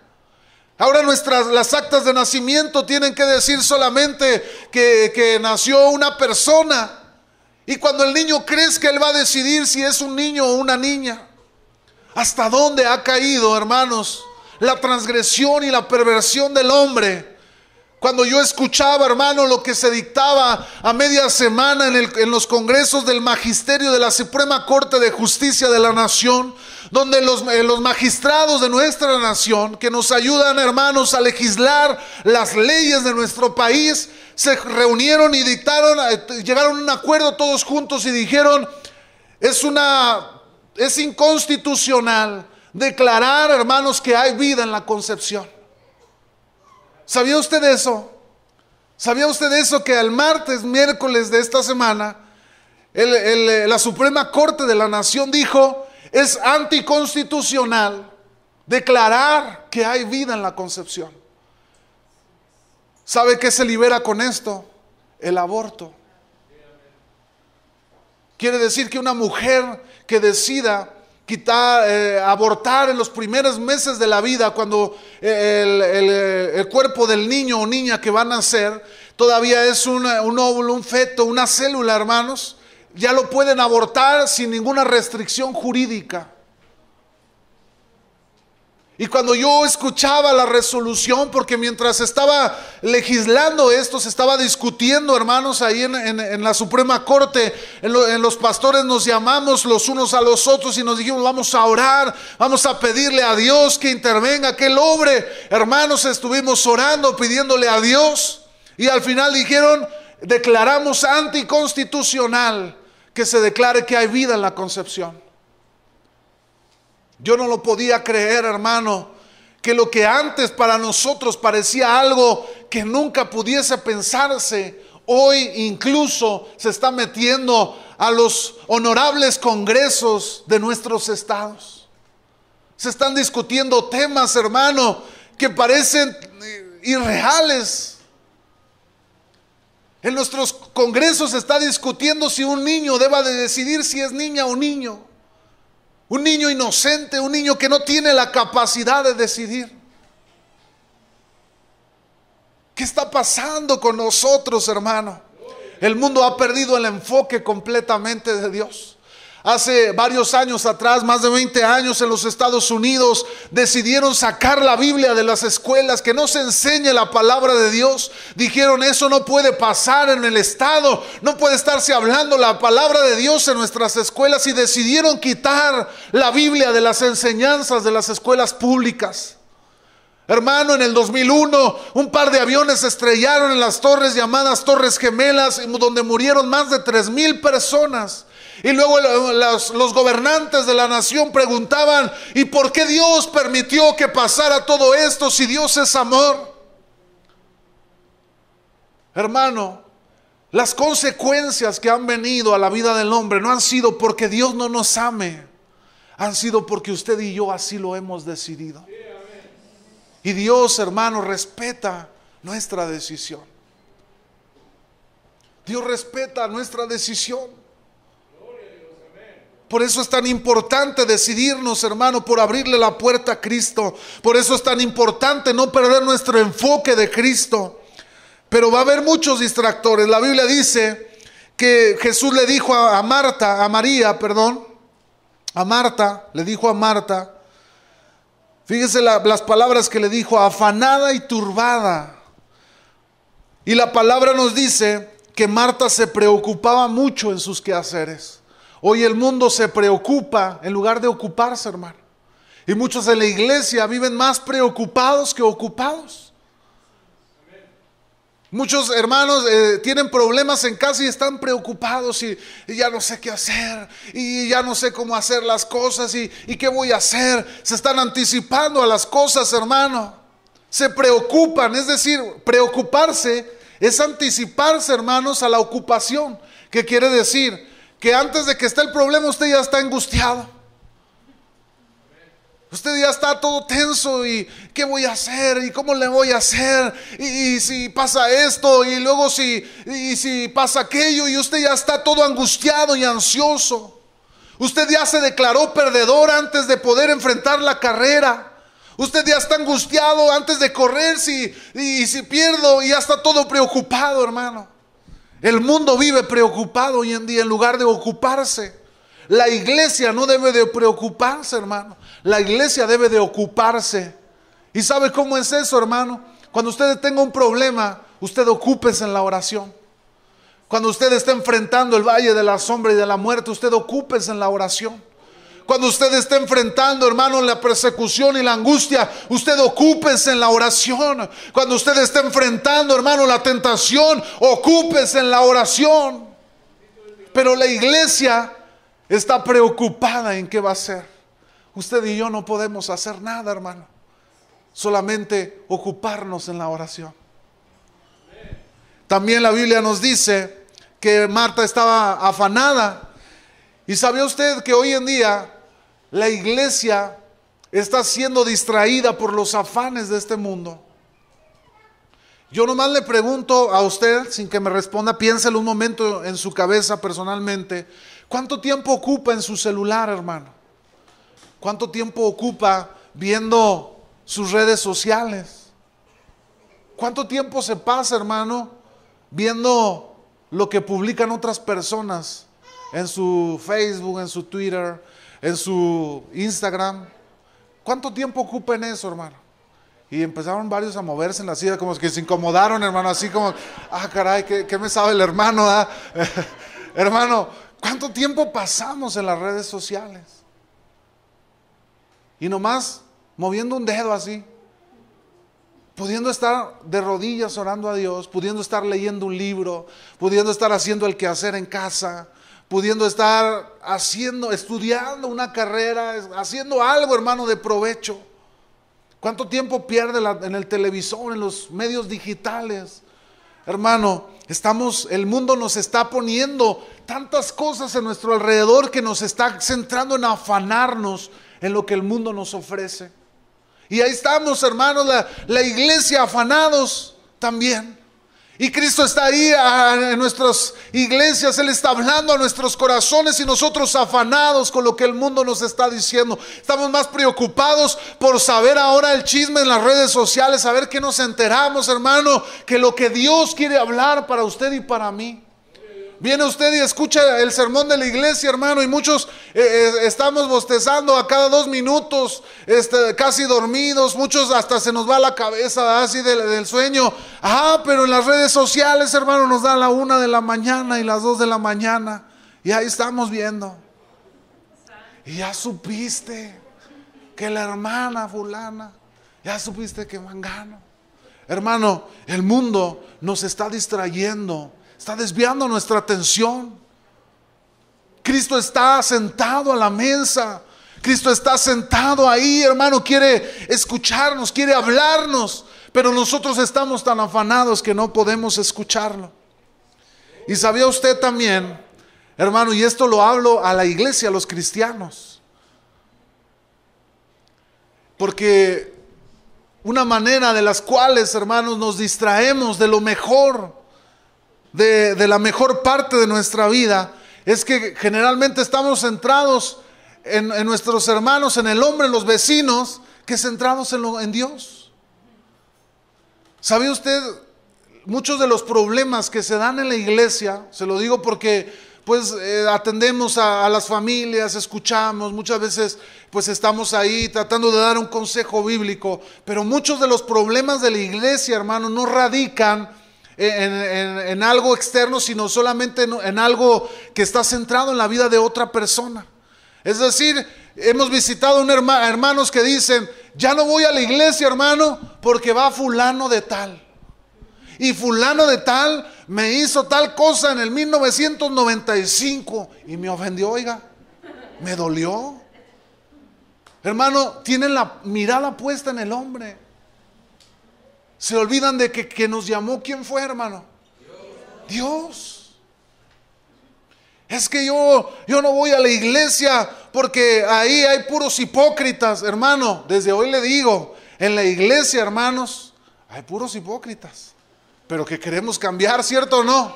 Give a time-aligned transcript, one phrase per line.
[0.79, 7.06] Ahora nuestras las actas de nacimiento tienen que decir solamente que, que nació una persona.
[7.67, 10.77] Y cuando el niño crezca, él va a decidir si es un niño o una
[10.77, 11.27] niña.
[12.15, 14.25] ¿Hasta dónde ha caído, hermanos,
[14.61, 17.36] la transgresión y la perversión del hombre?
[18.07, 23.21] Cuando yo escuchaba, hermano, lo que se dictaba a media semana en, los congresos del
[23.21, 26.55] magisterio de la Suprema Corte de Justicia de la Nación,
[26.93, 32.55] donde los, eh, los magistrados de nuestra nación, que nos ayudan, hermanos, a legislar las
[32.55, 38.07] leyes de nuestro país, se reunieron y dictaron, eh, llegaron a un acuerdo todos juntos
[38.07, 38.69] y dijeron,
[39.41, 40.43] es una,
[40.77, 45.56] es inconstitucional declarar, hermanos, que hay vida en la concepción.
[47.07, 48.13] ¿Sabía usted eso?
[48.97, 49.83] ¿Sabía usted eso?
[49.83, 52.17] Que el martes, miércoles de esta semana,
[52.93, 58.11] la Suprema Corte de la Nación dijo, es anticonstitucional
[58.67, 61.13] declarar que hay vida en la concepción.
[63.05, 64.65] ¿Sabe qué se libera con esto?
[65.21, 65.93] El aborto.
[68.37, 70.93] Quiere decir que una mujer que decida
[71.27, 77.29] quitar, eh, abortar en los primeros meses de la vida, cuando eh, el, cuerpo del
[77.29, 78.83] niño o niña que va a nacer
[79.17, 82.57] todavía es un óvulo, un feto, una célula, hermanos,
[82.95, 86.31] ya lo pueden abortar sin ninguna restricción jurídica.
[88.99, 95.61] Y cuando yo escuchaba la resolución, porque mientras estaba legislando esto, se estaba discutiendo, hermanos,
[95.61, 100.47] ahí en, la Suprema Corte, en, en, los pastores nos llamamos los unos a los
[100.47, 104.71] otros y nos dijimos, vamos a orar, vamos a pedirle a Dios que intervenga, que
[104.71, 105.29] logre.
[105.51, 108.47] Hermanos, estuvimos orando, pidiéndole a Dios,
[108.79, 109.87] y al final dijeron,
[110.23, 112.75] declaramos anticonstitucional
[113.13, 115.26] que se declare que hay vida en la concepción.
[117.19, 119.09] Yo no lo podía creer, hermano,
[119.63, 126.69] que lo que antes para nosotros parecía algo que nunca pudiese pensarse, hoy incluso se
[126.69, 131.89] está metiendo a los honorables congresos de nuestros estados.
[132.77, 135.03] Se están discutiendo temas, hermano,
[135.39, 136.15] que parecen
[136.83, 137.97] irreales.
[140.03, 144.47] En nuestros congresos se está discutiendo si un niño deba de decidir si es niña
[144.47, 145.01] o niño.
[146.09, 149.75] Un niño inocente, un niño que no tiene la capacidad de decidir.
[152.75, 155.21] ¿Qué está pasando con nosotros, hermano?
[155.81, 158.96] El mundo ha perdido el enfoque completamente de Dios.
[159.47, 164.75] Hace varios años atrás, más de 20 años en los Estados Unidos, decidieron sacar la
[164.75, 168.11] Biblia de las escuelas, que no se enseñe la palabra de Dios.
[168.35, 173.15] Dijeron, eso no puede pasar en el Estado, no puede estarse hablando la palabra de
[173.15, 178.53] Dios en nuestras escuelas y decidieron quitar la Biblia de las enseñanzas de las escuelas
[178.53, 179.37] públicas.
[180.27, 184.99] Hermano, en el 2001 un par de aviones se estrellaron en las torres llamadas Torres
[184.99, 188.27] Gemelas, donde murieron más de tres mil personas.
[188.63, 194.65] Y luego los, gobernantes de la nación preguntaban, ¿y por qué Dios permitió que pasara
[194.65, 196.55] todo esto si Dios es amor?
[199.15, 199.83] Hermano,
[200.53, 204.55] las consecuencias que han venido a la vida del hombre no han sido porque Dios
[204.55, 205.47] no nos ame,
[206.17, 208.87] han sido porque usted y yo así lo hemos decidido.
[210.23, 212.09] Y Dios, hermano, respeta
[212.43, 213.43] nuestra decisión.
[215.67, 217.66] Dios respeta nuestra decisión.
[219.69, 223.97] Por eso es tan importante decidirnos, hermano, por abrirle la puerta a Cristo.
[224.23, 227.81] Por eso es tan importante no perder nuestro enfoque de Cristo.
[228.49, 230.09] Pero va a haber muchos distractores.
[230.09, 231.19] La Biblia dice
[231.57, 234.65] que Jesús le dijo a, Marta, a María, perdón,
[235.53, 237.33] a Marta, le dijo a Marta,
[238.67, 242.15] fíjese las palabras que le dijo, afanada y turbada.
[243.65, 248.41] Y la palabra nos dice que Marta se preocupaba mucho en sus quehaceres.
[248.81, 251.97] Hoy el mundo se preocupa en lugar de ocuparse, hermano.
[252.67, 256.33] Y muchos en la iglesia viven más preocupados que ocupados.
[258.51, 263.31] Muchos hermanos eh, tienen problemas en casa y están preocupados y, ya no sé qué
[263.31, 267.47] hacer y ya no sé cómo hacer las cosas y, y qué voy a hacer.
[267.63, 270.15] Se están anticipando a las cosas, hermano.
[270.71, 276.39] Se preocupan, es decir, preocuparse es anticiparse, hermanos, a la ocupación.
[276.71, 277.76] ¿Qué quiere decir?
[278.07, 280.49] Que antes de que esté el problema usted ya está angustiado.
[282.71, 286.37] Usted ya está todo tenso y qué voy a hacer y cómo le voy a
[286.37, 291.75] hacer y, si pasa esto y luego si y si pasa aquello y usted ya
[291.75, 294.01] está todo angustiado y ansioso.
[294.61, 298.53] Usted ya se declaró perdedor antes de poder enfrentar la carrera.
[298.99, 303.49] Usted ya está angustiado antes de correr si, y si pierdo y ya está todo
[303.49, 304.76] preocupado, hermano.
[305.43, 308.75] El mundo vive preocupado hoy en día en lugar de ocuparse.
[309.29, 311.97] La iglesia no debe de preocuparse, hermano.
[312.23, 314.15] La iglesia debe de ocuparse.
[314.73, 316.21] ¿Y sabe cómo es eso, hermano?
[316.53, 319.73] Cuando usted tenga un problema, usted ocúpese en la oración.
[320.69, 324.31] Cuando usted está enfrentando el valle de la sombra y de la muerte, usted ocúpese
[324.31, 325.03] en la oración.
[325.67, 331.29] Cuando usted esté enfrentando, hermano, la persecución y la angustia, usted ocúpese en la oración.
[331.53, 336.29] Cuando usted esté enfrentando, hermano, la tentación, ocúpese en la oración.
[337.33, 338.53] Pero la iglesia
[339.09, 341.05] está preocupada en qué va a hacer.
[341.75, 343.89] Usted y yo no podemos hacer nada, hermano.
[344.73, 347.13] Solamente ocuparnos en la oración.
[349.09, 350.67] También la Biblia nos dice
[351.01, 353.11] que Marta estaba afanada.
[353.85, 355.55] ¿Y sabía usted que hoy en día
[356.11, 357.19] la iglesia
[357.73, 360.83] está siendo distraída por los afanes de este mundo.
[362.51, 366.53] Yo nomás le pregunto a usted, sin que me responda, piénselo un momento en su
[366.53, 367.87] cabeza personalmente,
[368.29, 370.47] ¿cuánto tiempo ocupa en su celular, hermano?
[371.59, 375.67] ¿Cuánto tiempo ocupa viendo sus redes sociales?
[376.95, 378.71] ¿Cuánto tiempo se pasa, hermano,
[379.31, 380.17] viendo
[380.51, 382.47] lo que publican otras personas
[382.93, 385.03] en su Facebook, en su Twitter,
[385.41, 387.07] en su Instagram?
[387.83, 389.37] ¿Cuánto tiempo ocupa en eso, hermano?
[390.11, 393.53] Y empezaron varios a moverse en la silla, como que se incomodaron, hermano, así como,
[393.91, 395.69] ah, caray, ¿qué, me sabe el hermano?
[395.69, 395.89] Ah?
[396.95, 397.49] hermano,
[397.81, 400.23] ¿cuánto tiempo pasamos en las redes sociales?
[402.39, 403.03] Y nomás
[403.37, 404.45] moviendo un dedo así,
[405.97, 409.87] pudiendo estar de rodillas orando a Dios, pudiendo estar leyendo un libro,
[410.19, 412.29] pudiendo estar haciendo el quehacer en casa,
[412.69, 418.19] pudiendo estar haciendo, estudiando una carrera, haciendo algo, hermano, de provecho.
[419.21, 423.03] ¿Cuánto tiempo pierde en el televisor, en los medios digitales?
[423.67, 429.61] Hermano, estamos, el mundo nos está poniendo tantas cosas en nuestro alrededor que nos está
[429.61, 433.11] centrando en afanarnos en lo que el mundo nos ofrece.
[433.89, 437.96] Y ahí estamos, hermanos, la, la iglesia afanados también.
[438.59, 439.53] Y Cristo está ahí
[440.13, 445.05] en nuestras iglesias, Él está hablando a nuestros corazones y nosotros afanados con lo que
[445.05, 446.39] el mundo nos está diciendo.
[446.57, 451.19] Estamos más preocupados por saber ahora el chisme en las redes sociales, saber qué nos
[451.19, 455.46] enteramos, hermano, que lo que Dios quiere hablar para usted y para mí.
[456.19, 460.49] Viene usted y escucha el sermón de la iglesia, hermano, y muchos eh, eh, estamos
[460.49, 466.03] bostezando a cada dos minutos, este, casi dormidos, muchos hasta se nos va la cabeza
[466.03, 467.13] así del, sueño.
[467.43, 471.05] Ah, pero en las redes sociales, hermano, nos da la una de la mañana y
[471.05, 472.25] las dos de la mañana,
[472.65, 473.77] y ahí estamos viendo.
[475.27, 476.59] Y ya supiste
[477.35, 478.93] que la hermana fulana,
[479.45, 480.81] ya supiste que mangano.
[481.47, 486.79] Hermano, el mundo nos está distrayendo Está desviando nuestra atención.
[488.23, 490.63] Cristo está sentado a la mesa.
[491.01, 497.95] Cristo está sentado ahí, hermano, quiere escucharnos, quiere hablarnos, pero nosotros estamos tan afanados que
[497.95, 499.31] no podemos escucharlo.
[500.49, 501.81] Y sabía usted también,
[502.37, 505.41] hermano, y esto lo hablo a la iglesia, a los cristianos,
[508.19, 508.93] porque
[509.85, 513.73] una manera de las cuales, hermanos, nos distraemos de lo mejor
[514.77, 517.13] de, la mejor parte de nuestra vida
[517.45, 519.79] es que generalmente estamos centrados
[520.25, 524.93] en, nuestros hermanos, en el hombre, en los vecinos, que centrados en, en Dios.
[526.61, 527.21] ¿Sabe usted?
[528.05, 531.73] Muchos de los problemas que se dan en la iglesia, se lo digo porque
[532.05, 535.99] pues eh, atendemos a, a, las familias, escuchamos, muchas veces
[536.31, 540.93] pues estamos ahí tratando de dar un consejo bíblico, pero muchos de los problemas de
[540.93, 542.89] la iglesia, hermano, no radican
[543.37, 548.73] en, algo externo, sino solamente en, algo que está centrado en la vida de otra
[548.73, 549.27] persona.
[549.85, 554.99] Es decir, hemos visitado un hermanos que dicen, ya no voy a la iglesia, hermano,
[555.21, 556.83] porque va fulano de tal.
[557.79, 563.83] Y fulano de tal me hizo tal cosa en el 1995 y me ofendió, oiga,
[564.61, 565.35] me dolió.
[566.83, 569.66] Hermano, tienen la mirada puesta en el hombre.
[571.19, 573.65] Se olvidan de que, que nos llamó, ¿quién fue, hermano?
[574.69, 575.57] Dios.
[577.29, 582.85] Es que yo, yo no voy a la iglesia porque ahí hay puros hipócritas, hermano.
[582.87, 585.75] Desde hoy le digo, en la iglesia, hermanos,
[586.09, 587.33] hay puros hipócritas.
[587.89, 589.75] Pero que queremos cambiar, ¿cierto o no?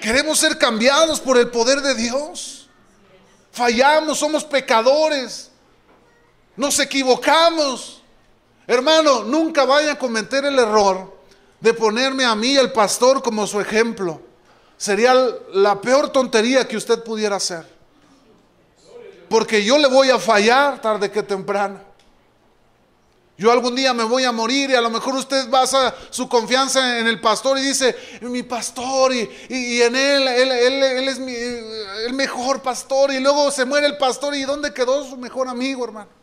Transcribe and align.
Queremos 0.00 0.38
ser 0.38 0.58
cambiados 0.58 1.20
por 1.20 1.36
el 1.38 1.50
poder 1.50 1.80
de 1.80 1.94
Dios. 1.94 2.68
Fallamos, 3.52 4.18
somos 4.18 4.44
pecadores. 4.44 5.50
Nos 6.56 6.78
equivocamos. 6.78 7.99
Hermano, 8.70 9.24
nunca 9.24 9.64
vaya 9.64 9.94
a 9.94 9.98
cometer 9.98 10.44
el 10.44 10.56
error 10.56 11.12
de 11.58 11.74
ponerme 11.74 12.24
a 12.24 12.36
mí, 12.36 12.56
el 12.56 12.70
pastor, 12.70 13.20
como 13.20 13.44
su 13.44 13.60
ejemplo. 13.60 14.20
Sería 14.76 15.12
la 15.54 15.80
peor 15.80 16.10
tontería 16.10 16.68
que 16.68 16.76
usted 16.76 17.02
pudiera 17.02 17.34
hacer. 17.34 17.66
Porque 19.28 19.64
yo 19.64 19.76
le 19.76 19.88
voy 19.88 20.10
a 20.10 20.20
fallar 20.20 20.80
tarde 20.80 21.10
que 21.10 21.24
temprano. 21.24 21.80
Yo 23.36 23.50
algún 23.50 23.74
día 23.74 23.92
me 23.92 24.04
voy 24.04 24.22
a 24.22 24.30
morir 24.30 24.70
y 24.70 24.76
a 24.76 24.80
lo 24.80 24.88
mejor 24.90 25.16
usted 25.16 25.50
basa 25.50 25.92
su 26.10 26.28
confianza 26.28 27.00
en 27.00 27.08
el 27.08 27.20
pastor 27.20 27.58
y 27.58 27.62
dice, 27.62 27.96
mi 28.20 28.44
pastor 28.44 29.12
y, 29.12 29.82
en 29.82 29.96
él, 29.96 30.28
él, 30.28 30.52
él, 30.52 31.08
es 31.08 31.18
el 31.18 32.12
mejor 32.12 32.62
pastor 32.62 33.12
y 33.12 33.18
luego 33.18 33.50
se 33.50 33.64
muere 33.64 33.88
el 33.88 33.98
pastor 33.98 34.36
y 34.36 34.44
¿dónde 34.44 34.72
quedó 34.72 35.04
su 35.04 35.16
mejor 35.16 35.48
amigo, 35.48 35.84
hermano? 35.84 36.19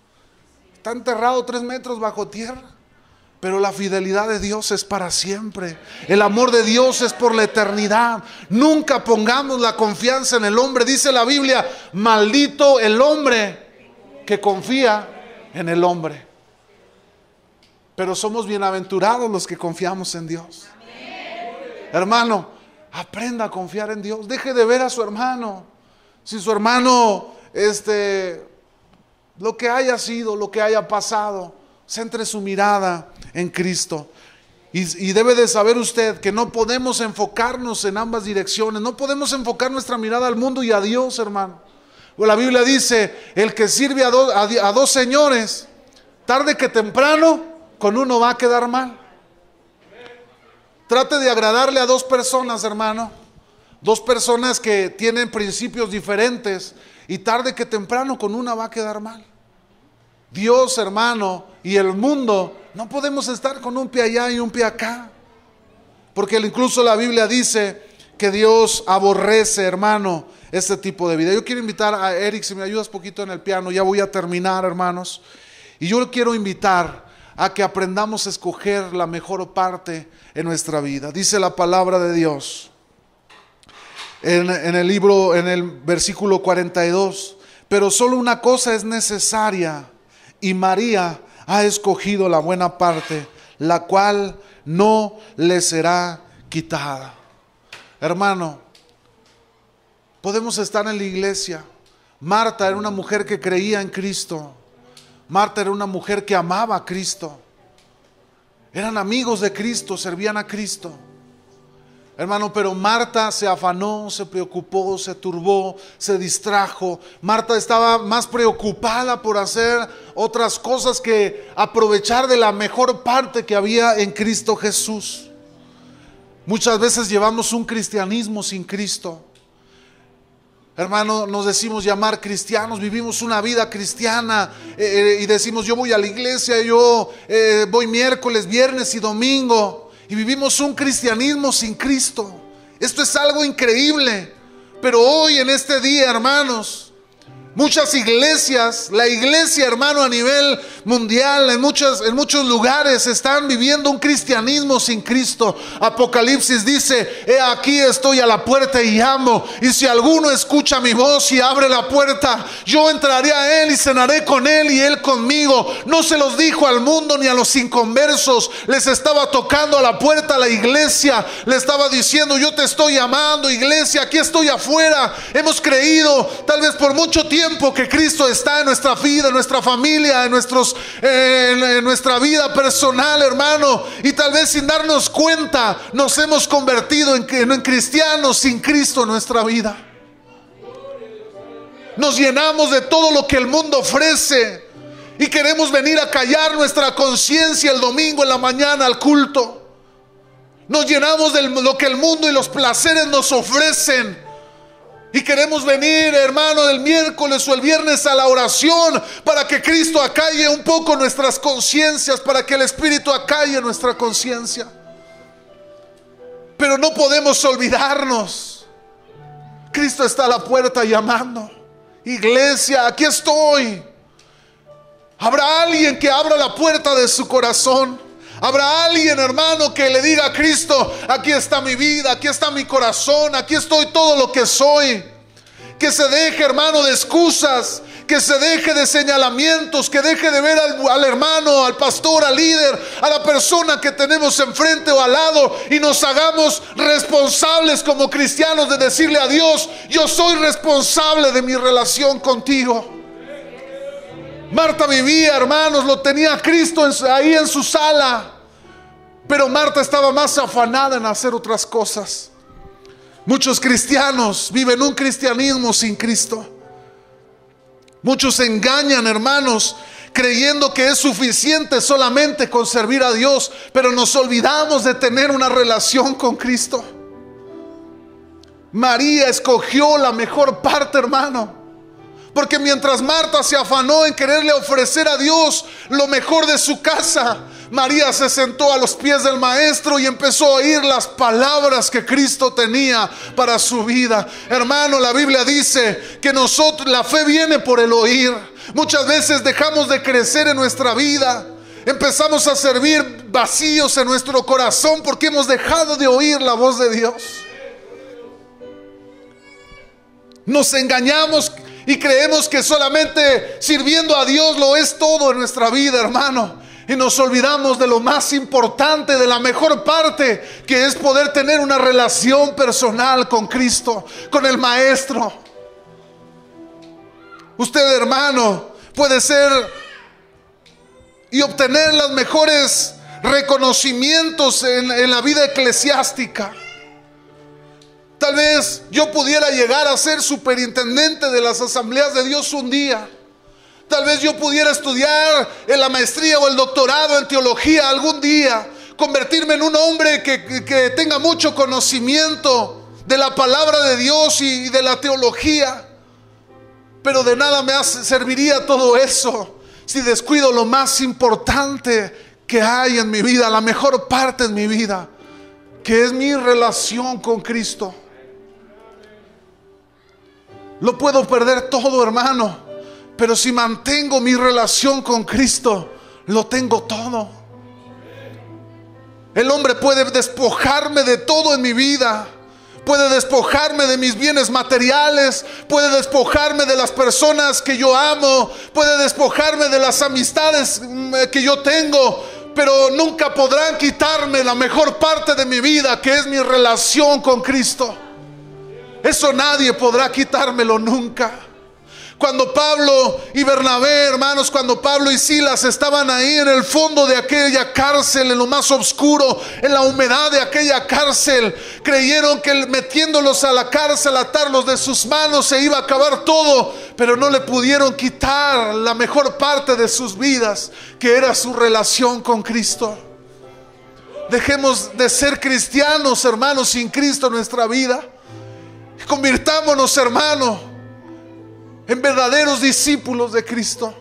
Está 0.88 0.97
enterrado 0.97 1.43
tres 1.43 1.63
metros 1.63 1.99
bajo 1.99 2.29
tierra. 2.29 2.63
Pero 3.41 3.59
la 3.59 3.73
fidelidad 3.73 4.29
de 4.29 4.39
Dios 4.39 4.71
es 4.71 4.85
para 4.85 5.11
siempre. 5.11 5.77
El 6.07 6.21
amor 6.21 6.49
de 6.49 6.63
Dios 6.63 7.01
es 7.01 7.11
por 7.11 7.35
la 7.35 7.43
eternidad. 7.43 8.23
Nunca 8.47 9.03
pongamos 9.03 9.59
la 9.59 9.75
confianza 9.75 10.38
en 10.38 10.45
el 10.45 10.57
hombre. 10.57 10.85
Dice 10.85 11.11
la 11.11 11.25
Biblia, 11.25 11.69
maldito 11.91 12.79
el 12.79 13.01
hombre 13.01 14.21
que 14.25 14.39
confía 14.39 15.49
en 15.53 15.67
el 15.67 15.83
hombre. 15.83 16.25
Pero 17.97 18.15
somos 18.15 18.47
bienaventurados 18.47 19.29
los 19.29 19.45
que 19.45 19.57
confiamos 19.57 20.15
en 20.15 20.25
Dios. 20.25 20.67
Hermano, 21.91 22.47
aprenda 22.93 23.43
a 23.43 23.51
confiar 23.51 23.91
en 23.91 24.01
Dios. 24.01 24.25
Deje 24.25 24.53
de 24.53 24.63
ver 24.63 24.83
a 24.83 24.89
su 24.89 25.03
hermano. 25.03 25.65
Si 26.23 26.39
su 26.39 26.49
hermano 26.49 27.33
este, 27.51 28.57
lo 29.39 29.57
que 29.57 29.69
haya 29.69 29.97
sido, 29.97 30.35
lo 30.35 30.49
que 30.49 30.61
haya 30.61 30.88
pasado, 30.88 31.53
centre 31.85 32.25
su 32.25 32.41
mirada 32.41 33.11
en 33.33 33.49
Cristo. 33.49 34.09
Y, 34.73 35.13
debe 35.13 35.33
de 35.33 35.47
saber 35.47 35.75
usted 35.77 36.19
que 36.19 36.31
no 36.31 36.51
podemos 36.51 37.01
enfocarnos 37.01 37.83
en 37.85 37.97
ambas 37.97 38.25
direcciones, 38.25 38.79
no 38.81 38.95
podemos 38.95 39.33
enfocar 39.33 39.71
nuestra 39.71 39.97
mirada 39.97 40.27
al 40.27 40.35
mundo 40.35 40.61
y 40.61 40.71
a 40.71 40.79
Dios, 40.81 41.17
hermano. 41.17 41.61
La 42.17 42.35
Biblia 42.35 42.61
dice, 42.63 43.15
el 43.33 43.55
que 43.55 43.67
sirve 43.67 44.03
a, 44.03 44.09
a 44.09 44.71
dos 44.73 44.91
señores, 44.91 45.67
tarde 46.25 46.55
que 46.55 46.69
temprano, 46.69 47.43
con 47.79 47.97
uno 47.97 48.19
va 48.19 48.31
a 48.31 48.38
quedar 48.38 48.67
mal. 48.67 48.99
Trate 50.88 51.17
de 51.19 51.29
agradarle 51.29 51.79
a 51.79 51.85
dos 51.85 52.03
personas, 52.03 52.63
hermano. 52.63 53.11
Dos 53.81 54.01
personas 54.01 54.59
que 54.59 54.89
tienen 54.89 55.31
principios 55.31 55.91
diferentes 55.91 56.75
y 57.08 57.20
tarde 57.20 57.55
que 57.55 57.66
temprano 57.66 58.18
con 58.18 58.36
una 58.36 58.53
va 58.53 58.66
a 58.66 58.70
quedar 58.70 58.99
mal. 58.99 59.26
Dios, 60.32 60.78
hermano, 60.78 61.45
y 61.64 61.78
el 61.78 61.93
mundo, 61.93 62.62
no 62.74 62.89
podemos 62.89 63.28
estar 63.30 63.62
con 63.62 63.78
un 63.78 63.88
pie 63.88 64.03
allá 64.03 64.30
y 64.30 64.39
un 64.39 64.49
pie 64.49 64.66
acá. 64.66 65.10
Porque 66.14 66.38
incluso 66.38 66.84
la 66.84 66.95
Biblia 66.95 67.28
dice 67.28 67.82
que 68.18 68.32
Dios 68.32 68.84
aborrece, 68.88 69.64
hermano, 69.64 70.26
este 70.51 70.78
tipo 70.78 71.10
de 71.10 71.16
vida. 71.16 71.34
Yo 71.34 71.45
quiero 71.45 71.62
invitar 71.62 71.93
a 71.93 72.16
Eric, 72.16 72.43
si 72.43 72.55
me 72.55 72.64
ayudas 72.64 72.89
poquito 72.89 73.24
en 73.24 73.30
el 73.30 73.41
piano, 73.41 73.72
ya 73.72 73.84
voy 73.84 73.99
a 73.99 74.12
terminar, 74.12 74.66
hermanos. 74.66 75.22
Y 75.80 75.88
yo 75.88 76.10
quiero 76.12 76.36
invitar 76.36 77.05
a 77.36 77.53
que 77.53 77.64
aprendamos 77.64 78.26
a 78.26 78.32
escoger 78.32 78.93
la 78.93 79.08
mejor 79.08 79.53
parte 79.53 80.10
en 80.34 80.45
nuestra 80.45 80.82
vida. 80.82 81.12
Dice 81.12 81.39
la 81.39 81.55
palabra 81.55 81.99
de 81.99 82.14
Dios 82.14 82.72
en, 84.22 84.76
el 84.76 84.88
libro, 84.88 85.36
en 85.36 85.47
el 85.47 85.63
versículo 85.63 86.41
42, 86.41 87.38
pero 87.68 87.91
solo 87.91 88.18
una 88.18 88.41
cosa 88.41 88.74
es 88.74 88.84
necesaria 88.84 89.89
y 90.41 90.53
María 90.53 91.20
ha 91.45 91.63
escogido 91.63 92.30
la 92.30 92.39
buena 92.39 92.78
parte, 92.78 93.28
la 93.59 93.82
cual 93.82 94.36
no 94.65 95.18
le 95.36 95.61
será 95.61 96.22
quitada. 96.49 97.13
Hermano, 97.99 98.59
podemos 100.22 100.57
estar 100.57 100.88
en 100.88 100.97
la 100.97 101.03
iglesia. 101.03 101.63
Marta 102.20 102.68
era 102.68 102.78
una 102.78 102.91
mujer 102.91 103.26
que 103.26 103.39
creía 103.39 103.82
en 103.82 103.89
Cristo. 103.89 104.53
Marta 105.30 105.61
era 105.61 105.72
una 105.72 105.86
mujer 105.86 106.26
que 106.26 106.36
amaba 106.36 106.76
a 106.76 106.86
Cristo. 106.86 107.39
Eran 108.74 108.97
amigos 108.97 109.41
de 109.41 109.53
Cristo, 109.53 109.97
servían 109.97 110.38
a 110.38 110.45
Cristo. 110.45 110.97
Hermano, 112.20 112.51
pero 112.51 112.74
Marta 112.74 113.32
se 113.32 113.45
afanó, 113.45 114.09
se 114.09 114.26
preocupó, 114.26 114.97
se 114.97 115.13
turbó, 115.13 115.76
se 115.99 116.18
distrajo. 116.18 116.99
Marta 117.22 117.55
estaba 117.55 117.99
más 117.99 118.26
preocupada 118.26 119.22
por 119.22 119.38
hacer 119.38 119.88
otras 120.15 120.57
cosas 120.57 120.99
que 120.99 121.47
aprovechar 121.55 122.26
de 122.26 122.38
la 122.38 122.51
mejor 122.51 123.03
parte 123.03 123.45
que 123.45 123.55
había 123.55 123.99
en 123.99 124.09
Cristo 124.09 124.55
Jesús. 124.55 125.30
Muchas 126.47 126.80
veces 126.80 127.07
llevamos 127.07 127.53
un 127.53 127.63
cristianismo 127.63 128.41
sin 128.41 128.63
Cristo. 128.63 129.22
Hermano, 130.76 131.28
nos 131.28 131.45
decimos 131.45 131.84
llamar 131.84 132.20
cristianos, 132.20 132.80
vivimos 132.80 133.22
una 133.22 133.41
vida 133.41 133.70
cristiana 133.70 134.51
eh, 134.76 135.18
eh, 135.20 135.22
y 135.22 135.28
decimos 135.28 135.68
yo 135.68 135.76
voy 135.76 135.91
a 135.91 135.99
la 135.99 136.07
iglesia, 136.07 136.61
yo 136.63 137.13
eh, 137.28 137.68
voy 137.70 137.86
miércoles, 137.86 138.47
viernes 138.47 138.95
y 138.95 138.99
domingo 138.99 139.86
y 140.10 140.16
vivimos 140.16 140.60
un 140.60 140.74
cristianismo 140.74 141.51
sin 141.51 141.76
Cristo. 141.76 142.41
Esto 142.80 143.03
es 143.03 143.16
algo 143.16 143.43
increíble, 143.43 144.34
pero 144.82 145.01
hoy 145.01 145.38
en 145.38 145.49
este 145.49 145.80
día, 145.80 146.10
hermanos, 146.10 146.86
Muchas 147.58 147.91
iglesias, 147.95 148.89
la 148.91 149.08
iglesia 149.08 149.66
hermano 149.66 150.03
a 150.03 150.08
nivel 150.08 150.60
mundial, 150.84 151.49
en, 151.49 151.55
en 151.55 152.16
muchos 152.16 152.45
lugares 152.45 153.08
están 153.08 153.47
viviendo 153.47 153.89
un 153.89 153.97
cristianismo 153.97 154.80
sin 154.80 155.01
Cristo. 155.01 155.58
Apocalipsis 155.80 156.64
dice, 156.64 157.24
he 157.26 157.39
aquí 157.39 157.80
estoy 157.80 158.20
a 158.20 158.28
la 158.28 158.45
puerta 158.45 158.80
y 158.80 158.99
llamo. 158.99 159.43
Y 159.60 159.74
si 159.74 159.88
alguno 159.88 160.30
escucha 160.30 160.80
mi 160.80 160.93
voz 160.93 161.32
y 161.32 161.41
abre 161.41 161.68
la 161.68 161.88
puerta, 161.88 162.45
yo 162.64 162.91
entraré 162.91 163.34
a 163.34 163.64
él 163.64 163.72
y 163.72 163.76
cenaré 163.76 164.24
con 164.24 164.45
él 164.45 164.70
y 164.70 164.80
él 164.80 165.01
conmigo. 165.01 165.76
No 165.88 166.03
se 166.03 166.16
los 166.16 166.38
dijo 166.38 166.68
al 166.68 166.82
mundo 166.82 167.18
ni 167.18 167.26
a 167.26 167.34
los 167.34 167.55
inconversos. 167.55 168.51
Les 168.68 168.86
estaba 168.86 169.32
tocando 169.32 169.80
a 169.80 169.82
la 169.82 169.97
puerta 169.97 170.36
a 170.36 170.38
la 170.38 170.47
iglesia. 170.47 171.26
Le 171.45 171.55
estaba 171.55 171.89
diciendo, 171.89 172.38
yo 172.38 172.53
te 172.53 172.64
estoy 172.64 172.93
llamando, 172.93 173.49
iglesia, 173.49 174.03
aquí 174.03 174.20
estoy 174.20 174.47
afuera. 174.47 175.12
Hemos 175.34 175.60
creído 175.60 176.24
tal 176.45 176.62
vez 176.62 176.74
por 176.74 176.93
mucho 176.93 177.28
tiempo 177.28 177.46
que 177.73 177.87
Cristo 177.87 178.27
está 178.27 178.59
en 178.59 178.65
nuestra 178.65 178.95
vida, 178.95 179.27
en 179.27 179.33
nuestra 179.33 179.61
familia, 179.61 180.25
en, 180.25 180.31
nuestros, 180.31 180.75
en, 181.01 181.83
nuestra 181.83 182.19
vida 182.19 182.53
personal, 182.53 183.21
hermano. 183.21 183.83
Y 184.03 184.13
tal 184.13 184.31
vez 184.31 184.49
sin 184.49 184.67
darnos 184.67 185.09
cuenta 185.09 185.77
nos 185.93 186.17
hemos 186.17 186.47
convertido 186.47 187.15
en, 187.15 187.25
en 187.29 187.61
cristianos 187.61 188.37
sin 188.37 188.59
Cristo 188.59 189.03
en 189.03 189.09
nuestra 189.09 189.43
vida. 189.43 189.77
Nos 191.95 192.17
llenamos 192.17 192.71
de 192.71 192.81
todo 192.81 193.11
lo 193.11 193.25
que 193.25 193.37
el 193.37 193.47
mundo 193.47 193.79
ofrece 193.79 194.65
y 195.17 195.27
queremos 195.27 195.71
venir 195.71 195.99
a 195.99 196.11
callar 196.11 196.53
nuestra 196.53 196.93
conciencia 196.93 197.71
el 197.71 197.81
domingo 197.81 198.23
en 198.23 198.29
la 198.29 198.37
mañana 198.37 198.85
al 198.85 198.99
culto. 198.99 199.63
Nos 200.67 200.85
llenamos 200.85 201.33
de 201.33 201.43
lo 201.43 201.77
que 201.77 201.85
el 201.85 201.95
mundo 201.95 202.29
y 202.29 202.33
los 202.33 202.49
placeres 202.49 203.07
nos 203.07 203.31
ofrecen 203.31 204.26
y 205.14 205.24
queremos 205.24 205.64
venir, 205.64 206.14
hermano, 206.14 206.70
el 206.70 206.82
miércoles 206.82 207.47
o 207.47 207.53
el 207.53 207.62
viernes 207.62 208.05
a 208.05 208.14
la 208.14 208.28
oración 208.28 209.01
para 209.24 209.47
que 209.47 209.62
Cristo 209.62 210.01
acalle 210.01 210.49
un 210.49 210.64
poco 210.64 210.95
nuestras 210.95 211.39
conciencias, 211.39 212.20
para 212.20 212.45
que 212.45 212.55
el 212.55 212.62
Espíritu 212.64 213.12
acalle 213.12 213.62
nuestra 213.62 213.97
conciencia. 213.97 214.68
Pero 216.58 216.78
no 216.78 216.93
podemos 216.93 217.43
olvidarnos. 217.45 218.66
Cristo 219.72 220.03
está 220.03 220.26
a 220.26 220.28
la 220.28 220.43
puerta 220.43 220.84
llamando. 220.84 221.49
Iglesia, 222.03 222.88
aquí 222.88 223.05
estoy. 223.05 223.84
Habrá 225.20 225.64
alguien 225.64 225.97
que 225.97 226.10
abra 226.10 226.36
la 226.36 226.53
puerta 226.53 226.95
de 226.95 227.08
su 227.08 227.28
corazón. 227.28 228.07
Habrá 228.41 228.85
alguien, 228.85 229.19
hermano, 229.19 229.73
que 229.73 229.89
le 229.89 230.01
diga 230.01 230.25
a 230.25 230.33
Cristo, 230.33 230.95
aquí 231.07 231.31
está 231.31 231.59
mi 231.61 231.75
vida, 231.75 232.11
aquí 232.11 232.27
está 232.27 232.51
mi 232.51 232.65
corazón, 232.65 233.35
aquí 233.35 233.55
estoy 233.55 233.88
todo 233.88 234.15
lo 234.15 234.31
que 234.31 234.45
soy. 234.45 235.03
Que 235.79 235.91
se 235.91 236.07
deje, 236.07 236.43
hermano, 236.43 236.83
de 236.83 236.91
excusas, 236.91 237.81
que 238.07 238.21
se 238.21 238.38
deje 238.39 238.73
de 238.73 238.88
señalamientos, 238.88 239.89
que 239.89 240.01
deje 240.01 240.31
de 240.31 240.41
ver 240.41 240.57
al, 240.57 241.03
hermano, 241.03 241.65
al 241.65 241.75
pastor, 241.75 242.23
al 242.23 242.35
líder, 242.35 242.79
a 243.01 243.09
la 243.09 243.21
persona 243.21 243.81
que 243.81 243.91
tenemos 243.91 244.39
enfrente 244.39 244.91
o 244.91 245.01
al 245.01 245.11
lado 245.11 245.59
y 245.69 245.79
nos 245.79 246.03
hagamos 246.03 246.63
responsables 246.75 247.83
como 247.83 248.09
cristianos 248.09 248.69
de 248.69 248.77
decirle 248.77 249.19
a 249.19 249.27
Dios, 249.27 249.69
yo 249.89 250.07
soy 250.07 250.38
responsable 250.38 251.31
de 251.31 251.41
mi 251.41 251.55
relación 251.55 252.19
contigo. 252.19 252.96
Marta 254.51 254.87
vivía, 254.87 255.35
hermanos, 255.35 255.83
lo 255.83 255.99
tenía 255.99 256.37
Cristo 256.41 256.87
ahí 257.11 257.33
en 257.33 257.47
su 257.47 257.63
sala. 257.63 258.33
Pero 259.27 259.49
Marta 259.49 259.81
estaba 259.81 260.11
más 260.11 260.37
afanada 260.37 260.97
en 260.97 261.05
hacer 261.05 261.33
otras 261.33 261.65
cosas. 261.65 262.31
Muchos 263.25 263.59
cristianos 263.59 264.49
viven 264.53 264.81
un 264.81 264.93
cristianismo 264.93 265.73
sin 265.73 265.95
Cristo. 265.95 266.47
Muchos 268.01 268.39
engañan, 268.39 269.05
hermanos, 269.05 269.75
creyendo 270.13 270.73
que 270.73 270.87
es 270.87 270.97
suficiente 270.97 271.81
solamente 271.81 272.49
con 272.49 272.65
servir 272.65 273.03
a 273.03 273.11
Dios, 273.11 273.51
pero 273.73 273.91
nos 273.91 274.15
olvidamos 274.15 274.85
de 274.85 274.93
tener 274.93 275.29
una 275.29 275.49
relación 275.49 276.15
con 276.15 276.37
Cristo. 276.37 276.85
María 278.71 279.27
escogió 279.27 279.97
la 279.97 280.13
mejor 280.13 280.61
parte, 280.61 280.97
hermano. 280.97 281.57
Porque 282.38 282.59
mientras 282.59 283.01
Marta 283.01 283.41
se 283.41 283.57
afanó 283.57 284.05
en 284.05 284.13
quererle 284.13 284.53
ofrecer 284.53 285.07
a 285.07 285.17
Dios 285.17 285.65
lo 285.89 286.05
mejor 286.05 286.45
de 286.45 286.59
su 286.59 286.83
casa, 286.83 287.39
María 287.71 288.13
se 288.13 288.29
sentó 288.29 288.71
a 288.71 288.77
los 288.77 288.93
pies 288.93 289.23
del 289.23 289.38
maestro 289.38 289.97
y 289.97 290.05
empezó 290.05 290.45
a 290.45 290.51
oír 290.57 290.83
las 290.83 291.07
palabras 291.07 291.89
que 291.89 292.05
Cristo 292.05 292.53
tenía 292.53 293.09
para 293.35 293.57
su 293.57 293.83
vida. 293.83 294.27
Hermano, 294.49 294.99
la 294.99 295.13
Biblia 295.13 295.43
dice 295.43 296.19
que 296.21 296.31
nosotros 296.31 296.88
la 296.88 297.03
fe 297.03 297.25
viene 297.25 297.57
por 297.57 297.79
el 297.79 297.91
oír. 297.91 298.31
Muchas 298.75 299.07
veces 299.07 299.43
dejamos 299.43 299.89
de 299.89 300.03
crecer 300.03 300.47
en 300.47 300.57
nuestra 300.57 300.93
vida. 300.93 301.43
Empezamos 301.88 302.45
a 302.45 302.55
servir 302.55 303.25
vacíos 303.29 303.97
en 303.97 304.05
nuestro 304.05 304.45
corazón 304.45 305.01
porque 305.01 305.25
hemos 305.25 305.47
dejado 305.47 305.95
de 305.95 306.05
oír 306.05 306.39
la 306.39 306.53
voz 306.53 306.77
de 306.77 306.91
Dios. 306.91 307.15
Nos 310.45 310.71
engañamos 310.75 311.51
y 311.88 311.97
creemos 311.97 312.49
que 312.49 312.61
solamente 312.61 313.57
sirviendo 313.61 314.15
a 314.15 314.25
Dios 314.25 314.59
lo 314.59 314.75
es 314.75 314.97
todo 314.97 315.31
en 315.31 315.39
nuestra 315.39 315.69
vida, 315.69 316.01
hermano. 316.01 316.61
Y 316.85 316.97
nos 316.97 317.17
olvidamos 317.17 317.79
de 317.79 317.88
lo 317.88 318.01
más 318.01 318.33
importante, 318.33 319.17
de 319.17 319.25
la 319.25 319.39
mejor 319.39 319.85
parte, 319.85 320.63
que 320.67 320.85
es 320.85 320.95
poder 320.95 321.31
tener 321.31 321.61
una 321.61 321.77
relación 321.77 322.55
personal 322.55 323.29
con 323.29 323.47
Cristo, 323.47 324.05
con 324.29 324.45
el 324.45 324.57
Maestro. 324.57 325.31
Usted, 327.57 327.95
hermano, 327.95 328.71
puede 328.93 329.21
ser 329.21 329.49
y 331.31 331.41
obtener 331.41 331.93
los 331.93 332.11
mejores 332.11 332.95
reconocimientos 333.23 334.61
en, 334.63 335.09
la 335.09 335.21
vida 335.21 335.45
eclesiástica. 335.45 336.53
Tal 338.28 338.36
vez 338.36 338.82
yo 338.91 339.09
pudiera 339.09 339.51
llegar 339.51 339.88
a 339.88 339.95
ser 339.95 340.21
superintendente 340.21 341.30
de 341.30 341.39
las 341.39 341.61
asambleas 341.61 342.13
de 342.13 342.25
Dios 342.25 342.51
un 342.51 342.69
día. 342.69 343.07
Tal 343.88 344.03
vez 344.03 344.19
yo 344.19 344.36
pudiera 344.36 344.69
estudiar 344.69 345.47
en 345.65 345.80
la 345.80 345.88
maestría 345.88 346.38
o 346.38 346.49
el 346.49 346.57
doctorado 346.57 347.19
en 347.19 347.28
teología 347.30 347.88
algún 347.88 348.19
día. 348.19 348.67
Convertirme 348.97 349.53
en 349.53 349.61
un 349.61 349.73
hombre 349.78 350.21
que, 350.23 350.43
que 350.65 350.89
tenga 350.89 351.19
mucho 351.19 351.55
conocimiento 351.55 352.89
de 353.05 353.17
la 353.17 353.34
palabra 353.34 353.80
de 353.84 353.95
Dios 353.95 354.41
y 354.41 354.67
de 354.67 354.82
la 354.82 354.99
teología. 354.99 355.88
Pero 357.01 357.23
de 357.23 357.38
nada 357.38 357.63
me 357.63 357.82
serviría 357.82 358.65
todo 358.65 358.97
eso 358.97 359.55
si 359.86 360.01
descuido 360.01 360.51
lo 360.51 360.65
más 360.65 360.99
importante 360.99 362.41
que 362.45 362.61
hay 362.61 362.97
en 362.97 363.09
mi 363.09 363.21
vida, 363.21 363.49
la 363.49 363.61
mejor 363.61 364.09
parte 364.09 364.43
en 364.43 364.53
mi 364.53 364.67
vida, 364.67 365.07
que 365.82 366.03
es 366.03 366.11
mi 366.11 366.36
relación 366.36 367.21
con 367.21 367.39
Cristo. 367.39 367.95
Lo 370.80 370.97
puedo 370.97 371.28
perder 371.28 371.69
todo, 371.69 372.03
hermano, 372.03 372.57
pero 373.17 373.36
si 373.36 373.51
mantengo 373.51 374.19
mi 374.21 374.36
relación 374.36 375.01
con 375.01 375.23
Cristo, 375.23 375.89
lo 376.28 376.45
tengo 376.45 376.84
todo. 376.84 377.30
El 379.34 379.49
hombre 379.51 379.75
puede 379.75 380.05
despojarme 380.05 381.03
de 381.03 381.17
todo 381.17 381.53
en 381.55 381.61
mi 381.61 381.73
vida. 381.73 382.28
Puede 382.86 383.09
despojarme 383.09 383.86
de 383.86 383.97
mis 383.97 384.15
bienes 384.15 384.49
materiales, 384.49 385.45
puede 385.67 385.89
despojarme 385.89 386.65
de 386.65 386.78
las 386.78 386.89
personas 386.89 387.61
que 387.61 387.75
yo 387.75 387.93
amo, 387.93 388.49
puede 388.73 388.97
despojarme 389.03 389.67
de 389.67 389.78
las 389.78 390.01
amistades 390.01 390.82
mm, 390.82 391.13
que 391.30 391.43
yo 391.43 391.59
tengo, 391.59 392.23
pero 392.55 392.89
nunca 392.91 393.34
podrán 393.34 393.78
quitarme 393.78 394.41
la 394.41 394.55
mejor 394.55 394.97
parte 394.97 395.36
de 395.36 395.45
mi 395.45 395.59
vida, 395.59 395.99
que 395.99 396.13
es 396.13 396.28
mi 396.28 396.39
relación 396.39 397.21
con 397.21 397.41
Cristo. 397.41 398.07
Eso 399.08 399.32
nadie 399.32 399.72
podrá 399.72 400.12
quitármelo 400.12 400.78
nunca. 400.78 401.32
Cuando 402.18 402.51
Pablo 402.51 403.22
y 403.34 403.43
Bernabé, 403.43 404.05
hermanos, 404.05 404.51
cuando 404.51 404.82
Pablo 404.82 405.10
y 405.12 405.18
Silas 405.18 405.64
estaban 405.64 406.10
ahí 406.10 406.39
en 406.39 406.49
el 406.49 406.66
fondo 406.66 407.05
de 407.05 407.16
aquella 407.16 407.72
cárcel, 407.72 408.32
en 408.32 408.38
lo 408.38 408.47
más 408.47 408.70
oscuro, 408.72 409.39
en 409.62 409.72
la 409.72 409.84
humedad 409.84 410.30
de 410.32 410.41
aquella 410.41 410.86
cárcel, 410.86 411.55
creyeron 411.84 412.41
que 412.41 412.53
metiéndolos 412.66 413.45
a 413.45 413.53
la 413.53 413.70
cárcel, 413.70 414.18
atarlos 414.18 414.66
de 414.66 414.76
sus 414.76 415.05
manos, 415.05 415.45
se 415.45 415.62
iba 415.62 415.78
a 415.78 415.82
acabar 415.82 416.26
todo, 416.26 416.74
pero 416.97 417.16
no 417.16 417.30
le 417.30 417.39
pudieron 417.41 417.95
quitar 417.95 418.76
la 418.76 418.93
mejor 418.93 419.38
parte 419.38 419.78
de 419.78 419.88
sus 419.88 420.18
vidas, 420.18 420.72
que 420.99 421.16
era 421.16 421.34
su 421.34 421.53
relación 421.53 422.22
con 422.22 422.41
Cristo. 422.41 422.97
Dejemos 424.30 424.97
de 424.97 425.08
ser 425.08 425.39
cristianos, 425.39 426.26
hermanos, 426.26 426.70
sin 426.70 426.89
Cristo 426.89 427.28
en 427.28 427.34
nuestra 427.34 427.68
vida. 427.68 428.03
Convirtámonos, 429.05 429.95
hermanos 429.97 430.59
en 431.87 432.01
verdaderos 432.01 432.61
discípulos 432.61 433.31
de 433.31 433.43
Cristo. 433.43 433.93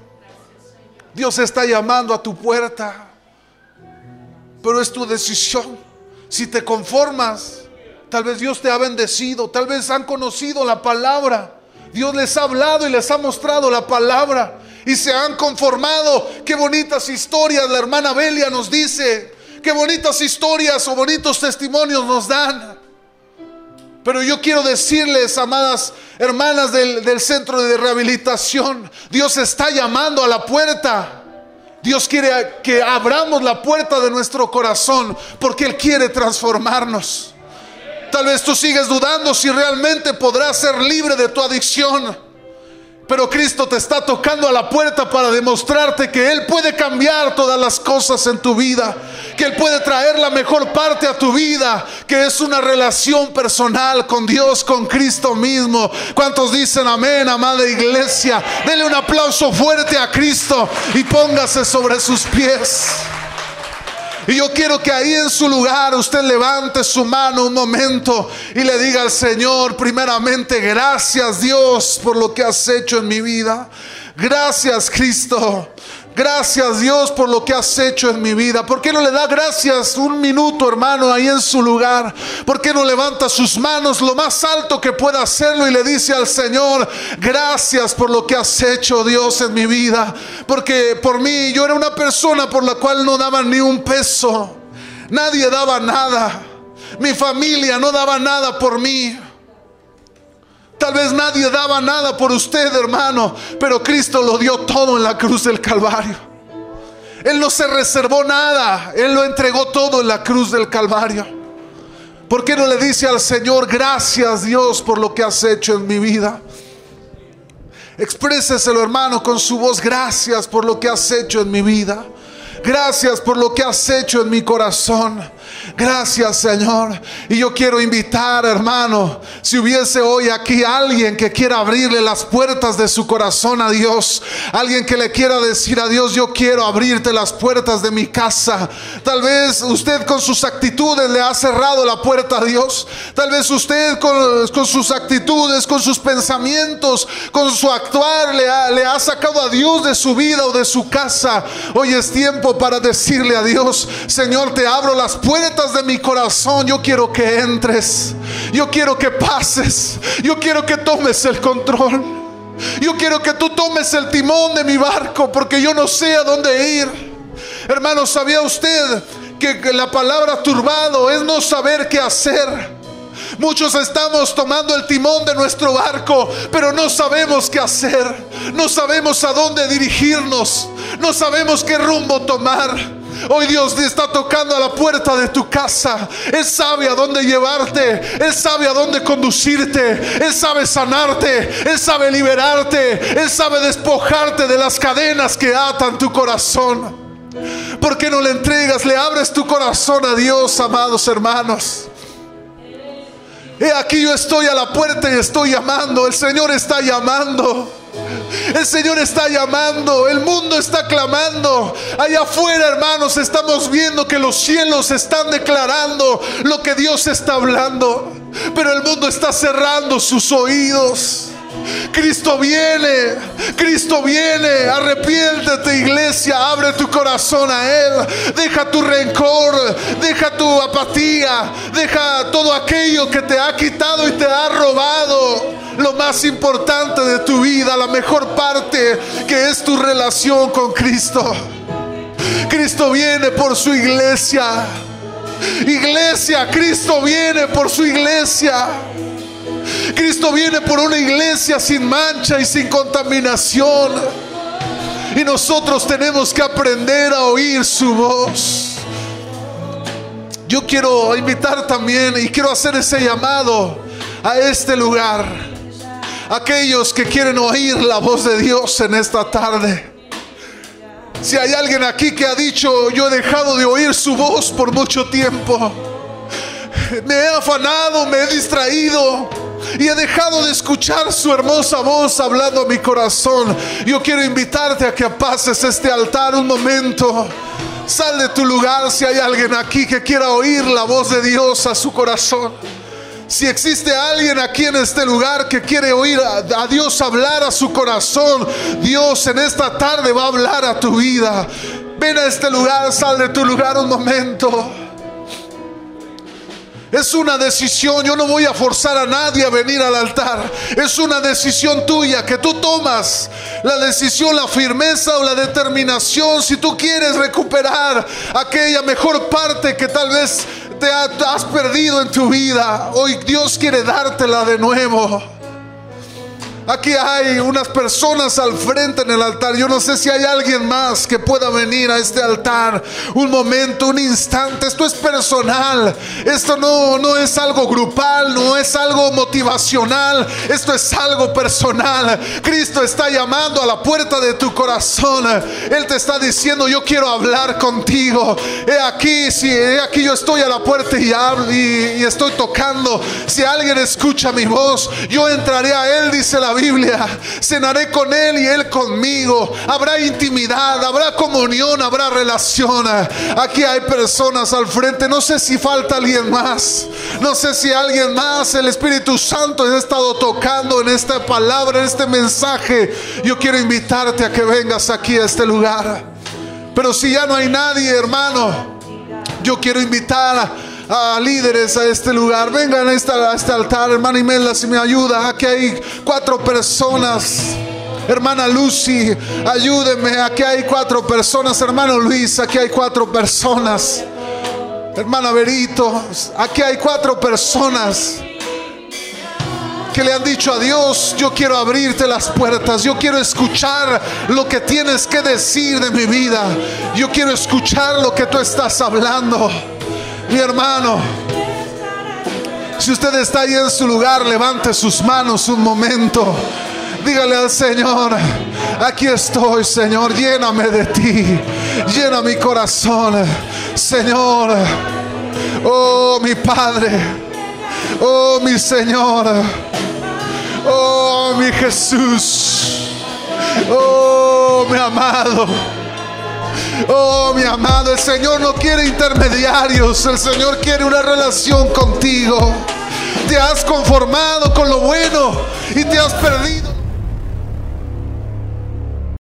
Dios 1.15 1.39
está 1.39 1.65
llamando 1.65 2.13
a 2.13 2.23
tu 2.23 2.35
puerta, 2.37 3.09
pero 4.63 4.81
es 4.81 4.93
tu 4.93 5.07
decisión. 5.07 5.79
Si 6.29 6.49
te 6.49 6.65
conformas, 6.65 7.63
tal 8.11 8.25
vez 8.25 8.41
Dios 8.41 8.61
te 8.61 8.71
ha 8.71 8.77
bendecido, 8.77 9.49
tal 9.49 9.67
vez 9.67 9.89
han 9.89 10.05
conocido 10.05 10.65
la 10.65 10.83
palabra. 10.83 11.61
Dios 11.93 12.15
les 12.15 12.37
ha 12.37 12.43
hablado 12.43 12.87
y 12.87 12.91
les 12.91 13.11
ha 13.11 13.17
mostrado 13.17 13.71
la 13.71 13.87
palabra 13.87 14.59
y 14.85 14.97
se 14.97 15.15
han 15.15 15.37
conformado. 15.37 16.29
Qué 16.45 16.57
bonitas 16.57 17.09
historias 17.09 17.71
la 17.71 17.79
hermana 17.79 18.13
Belia 18.13 18.51
nos 18.51 18.69
dice. 18.69 19.35
Qué 19.63 19.73
bonitas 19.73 20.21
historias 20.21 20.87
o 20.89 20.95
bonitos 20.95 21.39
testimonios 21.39 22.05
nos 22.05 22.29
dan. 22.29 22.76
Pero 24.07 24.23
yo 24.23 24.41
quiero 24.41 24.63
decirles, 24.63 25.37
amadas 25.37 25.93
hermanas 26.17 26.71
del, 26.71 27.21
centro 27.21 27.61
de 27.61 27.77
rehabilitación, 27.77 28.89
Dios 29.11 29.37
está 29.37 29.71
llamando 29.71 30.23
a 30.23 30.29
la 30.29 30.47
puerta. 30.47 31.25
Dios 31.83 32.07
quiere 32.07 32.59
que 32.63 32.81
abramos 32.81 33.43
la 33.43 33.61
puerta 33.61 33.99
de 33.99 34.09
nuestro 34.09 34.49
corazón 34.49 35.19
porque 35.41 35.65
Él 35.65 35.77
quiere 35.77 36.09
transformarnos. 36.09 37.35
Tal 38.13 38.27
vez 38.27 38.45
tú 38.45 38.55
sigues 38.55 38.87
dudando 38.87 39.35
si 39.35 39.51
realmente 39.51 40.15
podrás 40.15 40.57
ser 40.61 40.81
libre 40.83 41.17
de 41.17 41.29
tu 41.31 41.43
adicción. 41.43 42.17
Pero 43.07 43.31
Cristo 43.31 43.69
te 43.69 43.77
está 43.77 44.05
tocando 44.05 44.49
a 44.49 44.53
la 44.53 44.69
puerta 44.69 45.09
para 45.09 45.31
demostrarte 45.31 46.11
que 46.11 46.33
Él 46.33 46.45
puede 46.47 46.75
cambiar 46.75 47.37
todas 47.37 47.59
las 47.59 47.79
cosas 47.79 48.27
en 48.27 48.39
tu 48.39 48.57
vida, 48.57 48.97
que 49.37 49.45
Él 49.45 49.55
puede 49.55 49.79
traer 49.81 50.19
la 50.19 50.29
mejor 50.31 50.73
parte 50.73 51.07
a 51.07 51.17
tu 51.17 51.33
vida, 51.33 51.87
que 52.07 52.27
es 52.27 52.41
una 52.41 52.61
relación 52.61 53.33
personal 53.33 54.09
con 54.09 54.27
Dios, 54.27 54.65
con 54.65 54.87
Cristo 54.87 55.37
mismo. 55.37 55.89
¿Cuántos 56.15 56.51
dicen 56.51 56.89
amén, 56.89 57.29
amada 57.29 57.65
iglesia? 57.69 58.43
Dele 58.65 58.85
un 58.85 58.95
aplauso 58.95 59.53
fuerte 59.53 59.97
a 59.97 60.11
Cristo 60.11 60.69
y 60.95 61.05
póngase 61.05 61.65
sobre 61.65 62.01
sus 62.01 62.23
pies. 62.23 62.87
Y 64.29 64.37
yo 64.37 64.53
quiero 64.53 64.83
que 64.83 64.91
ahí 64.91 65.15
en 65.15 65.31
su 65.31 65.49
lugar 65.49 65.95
usted 65.95 66.23
levante 66.23 66.83
su 66.83 67.05
mano 67.05 67.47
un 67.47 67.55
momento 67.55 68.29
y 68.55 68.61
le 68.61 68.79
diga 68.79 69.03
al 69.03 69.11
Señor, 69.11 69.77
primeramente, 69.77 70.61
gracias 70.61 71.41
Dios 71.41 72.01
por 72.03 72.17
lo 72.17 72.35
que 72.35 72.43
has 72.43 72.69
hecho 72.69 72.99
en 72.99 73.09
mi 73.09 73.21
vida. 73.21 73.69
Gracias 74.17 74.91
Cristo 74.91 75.69
Gracias 76.17 76.81
Dios 76.81 77.13
por 77.13 77.29
lo 77.29 77.45
que 77.45 77.53
has 77.53 77.79
hecho 77.79 78.09
en 78.09 78.23
mi 78.23 78.33
vida. 78.33 78.65
¿Por 78.65 78.81
qué 78.81 78.91
no 78.91 79.03
le 79.03 79.11
da 79.11 79.27
gracias 79.27 79.99
un 79.99 80.19
minuto, 80.19 80.67
hermano, 80.67 81.13
ahí 81.13 81.29
en 81.29 81.43
su 81.43 81.61
lugar? 81.61 82.15
¿Por 82.47 82.59
qué 82.59 82.73
no 82.73 82.87
levanta 82.87 83.29
sus 83.29 83.59
manos 83.59 84.01
lo 84.01 84.15
más 84.15 84.43
alto 84.43 84.81
que 84.81 84.95
pueda 84.95 85.21
hacerlo 85.21 85.69
y 85.69 85.73
le 85.73 85.85
dice 85.85 86.15
al 86.15 86.27
Señor, 86.27 86.89
gracias 87.19 87.95
por 87.95 88.09
lo 88.09 88.27
que 88.27 88.35
has 88.35 88.63
hecho, 88.63 89.05
Dios, 89.05 89.43
en 89.43 89.53
mi 89.53 89.67
vida? 89.67 90.15
Porque 90.47 90.99
por 91.03 91.21
mí 91.21 91.53
yo 91.53 91.67
era 91.67 91.75
una 91.75 91.95
persona 91.95 92.49
por 92.49 92.65
la 92.65 92.77
cual 92.77 93.05
no 93.05 93.19
daba 93.19 93.43
ni 93.43 93.61
un 93.61 93.85
peso. 93.85 94.57
Nadie 95.11 95.51
daba 95.51 95.81
nada. 95.81 96.43
Mi 96.99 97.13
familia 97.13 97.79
no 97.79 97.93
daba 97.93 98.19
nada 98.19 98.59
por 98.59 98.79
mí. 98.79 99.21
Tal 100.79 100.93
vez 100.93 101.13
nadie 101.13 101.51
daba 101.51 101.81
nada 101.81 102.17
por 102.17 102.31
usted, 102.33 102.75
hermano, 102.75 103.35
pero 103.59 103.83
Cristo 103.83 104.21
lo 104.23 104.37
dio 104.37 104.61
todo 104.61 104.97
en 104.97 105.03
la 105.03 105.17
cruz 105.17 105.45
del 105.45 105.61
Calvario. 105.61 106.17
Él 107.25 107.41
no 107.41 107.51
se 107.51 107.67
reservó 107.67 108.23
nada, 108.25 108.93
Él 108.95 109.15
lo 109.15 109.25
entregó 109.25 109.69
todo 109.69 110.01
en 110.01 110.09
la 110.09 110.23
cruz 110.23 110.51
del 110.51 110.69
Calvario. 110.69 111.27
¿Por 112.29 112.45
qué 112.45 112.57
no 112.57 112.67
le 112.67 112.77
dice 112.77 113.07
al 113.07 113.21
Señor, 113.21 113.67
gracias 113.67 114.43
Dios 114.43 114.83
por 114.83 114.99
lo 114.99 115.15
que 115.15 115.23
has 115.23 115.43
hecho 115.45 115.75
en 115.75 115.87
mi 115.87 115.99
vida? 115.99 116.41
Expréseselo, 117.99 118.83
hermano, 118.83 119.23
con 119.23 119.39
su 119.39 119.59
voz, 119.59 119.81
gracias 119.81 120.47
por 120.47 120.65
lo 120.65 120.79
que 120.79 120.89
has 120.89 121.11
hecho 121.11 121.41
en 121.41 121.51
mi 121.51 121.63
vida. 121.63 122.05
Gracias 122.63 123.21
por 123.21 123.37
lo 123.37 123.55
que 123.55 123.63
has 123.63 123.89
hecho 123.89 124.23
en 124.23 124.31
mi 124.31 124.43
corazón. 124.43 125.21
Gracias 125.77 126.39
Señor. 126.39 127.01
Y 127.29 127.39
yo 127.39 127.55
quiero 127.55 127.81
invitar, 127.81 128.45
hermano, 128.45 129.21
si 129.43 129.59
hubiese 129.59 130.01
hoy 130.01 130.29
aquí 130.29 130.65
alguien 130.65 131.17
que 131.17 131.31
quiera 131.31 131.59
abrirle 131.59 132.01
las 132.01 132.25
puertas 132.25 132.77
de 132.77 132.89
su 132.89 133.07
corazón 133.07 133.61
a 133.61 133.71
Dios, 133.71 134.23
alguien 134.53 134.85
que 134.85 134.97
le 134.97 135.13
quiera 135.13 135.39
decir 135.39 135.79
a 135.79 135.89
Dios, 135.89 136.13
yo 136.15 136.33
quiero 136.33 136.65
abrirte 136.65 137.13
las 137.13 137.33
puertas 137.33 137.83
de 137.83 137.91
mi 137.91 138.07
casa. 138.09 138.69
Tal 139.05 139.23
vez 139.23 139.63
usted 139.63 140.05
con 140.07 140.21
sus 140.21 140.43
actitudes 140.45 141.09
le 141.11 141.21
ha 141.21 141.35
cerrado 141.35 141.85
la 141.85 142.03
puerta 142.03 142.39
a 142.39 142.45
Dios. 142.45 142.87
Tal 143.15 143.31
vez 143.31 143.49
usted 143.51 143.99
con, 143.99 144.67
sus 144.67 144.91
actitudes, 144.91 145.67
con 145.67 145.81
sus 145.81 145.99
pensamientos, 145.99 147.07
con 147.31 147.51
su 147.53 147.71
actuar 147.71 148.35
le 148.35 148.85
ha 148.85 148.99
sacado 148.99 149.43
a 149.43 149.49
Dios 149.49 149.85
de 149.85 149.95
su 149.95 150.15
vida 150.15 150.45
o 150.45 150.53
de 150.53 150.65
su 150.65 150.89
casa. 150.89 151.45
Hoy 151.75 151.95
es 151.95 152.11
tiempo 152.11 152.59
para 152.59 152.81
decirle 152.81 153.37
a 153.37 153.43
Dios, 153.43 153.89
Señor, 154.09 154.53
te 154.55 154.67
abro 154.67 154.95
las 154.95 155.15
puertas 155.17 155.36
de 155.73 155.83
mi 155.83 155.99
corazón. 155.99 156.67
Yo 156.67 156.81
quiero 156.81 157.13
que 157.13 157.39
entres. 157.39 158.15
Yo 158.53 158.71
quiero 158.71 158.97
que 158.97 159.11
pases. 159.11 159.99
Yo 160.23 160.39
quiero 160.39 160.65
que 160.65 160.77
tomes 160.79 161.25
el 161.25 161.41
control. 161.41 162.03
Yo 162.81 162.97
quiero 162.97 163.21
que 163.21 163.35
tú 163.35 163.51
tomes 163.51 163.93
el 163.95 164.09
timón 164.09 164.55
de 164.55 164.65
mi 164.65 164.77
barco 164.77 165.31
porque 165.31 165.61
yo 165.61 165.75
no 165.75 165.87
sé 165.87 166.15
a 166.15 166.25
dónde 166.25 166.71
ir. 166.71 166.89
Hermano, 167.69 168.07
¿sabía 168.07 168.41
usted 168.41 169.03
que 169.39 169.73
la 169.73 169.91
palabra 169.91 170.43
turbado 170.43 171.11
es 171.11 171.23
no 171.23 171.41
saber 171.41 171.89
qué 171.89 171.99
hacer? 171.99 172.77
Muchos 173.39 173.75
estamos 173.75 174.35
tomando 174.35 174.75
el 174.75 174.87
timón 174.87 175.25
de 175.27 175.35
nuestro 175.35 175.75
barco, 175.75 176.31
pero 176.51 176.73
no 176.73 176.89
sabemos 176.89 177.51
qué 177.51 177.59
hacer. 177.59 178.27
No 178.55 178.69
sabemos 178.69 179.23
a 179.25 179.33
dónde 179.33 179.69
dirigirnos. 179.69 180.69
No 180.99 181.13
sabemos 181.13 181.63
qué 181.63 181.77
rumbo 181.77 182.23
tomar. 182.23 182.97
Hoy 183.29 183.47
Dios 183.47 183.79
está 183.79 184.09
tocando 184.09 184.57
a 184.57 184.61
la 184.61 184.73
puerta 184.75 185.17
de 185.17 185.29
tu 185.29 185.49
casa. 185.49 186.09
Él 186.33 186.45
sabe 186.45 186.89
a 186.89 186.95
dónde 186.95 187.23
llevarte. 187.23 188.17
Él 188.25 188.33
sabe 188.33 188.67
a 188.67 188.73
dónde 188.73 189.03
conducirte. 189.03 190.25
Él 190.25 190.33
sabe 190.33 190.67
sanarte. 190.67 191.71
Él 191.71 191.79
sabe 191.79 192.11
liberarte. 192.11 193.21
Él 193.21 193.31
sabe 193.31 193.61
despojarte 193.61 194.47
de 194.47 194.59
las 194.59 194.79
cadenas 194.79 195.37
que 195.37 195.55
atan 195.55 195.99
tu 195.99 196.13
corazón. 196.13 197.07
¿Por 197.81 197.99
qué 197.99 198.11
no 198.11 198.21
le 198.21 198.31
entregas, 198.31 198.85
le 198.85 198.97
abres 198.97 199.33
tu 199.33 199.47
corazón 199.47 200.05
a 200.07 200.15
Dios, 200.15 200.59
amados 200.59 201.07
hermanos? 201.07 201.89
He 203.59 203.73
aquí 203.73 204.03
yo 204.03 204.13
estoy 204.13 204.47
a 204.47 204.55
la 204.55 204.73
puerta 204.73 205.11
y 205.11 205.19
estoy 205.19 205.53
llamando. 205.53 206.07
El 206.07 206.13
Señor 206.13 206.51
está 206.51 206.81
llamando. 206.81 207.86
El 208.55 208.67
Señor 208.67 208.99
está 208.99 209.29
llamando, 209.29 210.09
el 210.09 210.21
mundo 210.21 210.59
está 210.59 210.87
clamando. 210.87 211.75
Allá 211.99 212.23
afuera, 212.23 212.69
hermanos, 212.69 213.17
estamos 213.17 213.71
viendo 213.71 214.07
que 214.07 214.19
los 214.19 214.37
cielos 214.37 214.91
están 214.91 215.31
declarando 215.31 216.21
lo 216.45 216.63
que 216.63 216.75
Dios 216.75 217.07
está 217.07 217.35
hablando. 217.35 218.13
Pero 218.55 218.73
el 218.73 218.83
mundo 218.83 219.09
está 219.09 219.33
cerrando 219.33 219.99
sus 220.01 220.31
oídos. 220.33 221.29
Cristo 221.93 222.39
viene, 222.39 223.17
Cristo 223.57 224.03
viene, 224.03 224.69
arrepiéntete 224.69 225.79
iglesia, 225.79 226.51
abre 226.51 226.75
tu 226.75 226.89
corazón 226.89 227.51
a 227.51 227.67
Él, 227.67 228.07
deja 228.37 228.71
tu 228.71 228.83
rencor, 228.83 229.75
deja 230.01 230.37
tu 230.37 230.61
apatía, 230.61 231.51
deja 231.73 232.31
todo 232.31 232.53
aquello 232.53 233.11
que 233.11 233.23
te 233.23 233.39
ha 233.39 233.57
quitado 233.57 234.07
y 234.07 234.13
te 234.13 234.27
ha 234.27 234.49
robado 234.51 235.66
lo 235.79 235.93
más 235.93 236.25
importante 236.25 237.01
de 237.03 237.19
tu 237.21 237.41
vida, 237.41 237.77
la 237.77 237.87
mejor 237.87 238.29
parte 238.35 238.99
que 239.27 239.51
es 239.51 239.63
tu 239.63 239.77
relación 239.77 240.51
con 240.51 240.73
Cristo. 240.73 241.35
Cristo 242.49 242.91
viene 242.91 243.31
por 243.31 243.55
su 243.57 243.75
iglesia. 243.75 244.67
Iglesia, 245.67 246.49
Cristo 246.51 247.03
viene 247.03 247.49
por 247.49 247.69
su 247.69 247.85
iglesia. 247.85 248.67
Cristo 249.95 250.33
viene 250.33 250.61
por 250.61 250.79
una 250.79 250.97
iglesia 250.97 251.59
sin 251.61 251.85
mancha 251.85 252.41
y 252.41 252.45
sin 252.45 252.69
contaminación. 252.69 253.93
Y 255.15 255.25
nosotros 255.25 255.87
tenemos 255.87 256.33
que 256.33 256.43
aprender 256.43 257.13
a 257.13 257.25
oír 257.25 257.65
su 257.65 257.95
voz. 257.95 258.77
Yo 260.49 260.65
quiero 260.67 261.17
invitar 261.17 261.67
también 261.67 262.15
y 262.19 262.29
quiero 262.29 262.51
hacer 262.51 262.77
ese 262.77 263.01
llamado 263.01 263.79
a 264.23 264.39
este 264.39 264.77
lugar. 264.77 265.56
Aquellos 266.29 266.93
que 266.93 267.05
quieren 267.05 267.39
oír 267.39 267.77
la 267.77 267.99
voz 267.99 268.25
de 268.25 268.39
Dios 268.39 268.81
en 268.81 268.95
esta 268.95 269.31
tarde. 269.31 269.93
Si 271.23 271.37
hay 271.37 271.53
alguien 271.53 271.85
aquí 271.85 272.15
que 272.15 272.27
ha 272.27 272.35
dicho, 272.35 272.91
yo 272.91 273.09
he 273.09 273.11
dejado 273.11 273.57
de 273.57 273.65
oír 273.65 273.95
su 273.95 274.17
voz 274.17 274.51
por 274.51 274.73
mucho 274.73 275.09
tiempo. 275.09 275.73
Me 277.05 277.15
he 277.15 277.29
afanado, 277.29 278.07
me 278.07 278.19
he 278.19 278.27
distraído 278.27 279.29
y 279.79 279.87
he 279.87 279.95
dejado 279.95 280.45
de 280.45 280.53
escuchar 280.53 281.13
su 281.13 281.33
hermosa 281.33 281.81
voz 281.81 282.19
hablando 282.21 282.63
a 282.63 282.67
mi 282.67 282.79
corazón. 282.79 283.57
Yo 283.85 284.03
quiero 284.03 284.25
invitarte 284.25 284.85
a 284.85 284.95
que 284.95 285.09
pases 285.11 285.63
este 285.65 285.91
altar 285.91 286.35
un 286.35 286.47
momento. 286.47 287.27
Sal 287.87 288.19
de 288.19 288.29
tu 288.31 288.45
lugar 288.45 288.91
si 288.91 289.05
hay 289.05 289.19
alguien 289.19 289.55
aquí 289.55 289.87
que 289.87 290.03
quiera 290.03 290.31
oír 290.31 290.65
la 290.65 290.83
voz 290.83 291.11
de 291.11 291.23
Dios 291.23 291.67
a 291.67 291.75
su 291.75 291.93
corazón. 291.93 292.53
Si 293.29 293.45
existe 293.45 293.93
alguien 293.95 294.39
aquí 294.39 294.65
en 294.67 294.77
este 294.77 295.05
lugar 295.05 295.49
que 295.49 295.61
quiere 295.61 295.93
oír 295.93 296.21
a, 296.21 296.67
Dios 296.69 297.01
hablar 297.01 297.43
a 297.43 297.51
su 297.51 297.73
corazón, 297.73 298.47
Dios 298.81 299.27
en 299.27 299.39
esta 299.39 299.77
tarde 299.77 300.13
va 300.13 300.25
a 300.25 300.29
hablar 300.29 300.65
a 300.65 300.79
tu 300.79 300.97
vida. 300.97 301.47
Ven 301.99 302.17
a 302.19 302.27
este 302.27 302.49
lugar, 302.51 302.93
sal 302.93 303.19
de 303.19 303.29
tu 303.31 303.45
lugar 303.45 303.77
un 303.79 303.89
momento. 303.89 304.71
Es 306.93 307.15
una 307.15 307.37
decisión, 307.37 308.05
yo 308.05 308.15
no 308.15 308.29
voy 308.29 308.45
a 308.45 308.55
forzar 308.55 308.97
a 308.97 309.07
nadie 309.07 309.45
a 309.45 309.51
venir 309.51 309.83
al 309.83 309.95
altar. 309.95 310.49
Es 310.77 310.97
una 310.99 311.21
decisión 311.21 311.85
tuya 311.85 312.25
que 312.25 312.39
tú 312.39 312.55
tomas. 312.55 313.29
La 313.65 313.77
decisión, 313.79 314.37
la 314.37 314.47
firmeza 314.47 315.19
o 315.19 315.25
la 315.25 315.35
determinación. 315.35 316.41
Si 316.43 316.59
tú 316.59 316.77
quieres 316.77 317.17
recuperar 317.17 318.07
aquella 318.35 318.83
mejor 318.83 319.29
parte 319.29 319.77
que 319.77 319.89
tal 319.89 320.11
vez 320.11 320.47
te 320.79 321.25
has 321.25 321.45
perdido 321.45 322.03
en 322.03 322.11
tu 322.11 322.29
vida, 322.29 322.91
hoy 322.95 323.17
Dios 323.27 323.59
quiere 323.59 323.83
dártela 323.83 324.45
de 324.45 324.59
nuevo. 324.59 325.36
Aquí 326.69 326.93
hay 326.93 327.39
unas 327.39 327.69
personas 327.69 328.41
al 328.41 328.53
frente 328.57 329.03
en 329.03 329.11
el 329.13 329.23
altar. 329.23 329.55
Yo 329.55 329.69
no 329.69 329.79
sé 329.81 329.97
si 329.97 330.11
hay 330.11 330.25
alguien 330.25 330.67
más 330.67 331.07
que 331.07 331.17
pueda 331.17 331.49
venir 331.49 331.89
a 331.93 331.99
este 331.99 332.21
altar. 332.21 332.83
Un 333.15 333.31
momento, 333.31 333.87
un 333.87 334.01
instante. 334.01 334.67
Esto 334.67 334.85
es 334.85 334.95
personal. 334.95 335.95
Esto 336.25 336.57
no, 336.57 336.99
no 336.99 337.17
es 337.17 337.39
algo 337.39 337.69
grupal, 337.69 338.35
no 338.35 338.57
es 338.57 338.75
algo 338.75 339.13
motivacional. 339.13 340.27
Esto 340.49 340.75
es 340.75 340.93
algo 340.93 341.33
personal. 341.33 342.19
Cristo 342.43 342.83
está 342.83 343.11
llamando 343.11 343.63
a 343.63 343.67
la 343.67 343.81
puerta 343.81 344.19
de 344.19 344.35
tu 344.35 344.53
corazón. 344.53 345.25
Él 345.71 345.87
te 345.87 345.95
está 345.95 346.19
diciendo, 346.19 346.67
yo 346.67 346.83
quiero 346.83 347.09
hablar 347.09 347.59
contigo. 347.59 348.37
He 348.67 348.79
aquí, 348.81 349.31
si 349.31 349.49
he 349.49 349.81
aquí 349.81 350.03
yo 350.03 350.15
estoy 350.15 350.41
a 350.41 350.49
la 350.49 350.59
puerta 350.59 350.99
y, 350.99 351.13
hablo, 351.13 351.53
y, 351.53 351.99
y 351.99 352.03
estoy 352.03 352.33
tocando. 352.33 353.01
Si 353.27 353.45
alguien 353.45 353.79
escucha 353.79 354.33
mi 354.33 354.47
voz, 354.47 354.91
yo 355.09 355.29
entraré 355.29 355.73
a 355.73 356.01
Él, 356.01 356.11
dice 356.11 356.41
la 356.41 356.56
Biblia. 356.57 357.07
Cenaré 357.41 357.91
con 357.91 358.13
Él 358.13 358.39
y 358.39 358.47
Él 358.47 358.69
conmigo. 358.69 359.53
Habrá 359.69 360.01
intimidad, 360.01 360.85
habrá 360.85 361.15
comunión, 361.15 361.81
habrá 361.81 362.11
relación. 362.11 362.87
Aquí 363.37 363.63
hay 363.63 363.81
personas 363.83 364.53
al 364.53 364.67
frente. 364.67 365.09
No 365.09 365.21
sé 365.21 365.39
si 365.39 365.59
falta 365.59 365.97
alguien 365.97 366.31
más. 366.31 366.87
No 367.21 367.35
sé 367.35 367.55
si 367.55 367.73
alguien 367.73 368.15
más, 368.15 368.55
el 368.55 368.67
Espíritu 368.67 369.17
Santo, 369.17 369.65
ha 369.65 369.79
estado 369.79 370.15
tocando 370.17 370.81
en 370.81 370.89
esta 370.89 371.25
palabra, 371.25 371.81
en 371.81 371.85
este 371.85 372.07
mensaje. 372.07 372.93
Yo 373.25 373.39
quiero 373.39 373.59
invitarte 373.59 374.25
a 374.25 374.33
que 374.33 374.43
vengas 374.43 374.91
aquí 374.91 375.17
a 375.17 375.25
este 375.25 375.47
lugar. 375.47 376.05
Pero 376.75 376.93
si 376.93 377.13
ya 377.13 377.27
no 377.27 377.35
hay 377.35 377.49
nadie, 377.49 377.89
hermano, 377.89 378.79
yo 379.43 379.59
quiero 379.61 379.81
invitar 379.81 380.37
a 380.37 380.53
a 380.89 381.19
líderes 381.21 381.77
a 381.77 381.85
este 381.85 382.13
lugar. 382.13 382.51
Vengan 382.51 382.89
a 382.89 382.93
este, 382.93 383.13
altar, 383.53 383.91
hermana 383.91 384.19
Imelda, 384.19 384.55
si 384.55 384.67
me 384.67 384.79
ayuda. 384.79 385.29
Aquí 385.29 385.47
hay 385.47 385.81
cuatro 386.05 386.39
personas. 386.39 387.57
Hermana 388.09 388.47
Lucy, 388.47 389.17
ayúdeme. 389.47 390.21
Aquí 390.21 390.43
hay 390.43 390.65
cuatro 390.65 391.07
personas. 391.07 391.61
Hermano 391.61 391.99
Luis, 391.99 392.39
aquí 392.39 392.59
hay 392.59 392.69
cuatro 392.69 393.11
personas. 393.11 394.05
Hermana 394.95 395.31
Berito, 395.33 396.03
aquí 396.39 396.63
hay 396.63 396.79
cuatro 396.79 397.21
personas 397.21 398.21
que 399.93 400.05
le 400.05 400.13
han 400.13 400.25
dicho 400.25 400.53
a 400.53 400.59
Dios, 400.59 401.15
yo 401.17 401.33
quiero 401.33 401.57
abrirte 401.57 402.07
las 402.07 402.29
puertas, 402.29 402.83
yo 402.83 402.99
quiero 402.99 403.17
escuchar 403.17 404.01
lo 404.29 404.47
que 404.47 404.61
tienes 404.61 405.07
que 405.07 405.23
decir 405.23 405.81
de 405.81 405.91
mi 405.91 406.05
vida, 406.05 406.45
yo 406.95 407.11
quiero 407.11 407.31
escuchar 407.33 408.03
lo 408.03 408.15
que 408.15 408.27
tú 408.27 408.39
estás 408.39 408.79
hablando. 408.83 409.51
Mi 410.29 410.39
hermano, 410.39 411.01
si 412.79 412.91
usted 412.91 413.15
está 413.21 413.43
ahí 413.43 413.55
en 413.55 413.71
su 413.71 413.87
lugar, 413.87 414.27
levante 414.27 414.75
sus 414.75 415.03
manos 415.03 415.49
un 415.49 415.63
momento. 415.63 416.35
Dígale 417.05 417.37
al 417.37 417.51
Señor, 417.51 418.17
aquí 418.81 419.07
estoy, 419.07 419.65
Señor, 419.65 420.13
lléname 420.13 420.69
de 420.69 420.87
ti, 420.87 421.41
llena 421.95 422.21
mi 422.21 422.35
corazón, 422.37 423.25
Señor. 423.75 424.57
Oh, 425.65 426.19
mi 426.21 426.35
Padre, 426.35 426.91
oh, 428.01 428.41
mi 428.43 428.59
Señor, 428.59 429.27
oh, 430.67 431.35
mi 431.39 431.53
Jesús, 431.53 432.91
oh, 433.71 434.67
mi 434.69 434.77
amado. 434.77 435.47
Oh, 436.89 437.33
mi 437.35 437.43
amado, 437.43 437.93
el 437.93 437.99
Señor 437.99 438.41
no 438.41 438.53
quiere 438.55 438.87
intermediarios, 438.87 440.05
el 440.07 440.19
Señor 440.19 440.59
quiere 440.59 440.85
una 440.85 441.03
relación 441.03 441.69
contigo. 441.69 442.55
Te 443.29 443.37
has 443.39 443.65
conformado 443.65 444.53
con 444.53 444.69
lo 444.69 444.81
bueno 444.81 445.41
y 445.75 445.85
te 445.85 445.99
has 445.99 446.13
perdido. 446.15 446.76